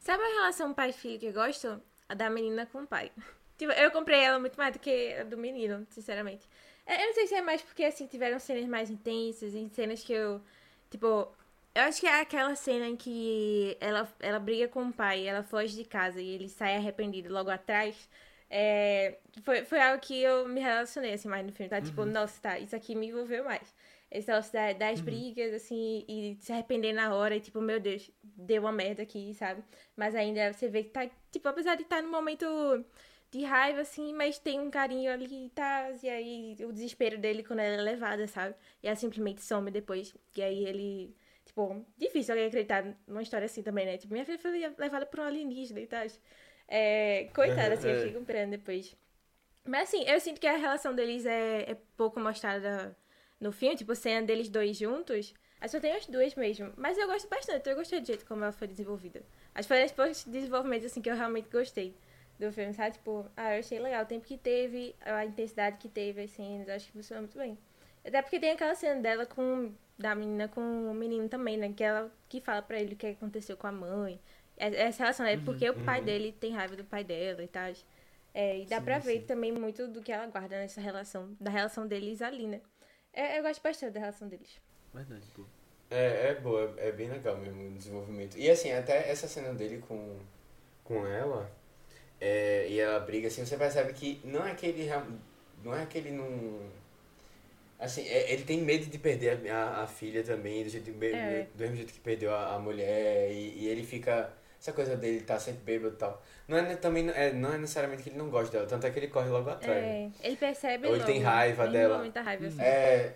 Sabe 0.00 0.22
a 0.22 0.28
relação 0.28 0.72
pai-filho 0.74 1.18
que 1.18 1.26
eu 1.26 1.32
gosto? 1.32 1.80
A 2.08 2.14
da 2.14 2.30
menina 2.30 2.66
com 2.66 2.82
o 2.82 2.86
pai. 2.86 3.10
Tipo, 3.58 3.72
eu 3.72 3.90
comprei 3.90 4.20
ela 4.20 4.38
muito 4.38 4.56
mais 4.56 4.74
do 4.74 4.78
que 4.78 5.14
a 5.14 5.24
do 5.24 5.36
menino, 5.38 5.86
sinceramente. 5.90 6.46
É, 6.84 7.02
Eu 7.02 7.06
não 7.06 7.14
sei 7.14 7.26
se 7.26 7.34
é 7.34 7.40
mais 7.40 7.62
porque, 7.62 7.84
assim, 7.84 8.06
tiveram 8.06 8.38
cenas 8.38 8.66
mais 8.68 8.90
intensas, 8.90 9.54
em 9.54 9.66
cenas 9.70 10.04
que 10.04 10.12
eu. 10.12 10.42
Tipo, 10.90 11.32
eu 11.76 11.82
acho 11.84 12.00
que 12.00 12.06
é 12.06 12.20
aquela 12.20 12.54
cena 12.56 12.86
em 12.86 12.96
que 12.96 13.76
ela, 13.80 14.08
ela 14.20 14.38
briga 14.38 14.68
com 14.68 14.84
o 14.88 14.92
pai, 14.92 15.26
ela 15.26 15.42
foge 15.42 15.76
de 15.76 15.84
casa 15.84 16.20
e 16.20 16.28
ele 16.28 16.48
sai 16.48 16.76
arrependido 16.76 17.32
logo 17.32 17.50
atrás. 17.50 18.08
É, 18.50 19.18
foi, 19.42 19.64
foi 19.64 19.80
algo 19.80 20.00
que 20.00 20.20
eu 20.22 20.48
me 20.48 20.60
relacionei, 20.60 21.12
assim, 21.14 21.28
mais 21.28 21.44
no 21.44 21.52
filme, 21.52 21.68
tá? 21.70 21.80
Tipo, 21.82 22.04
nossa, 22.04 22.40
tá, 22.40 22.58
isso 22.58 22.74
aqui 22.76 22.94
me 22.94 23.08
envolveu 23.08 23.44
mais. 23.44 23.74
Esse 24.10 24.28
negócio 24.28 24.52
da- 24.52 24.72
das 24.72 25.00
brigas, 25.00 25.52
assim, 25.54 26.04
e 26.08 26.36
se 26.40 26.52
arrepender 26.52 26.92
na 26.94 27.14
hora, 27.14 27.36
e 27.36 27.40
tipo, 27.40 27.60
meu 27.60 27.80
Deus, 27.80 28.10
deu 28.22 28.62
uma 28.62 28.72
merda 28.72 29.02
aqui, 29.02 29.34
sabe? 29.34 29.62
Mas 29.96 30.14
ainda 30.14 30.52
você 30.52 30.68
vê 30.68 30.84
que 30.84 30.90
tá, 30.90 31.08
tipo, 31.32 31.48
apesar 31.48 31.74
de 31.76 31.82
estar 31.82 32.02
num 32.02 32.10
momento 32.10 32.46
de 33.30 33.44
raiva, 33.44 33.80
assim, 33.80 34.12
mas 34.14 34.38
tem 34.38 34.60
um 34.60 34.70
carinho 34.70 35.12
ali 35.12 35.46
e 35.46 35.50
tá, 35.50 35.90
e 36.02 36.08
aí 36.08 36.56
o 36.64 36.72
desespero 36.72 37.18
dele 37.18 37.42
quando 37.42 37.60
ela 37.60 37.74
é 37.80 37.82
levada, 37.82 38.26
sabe? 38.28 38.54
E 38.82 38.86
ela 38.86 38.96
simplesmente 38.96 39.42
some 39.42 39.70
depois. 39.70 40.14
E 40.36 40.42
aí 40.42 40.64
ele, 40.64 41.14
tipo, 41.56 41.86
difícil 41.96 42.34
alguém 42.34 42.48
acreditar 42.48 42.84
numa 43.06 43.22
história 43.22 43.46
assim 43.46 43.62
também, 43.62 43.86
né? 43.86 43.96
Tipo, 43.96 44.12
minha 44.12 44.26
filha 44.26 44.38
foi 44.38 44.50
levada 44.76 45.06
por 45.06 45.20
um 45.20 45.22
alienígena 45.24 45.80
e 45.80 45.86
tal. 45.86 46.06
É, 46.68 47.28
coitada, 47.34 47.74
assim, 47.74 47.88
eu 47.88 47.96
É. 47.96 48.02
fico 48.02 48.18
compreendendo 48.18 48.58
depois. 48.58 48.94
Mas 49.64 49.88
assim, 49.88 50.04
eu 50.06 50.20
sinto 50.20 50.40
que 50.40 50.46
a 50.46 50.56
relação 50.56 50.94
deles 50.94 51.24
é, 51.24 51.70
é 51.70 51.76
pouco 51.96 52.20
mostrada 52.20 52.96
no 53.40 53.50
filme, 53.52 53.74
tipo, 53.74 53.94
cena 53.94 54.26
deles 54.26 54.48
dois 54.48 54.76
juntos. 54.76 55.34
Acho 55.58 55.62
que 55.62 55.68
só 55.70 55.80
tem 55.80 55.92
as 55.92 56.06
duas 56.06 56.34
mesmo. 56.34 56.72
Mas 56.76 56.98
eu 56.98 57.06
gosto 57.06 57.28
bastante, 57.28 57.68
eu 57.68 57.74
gostei 57.74 58.00
do 58.00 58.06
jeito 58.06 58.26
como 58.26 58.42
ela 58.44 58.52
foi 58.52 58.68
desenvolvida. 58.68 59.22
Acho 59.54 59.66
que 59.66 59.74
foi 59.74 59.82
das 59.82 59.92
poucos 59.92 60.24
desenvolvimentos, 60.24 60.86
assim, 60.86 61.00
que 61.00 61.08
eu 61.10 61.16
realmente 61.16 61.48
gostei 61.48 61.96
do 62.38 62.52
filme, 62.52 62.74
sabe? 62.74 62.92
Tipo, 62.92 63.26
ah, 63.34 63.54
eu 63.54 63.60
achei 63.60 63.78
legal 63.78 64.02
o 64.04 64.06
tempo 64.06 64.26
que 64.26 64.36
teve, 64.36 64.94
a 65.00 65.24
intensidade 65.24 65.78
que 65.78 65.88
teve, 65.88 66.20
as 66.22 66.30
cenas, 66.30 66.68
acho 66.68 66.86
que 66.86 66.92
funcionou 66.92 67.22
muito 67.22 67.38
bem. 67.38 67.58
Até 68.04 68.20
porque 68.20 68.38
tem 68.38 68.50
aquela 68.50 68.74
cena 68.74 69.00
dela 69.00 69.24
com, 69.24 69.72
da 69.98 70.14
menina 70.14 70.48
com 70.48 70.60
o 70.90 70.94
menino 70.94 71.28
também, 71.28 71.56
né? 71.56 71.72
Que 71.72 71.84
ela 71.84 72.12
que 72.28 72.40
fala 72.40 72.62
pra 72.62 72.80
ele 72.80 72.94
o 72.94 72.96
que 72.96 73.06
aconteceu 73.08 73.56
com 73.56 73.66
a 73.66 73.72
mãe. 73.72 74.20
É- 74.56 74.74
Essa 74.86 75.04
relação 75.04 75.26
é 75.26 75.36
porque 75.36 75.68
o 75.70 75.74
pai 75.74 76.02
dele 76.02 76.32
tem 76.32 76.52
raiva 76.54 76.76
do 76.76 76.84
pai 76.84 77.04
dela 77.04 77.42
e 77.42 77.48
tal. 77.48 77.72
É, 78.34 78.58
e 78.60 78.66
dá 78.66 78.80
Sim, 78.80 78.82
pra 78.82 78.98
ver 78.98 79.20
sim. 79.20 79.22
também 79.22 79.52
muito 79.52 79.88
do 79.88 80.02
que 80.02 80.12
ela 80.12 80.26
guarda 80.26 80.56
nessa 80.58 80.80
relação, 80.80 81.34
da 81.40 81.50
relação 81.50 81.86
deles 81.86 82.20
ali, 82.22 82.46
né? 82.46 82.60
É, 83.12 83.38
eu 83.38 83.42
gosto 83.42 83.62
bastante 83.62 83.92
da 83.94 84.00
relação 84.00 84.28
deles. 84.28 84.60
Verdade, 84.92 85.26
pô. 85.34 85.42
É, 85.90 86.30
é 86.30 86.34
boa, 86.40 86.74
é 86.78 86.90
bem 86.90 87.08
legal 87.08 87.36
mesmo 87.36 87.68
o 87.68 87.72
desenvolvimento. 87.78 88.36
E 88.38 88.50
assim, 88.50 88.72
até 88.72 89.08
essa 89.10 89.28
cena 89.28 89.52
dele 89.54 89.78
com, 89.86 90.18
com 90.84 91.06
ela, 91.06 91.50
é, 92.20 92.68
e 92.68 92.80
ela 92.80 93.00
briga 93.00 93.28
assim, 93.28 93.46
você 93.46 93.56
percebe 93.56 93.92
que 93.94 94.20
não 94.24 94.46
é 94.46 94.54
que 94.54 94.66
ele 94.66 94.88
não 95.64 95.74
é 95.76 95.86
que 95.86 95.98
ele 95.98 96.12
não 96.12 96.60
assim, 97.78 98.02
é- 98.06 98.32
ele 98.32 98.44
tem 98.44 98.60
medo 98.60 98.86
de 98.86 98.98
perder 98.98 99.50
a, 99.50 99.82
a- 99.82 99.86
filha 99.86 100.22
também, 100.24 100.62
do, 100.64 100.68
jeito, 100.70 100.90
É. 100.90 101.46
do 101.54 101.60
mesmo 101.62 101.76
jeito 101.76 101.92
que 101.92 102.00
perdeu 102.00 102.34
a, 102.34 102.54
a 102.54 102.58
mulher, 102.58 103.30
e, 103.30 103.60
e 103.64 103.68
ele 103.68 103.84
fica 103.84 104.32
essa 104.60 104.72
coisa 104.72 104.96
dele 104.96 105.20
tá 105.20 105.38
sempre 105.38 105.60
bêbado 105.64 105.94
e 105.94 105.98
tal. 105.98 106.22
Não 106.48 106.56
é 106.58 106.76
também 106.76 107.04
não 107.04 107.12
é, 107.14 107.32
não 107.32 107.52
é 107.54 107.58
necessariamente 107.58 108.02
que 108.02 108.08
ele 108.10 108.18
não 108.18 108.30
gosta 108.30 108.50
dela, 108.56 108.66
tanto 108.68 108.86
é 108.86 108.90
que 108.90 108.98
ele 108.98 109.08
corre 109.08 109.28
logo 109.28 109.48
atrás. 109.50 109.80
né? 109.80 110.10
É, 110.22 110.26
ele 110.28 110.36
percebe 110.36 110.86
Ou 110.86 110.94
ele 110.94 111.02
logo, 111.02 111.12
tem 111.12 111.20
raiva 111.22 111.66
em 111.66 111.72
dela. 111.72 111.98
muita 111.98 112.22
raiva, 112.22 112.46
assim. 112.46 112.60
É, 112.60 113.12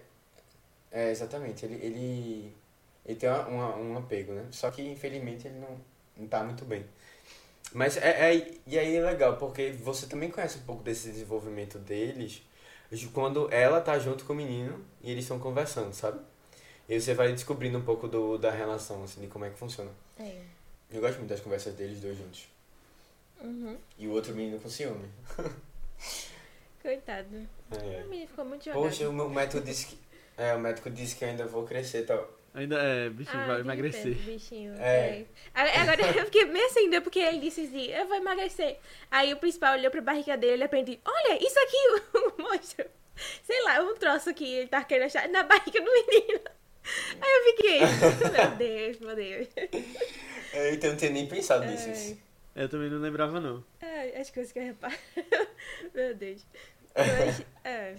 é 0.93 1.11
exatamente. 1.11 1.65
Ele, 1.65 1.75
ele, 1.85 2.53
ele 3.07 3.19
tem 3.19 3.29
uma, 3.29 3.47
uma- 3.49 3.77
um 3.77 3.97
apego, 3.99 4.33
né? 4.33 4.47
Só 4.51 4.71
que 4.71 4.83
infelizmente 4.83 5.47
ele 5.49 5.59
não, 5.59 5.81
não 6.17 6.29
tá 6.29 6.43
muito 6.45 6.65
bem. 6.65 6.85
Mas 7.73 7.97
é, 7.97 8.35
é, 8.35 8.55
e 8.67 8.79
aí 8.79 8.97
é 8.97 9.01
legal, 9.01 9.37
porque 9.37 9.71
você 9.71 10.07
também 10.07 10.31
conhece 10.31 10.59
um 10.59 10.63
pouco 10.63 10.83
desse 10.83 11.09
desenvolvimento 11.11 11.79
deles 11.79 12.33
de 12.33 12.43
quando 13.13 13.53
ela 13.53 13.81
tá 13.81 13.99
junto 13.99 14.25
com 14.25 14.33
o 14.33 14.37
menino 14.37 14.85
e 15.03 15.11
eles 15.11 15.25
estão 15.25 15.39
conversando, 15.39 15.93
sabe? 15.93 16.21
E 16.89 16.95
aí 16.95 17.01
você 17.01 17.15
vai 17.15 17.33
descobrindo 17.33 17.79
um 17.79 17.83
pouco 17.83 18.09
do, 18.09 18.37
da 18.37 18.51
relação, 18.51 19.05
assim, 19.05 19.21
de 19.21 19.29
como 19.29 19.45
é 19.45 19.51
que 19.51 19.57
funciona. 19.57 19.91
É. 20.19 20.41
Eu 20.91 21.01
gosto 21.01 21.19
muito 21.19 21.31
das 21.31 21.41
conversas 21.41 21.75
deles 21.75 22.01
dois 22.01 22.19
juntos. 22.19 22.49
Uhum. 23.41 23.77
E 23.97 24.09
o 24.09 24.11
outro 24.11 24.35
menino 24.35 24.59
com 24.59 24.69
ciúme. 24.69 25.09
Coitado. 26.83 27.47
É. 27.71 28.03
O 28.05 28.09
menino 28.09 28.29
ficou 28.29 28.45
muito 28.45 28.65
jogado. 28.65 28.83
Poxa, 28.83 29.09
o 29.09 29.13
meu 29.13 29.29
médico 29.29 29.61
disse 29.61 29.87
que. 29.87 29.99
É, 30.37 30.55
o 30.55 30.59
médico 30.59 30.91
disse 30.91 31.15
que 31.15 31.25
eu 31.25 31.29
ainda 31.29 31.47
vou 31.47 31.65
crescer 31.65 32.01
e 32.01 32.07
tal. 32.07 32.29
Ainda 32.53 32.77
é, 32.83 33.09
bichinho, 33.11 33.43
Ah, 33.43 33.47
vai 33.47 33.57
de 33.57 33.63
emagrecer. 33.63 34.05
repente, 34.07 34.23
bichinho. 34.31 34.75
É. 34.79 35.25
É. 35.55 35.79
Agora 35.79 36.19
eu 36.19 36.25
fiquei 36.25 36.45
meio 36.47 36.67
assim, 36.67 36.89
né? 36.89 37.01
Porque 37.01 37.21
ele 37.21 37.39
disse 37.39 37.61
assim, 37.63 37.87
eu 37.87 38.07
vou 38.09 38.17
emagrecer. 38.17 38.79
Aí 39.11 39.33
o 39.33 39.37
principal 39.37 39.75
olhou 39.75 39.91
pra 39.91 40.01
barriga 40.01 40.37
dele 40.37 40.63
e 40.63 40.65
aprendeu, 40.65 40.99
olha, 41.05 41.39
isso 41.45 41.59
aqui, 41.61 42.17
o 42.19 42.43
monstro. 42.43 42.85
Sei 43.45 43.63
lá, 43.65 43.81
um 43.83 43.95
troço 43.95 44.33
que 44.35 44.45
ele 44.45 44.67
tá 44.69 44.83
querendo 44.83 45.07
achar 45.07 45.29
na 45.29 45.43
barriga 45.45 45.81
do 45.81 45.91
menino. 45.93 46.41
Aí 47.21 47.31
eu 47.31 47.45
fiquei, 47.57 47.81
meu 47.81 48.51
Deus, 48.57 48.99
meu 49.01 49.15
Deus. 49.15 49.49
É, 50.53 50.73
então 50.73 50.89
eu 50.89 50.93
não 50.93 50.97
tinha 50.99 51.11
nem 51.11 51.27
pensado 51.29 51.65
nisso. 51.67 51.89
Isso. 51.91 52.19
Eu 52.57 52.69
também 52.69 52.91
não 52.91 52.99
lembrava, 52.99 53.39
não. 53.39 53.65
Ai, 53.81 54.13
as 54.17 54.29
coisas 54.31 54.51
que 54.53 54.59
eu 54.59 54.65
reparo. 54.65 54.97
Meu 55.95 56.15
Deus. 56.17 56.45
Mas, 56.97 57.43
é. 57.63 57.93
Eu 57.93 57.97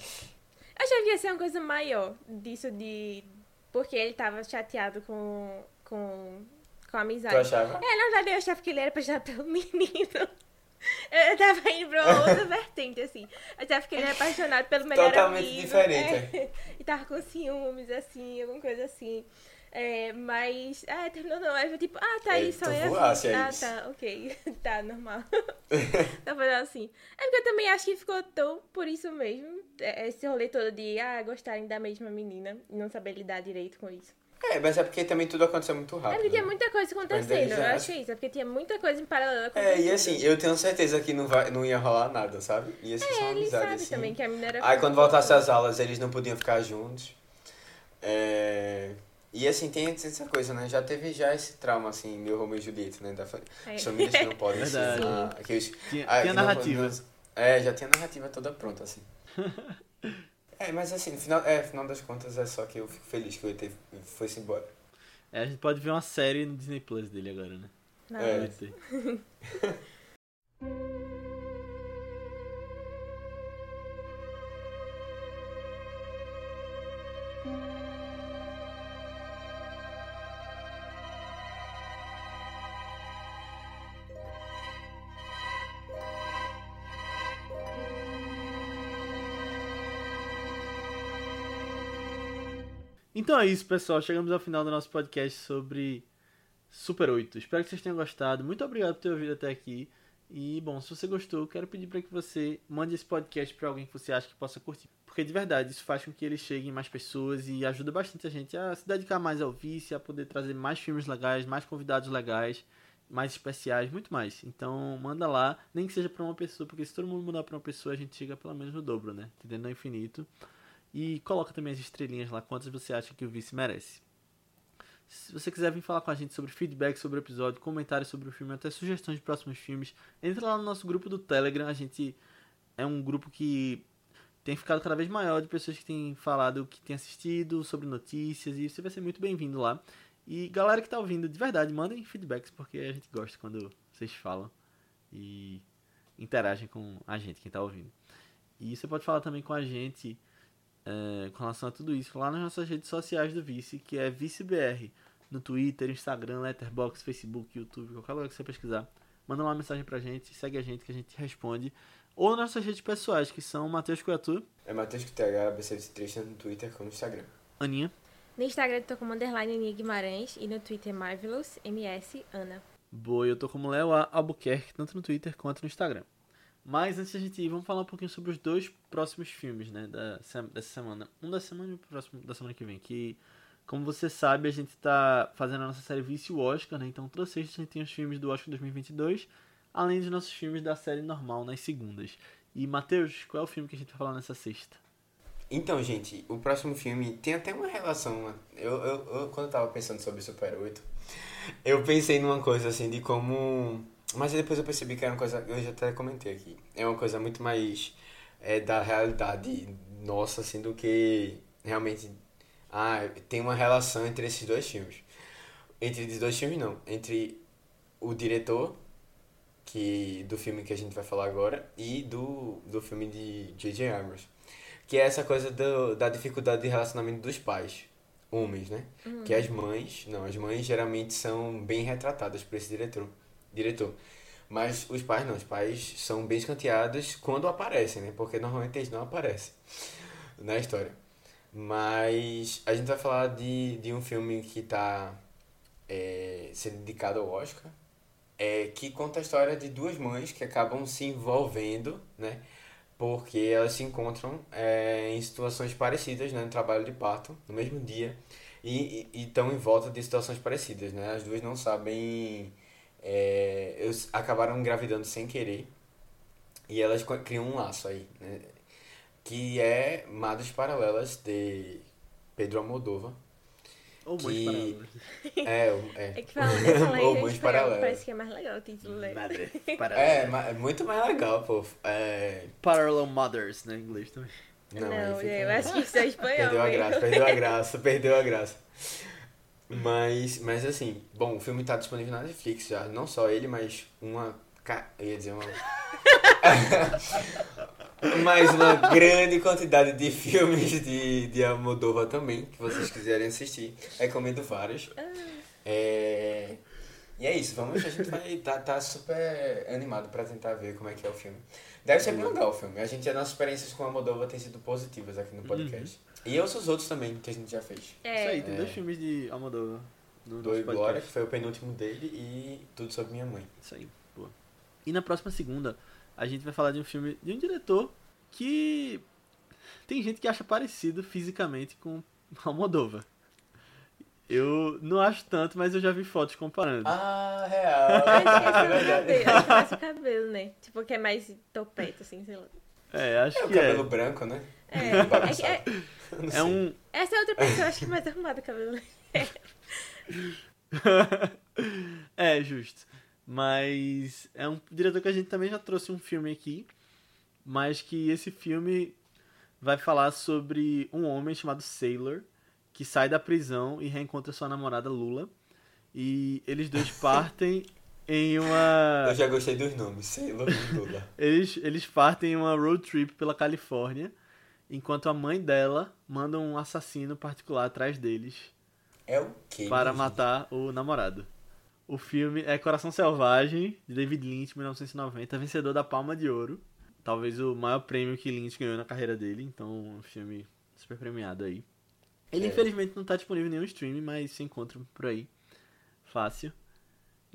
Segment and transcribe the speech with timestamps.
[0.85, 3.23] achava que ia ser uma coisa maior disso de.
[3.71, 5.63] Porque ele tava chateado com.
[5.85, 6.45] com.
[6.89, 7.35] com a amizade.
[7.35, 7.79] Tu achava?
[7.83, 10.29] É, na verdade eu achava que ele era apaixonado pelo menino.
[11.11, 13.27] Eu tava indo pra uma outra vertente, assim.
[13.57, 15.61] Eu achava que ele era apaixonado pelo melhor Totalmente amigo.
[15.61, 16.51] diferente, é.
[16.79, 19.23] E tava com ciúmes, assim, alguma coisa assim.
[19.71, 20.83] É, mas.
[20.87, 21.53] Ah, terminou não.
[21.55, 23.27] Aí eu tipo, ah, tá É, aí, só é assim.
[23.29, 23.61] é ah, isso.
[23.65, 24.37] tá, ok.
[24.61, 25.23] tá, normal.
[26.25, 26.89] tá fazendo assim.
[27.17, 29.61] É porque eu também acho que ficou tão por isso mesmo.
[29.79, 33.79] é, Esse rolê todo de, ah, gostarem da mesma menina e não saber lidar direito
[33.79, 34.13] com isso.
[34.43, 36.15] É, mas é porque também tudo aconteceu muito É rápido.
[36.15, 36.47] porque tinha né?
[36.47, 37.31] muita coisa acontecendo.
[37.33, 38.11] eles Eu acho isso.
[38.11, 39.85] É porque tinha muita coisa em paralelo É, acontecendo.
[39.85, 42.73] e assim, eu tenho certeza que não, vai, não ia rolar nada, sabe?
[42.81, 43.89] Ia ser só uma É, Ele amizade, sabe assim.
[43.95, 44.67] também que a menina era.
[44.67, 47.15] Aí quando voltasse às aulas, eles não podiam ficar juntos.
[48.01, 48.91] É...
[49.33, 50.67] E assim, tem essa coisa, né?
[50.67, 53.13] Já teve já esse trauma, assim, meu Romeo e Julieta, né?
[53.13, 53.39] Da fa...
[53.65, 53.75] É.
[53.75, 54.59] As famílias que não podem.
[54.61, 55.01] Verdade.
[55.05, 55.29] ah.
[55.89, 56.89] Tinha, ah, tinha narrativa.
[56.89, 57.03] não-
[57.35, 59.01] É, já tinha a narrativa toda pronta, assim.
[60.59, 63.37] é, mas assim, no final, é, final das contas é só que eu fico feliz
[63.37, 63.71] que o ET
[64.03, 64.67] foi-se embora.
[65.31, 67.69] É, a gente pode ver uma série no Disney Plus dele agora, né?
[68.09, 68.49] Não, É.
[93.21, 94.01] Então é isso, pessoal.
[94.01, 96.03] Chegamos ao final do nosso podcast sobre
[96.71, 97.37] Super 8.
[97.37, 98.43] Espero que vocês tenham gostado.
[98.43, 99.87] Muito obrigado por ter ouvido até aqui.
[100.27, 103.85] E, bom, se você gostou, quero pedir para que você mande esse podcast para alguém
[103.85, 104.89] que você acha que possa curtir.
[105.05, 108.25] Porque, de verdade, isso faz com que ele chegue em mais pessoas e ajuda bastante
[108.25, 111.63] a gente a se dedicar mais ao vice, a poder trazer mais filmes legais, mais
[111.63, 112.65] convidados legais,
[113.07, 114.43] mais especiais, muito mais.
[114.43, 117.55] Então, manda lá, nem que seja para uma pessoa, porque se todo mundo mandar para
[117.55, 119.29] uma pessoa, a gente chega pelo menos no dobro, né?
[119.37, 119.67] Entendendo?
[119.67, 120.25] Ao infinito.
[120.93, 124.01] E coloca também as estrelinhas lá, quantas você acha que o vice merece.
[125.07, 128.29] Se você quiser vir falar com a gente sobre feedback sobre o episódio, comentários sobre
[128.29, 131.67] o filme, até sugestões de próximos filmes, entra lá no nosso grupo do Telegram.
[131.67, 132.15] A gente
[132.77, 133.85] é um grupo que
[134.43, 138.57] tem ficado cada vez maior de pessoas que têm falado que têm assistido, sobre notícias,
[138.57, 139.81] e você vai ser muito bem-vindo lá.
[140.25, 144.13] E galera que tá ouvindo, de verdade, mandem feedbacks, porque a gente gosta quando vocês
[144.13, 144.49] falam
[145.11, 145.61] e
[146.17, 147.91] interagem com a gente, quem tá ouvindo.
[148.59, 150.17] E você pode falar também com a gente
[150.85, 154.09] é, com relação a tudo isso lá nas nossas redes sociais do Vice, que é
[154.09, 154.91] ViceBR,
[155.29, 158.87] no Twitter, Instagram, Letterboxd, Facebook, YouTube, qualquer lugar que você pesquisar.
[159.27, 161.71] Manda uma mensagem pra gente, segue a gente que a gente responde.
[162.15, 166.35] Ou nas nossas redes pessoais, que são Matheus Coiatu, É Matheus QTH, BC3, tanto no
[166.35, 167.23] Twitter como no Instagram.
[167.59, 167.91] Aninha.
[168.37, 172.61] No Instagram eu tô como underline Aninha Guimarães e no Twitter Marvelous MS Ana.
[172.91, 174.09] Boa, eu tô como Léo A.
[174.11, 176.03] Albuquerque, tanto no Twitter quanto no Instagram.
[176.63, 179.87] Mas antes da gente ir, vamos falar um pouquinho sobre os dois próximos filmes, né,
[179.87, 181.07] da, dessa semana.
[181.21, 183.17] Um da semana e o próximo da semana que vem, que,
[183.65, 187.09] como você sabe, a gente tá fazendo a nossa série Vice o Oscar, né, então
[187.09, 189.27] toda sexta a gente tem os filmes do Oscar 2022,
[189.73, 192.17] além dos nossos filmes da série normal nas segundas.
[192.53, 194.77] E, Matheus, qual é o filme que a gente vai falar nessa sexta?
[195.49, 198.33] Então, gente, o próximo filme tem até uma relação.
[198.55, 200.81] Eu, eu, eu quando eu tava pensando sobre Super 8,
[201.65, 203.83] eu pensei numa coisa assim de como.
[204.15, 205.43] Mas depois eu percebi que era uma coisa.
[205.47, 206.57] Eu já até comentei aqui.
[206.75, 207.95] É uma coisa muito mais
[208.41, 209.69] é, da realidade
[210.01, 212.11] nossa, assim, do que realmente.
[212.71, 215.03] Ah, tem uma relação entre esses dois filmes.
[215.79, 216.77] Entre esses dois filmes, não.
[216.87, 217.41] Entre
[217.99, 218.75] o diretor
[219.65, 223.89] que do filme que a gente vai falar agora e do, do filme de J.J.
[223.89, 224.27] Abrams.
[224.87, 227.85] Que é essa coisa do, da dificuldade de relacionamento dos pais,
[228.29, 228.83] homens, né?
[229.23, 233.07] Que as mães, não, as mães geralmente são bem retratadas por esse diretor.
[233.53, 233.93] Diretor.
[234.49, 238.13] Mas os pais não, os pais são bem escanteados quando aparecem, né?
[238.15, 239.53] Porque normalmente eles não aparecem
[240.37, 240.91] na história.
[241.53, 245.13] Mas a gente vai falar de, de um filme que está
[245.87, 247.71] é, sendo indicado ao Oscar,
[248.39, 252.41] é, que conta a história de duas mães que acabam se envolvendo, né?
[252.97, 256.43] Porque elas se encontram é, em situações parecidas, né?
[256.43, 258.17] No trabalho de parto, no mesmo dia,
[258.63, 261.13] e estão em volta de situações parecidas, né?
[261.13, 262.53] As duas não sabem...
[263.03, 265.67] É, eles acabaram engravidando sem querer,
[266.69, 268.39] e elas criam um laço aí, né?
[269.23, 271.79] Que é Madres Paralelas, de
[272.35, 273.11] Pedro Almodóvar.
[274.05, 274.87] Ou Mães Que- Paralelas.
[275.35, 276.13] É, é.
[276.17, 277.79] É que fala, eu falei Ou Mães Paralelas.
[277.79, 279.13] parece que é mais legal o título, né?
[279.13, 280.29] Madre É, Paralelas.
[280.29, 281.63] ma- é muito mais legal, pô.
[281.83, 284.29] É, Parallel Mothers, né, em inglês também.
[284.73, 287.77] Não, aí fica- eu acho que isso é espanhol Perdeu a graça, perdeu a graça,
[287.79, 288.55] perdeu a graça.
[289.77, 292.85] Mas, mas assim, bom, o filme tá disponível na Netflix já.
[292.85, 294.35] Não só ele, mas uma.
[294.99, 295.43] Eu ia dizer uma.
[298.23, 303.75] mais uma grande quantidade de filmes de, de Almodóvar também, que vocês quiserem assistir.
[303.99, 304.89] Recomendo vários.
[305.65, 306.55] É...
[307.19, 310.89] E é isso, vamos, a gente vai tá, tá super animado pra tentar ver como
[310.89, 311.37] é que é o filme.
[311.85, 312.79] Deve ser bem legal o filme.
[312.79, 315.99] A gente, as nossas experiências com a Moldova têm sido positivas aqui no podcast.
[316.25, 317.79] E eu sou os outros também, que a gente já fez.
[317.79, 318.57] Isso É, aí, tem É.
[318.57, 319.79] dois filmes de Almodóvar
[320.25, 321.01] no Do Glória, podcast.
[321.07, 323.47] que foi o penúltimo dele, e Tudo Sobre Minha Mãe.
[323.61, 324.29] Isso aí, boa.
[324.85, 325.75] E na próxima segunda,
[326.15, 327.91] a gente vai falar de um filme de um diretor
[328.31, 328.99] que
[329.87, 332.03] tem gente que acha parecido fisicamente com
[332.45, 333.03] Almodóvar.
[334.29, 336.83] Eu não acho tanto, mas eu já vi fotos comparando.
[336.87, 337.89] Ah, real.
[338.05, 339.23] acho que é mais o verdade.
[339.25, 340.51] cabelo, acho que é mais o cabelo, né?
[340.61, 342.45] Tipo, que é mais topete, assim, sei lá.
[342.93, 343.61] É, acho É o que é.
[343.69, 344.41] cabelo branco, né?
[344.71, 345.63] É, é, que- é-
[346.33, 346.73] É um.
[346.91, 348.79] essa é outra pessoa, acho que mais arrumada o cabelo.
[352.17, 352.85] é, justo.
[353.25, 356.65] Mas é um diretor que a gente também já trouxe um filme aqui.
[357.45, 358.95] Mas que esse filme
[359.61, 362.21] vai falar sobre um homem chamado Sailor
[362.73, 365.29] que sai da prisão e reencontra sua namorada Lula.
[365.93, 367.65] E eles dois partem
[368.07, 369.05] em uma.
[369.09, 371.07] Eu já gostei dos nomes, Sailor e Lula.
[371.17, 374.11] Eles, eles partem em uma road trip pela Califórnia,
[374.71, 378.35] enquanto a mãe dela manda um assassino particular atrás deles
[379.05, 379.67] É o quê?
[379.69, 381.27] para matar o namorado.
[381.87, 386.59] O filme é Coração Selvagem, de David Lynch, 1990, vencedor da Palma de Ouro.
[387.03, 389.67] Talvez o maior prêmio que Lynch ganhou na carreira dele, então
[389.97, 391.63] um filme super premiado aí.
[392.31, 392.47] Ele É.
[392.47, 395.27] infelizmente não tá disponível em nenhum stream, mas se encontra por aí.
[396.05, 396.53] Fácil.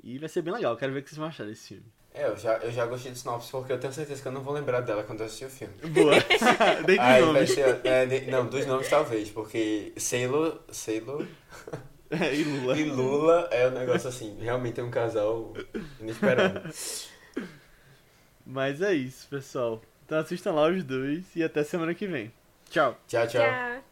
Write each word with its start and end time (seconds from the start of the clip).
E 0.03 0.17
vai 0.17 0.29
ser 0.29 0.41
bem 0.41 0.53
legal, 0.53 0.75
quero 0.77 0.93
ver 0.93 0.99
o 0.99 1.03
que 1.03 1.09
vocês 1.09 1.17
vão 1.17 1.27
achar 1.27 1.45
desse 1.45 1.67
filme. 1.67 1.85
É, 2.17 2.27
eu 2.27 2.35
já, 2.37 2.57
eu 2.57 2.71
já 2.71 2.85
gostei 2.85 3.11
do 3.11 3.17
sinopse 3.17 3.51
porque 3.51 3.71
eu 3.73 3.79
tenho 3.79 3.93
certeza 3.93 4.21
que 4.21 4.27
eu 4.27 4.31
não 4.31 4.41
vou 4.41 4.53
lembrar 4.53 4.81
dela 4.81 5.03
quando 5.03 5.19
eu 5.19 5.25
assistir 5.27 5.45
o 5.45 5.49
filme. 5.49 5.73
Boa! 5.89 6.13
Dei 6.85 6.97
vai 6.97 7.21
nomes. 7.21 7.51
ser. 7.51 7.79
é, 7.83 8.05
de- 8.05 8.31
não, 8.31 8.45
dos 8.47 8.65
nomes 8.65 8.89
talvez, 8.89 9.29
porque 9.29 9.93
Sailor, 9.97 10.59
Sailor 10.71 11.25
É, 12.09 12.33
e 12.33 12.43
Lula. 12.43 12.77
e 12.77 12.83
Lula 12.85 13.47
é 13.51 13.67
um 13.67 13.71
negócio 13.71 14.09
assim, 14.09 14.35
realmente 14.39 14.79
é 14.79 14.83
um 14.83 14.89
casal 14.89 15.53
inesperado. 15.99 16.61
Mas 18.45 18.81
é 18.81 18.93
isso, 18.93 19.27
pessoal. 19.27 19.81
Então 20.05 20.17
assistam 20.19 20.53
lá 20.53 20.67
os 20.69 20.83
dois 20.83 21.23
e 21.35 21.43
até 21.43 21.63
semana 21.63 21.93
que 21.93 22.07
vem. 22.07 22.31
Tchau! 22.69 22.97
Tchau, 23.07 23.27
tchau. 23.27 23.41
Tchau. 23.41 23.83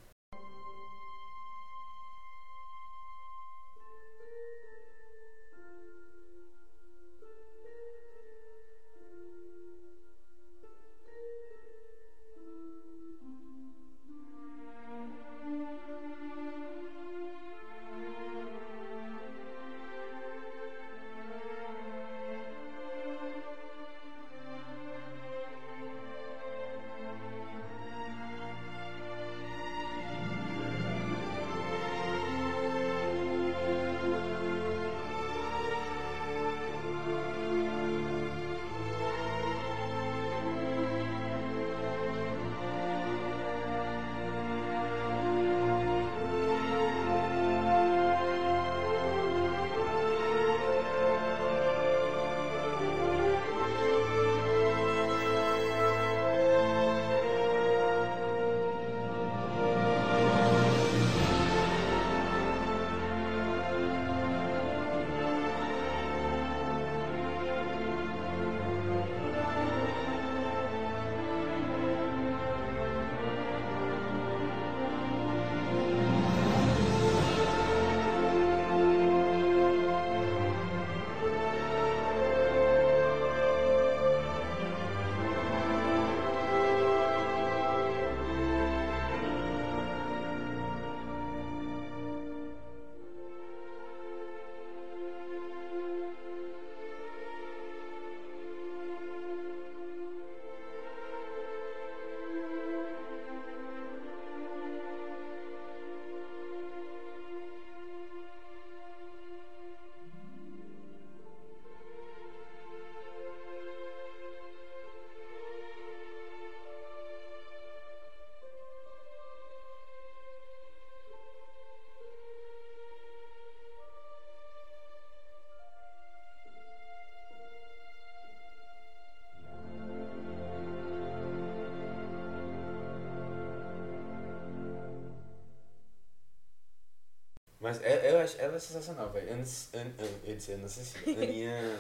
Acho 138.26 138.36
ela 138.41 138.55
é 138.55 138.59
sensacional, 138.59 139.09
velho. 139.11 139.32
Ana, 139.32 139.43
Ana, 139.73 139.93
Ana, 139.99 140.09
eu 140.26 140.36
dizer 140.36 140.53
Ana 140.53 140.67
Cecília. 140.67 141.23
Aninha. 141.23 141.80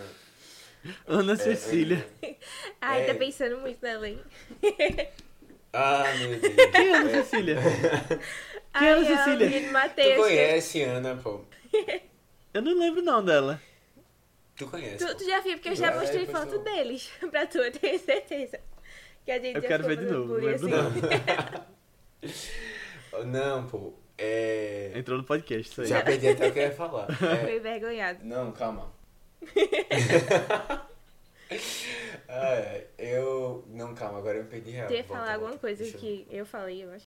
Ana 1.07 1.33
é, 1.33 1.35
Cecília. 1.35 2.07
Ana- 2.23 2.35
Ai, 2.81 3.01
É. 3.01 3.05
tá 3.05 3.15
pensando 3.15 3.57
muito 3.59 3.79
nela, 3.81 4.07
hein? 4.07 4.19
Ah, 5.73 6.03
meu 6.19 6.29
Deus. 6.39 6.53
Quem 6.71 6.87
é 6.89 6.95
Ana 6.95 7.09
Cecília? 7.23 7.55
Quem 8.77 8.87
é 8.87 8.91
Ana 8.91 9.01
a 9.13 9.17
Cecília? 9.17 9.49
Tu 10.15 10.21
conhece 10.21 10.81
Ana, 10.83 11.15
pô. 11.17 11.41
Eu 12.53 12.61
não 12.61 12.77
lembro 12.79 13.01
não 13.01 13.23
dela. 13.25 13.59
Tu 14.55 14.65
conhece. 14.67 15.05
Tu, 15.05 15.15
tu 15.17 15.25
já 15.25 15.41
viu, 15.41 15.53
porque 15.53 15.69
eu 15.69 15.75
já 15.75 15.91
É, 15.91 15.95
mostrei 15.99 16.25
pessoal. 16.25 16.45
foto 16.45 16.59
deles 16.59 17.09
pra 17.29 17.45
tu, 17.45 17.57
eu 17.57 17.71
tenho 17.71 17.99
certeza. 17.99 18.59
Que 19.25 19.31
a 19.31 19.39
gente 19.39 19.55
Eu 19.55 19.61
já 19.63 19.67
quero 19.67 19.83
ver 19.85 19.97
de 19.97 20.05
novo, 20.05 20.27
não 20.27 20.45
lembro 20.45 20.67
assim. 22.23 23.25
Não, 23.25 23.67
pô. 23.67 23.93
É. 24.17 24.64
Entrou 24.95 25.17
no 25.17 25.23
podcast, 25.23 25.71
isso 25.71 25.81
aí. 25.81 25.87
Já 25.87 26.01
perdi 26.03 26.27
até 26.29 26.47
o 26.47 26.51
que 26.53 26.59
eu 26.59 26.63
ia 26.63 26.71
falar. 26.71 27.07
É, 27.21 27.35
Foi 27.43 27.55
envergonhado. 27.57 28.19
Não, 28.23 28.51
calma. 28.51 28.91
Ah, 32.27 32.81
eu. 32.97 33.63
Não, 33.67 33.93
calma, 33.93 34.17
agora 34.17 34.37
eu 34.37 34.43
me 34.43 34.49
perdi 34.49 34.71
real. 34.71 34.87
Tu 34.87 34.93
ia 34.93 35.03
Volta, 35.03 35.21
falar 35.21 35.33
alguma 35.35 35.57
coisa 35.57 35.83
Deixa 35.83 35.95
eu- 35.97 36.01
que 36.01 36.27
eu 36.31 36.45
falei, 36.45 36.83
eu 36.83 36.91
acho. 36.91 37.03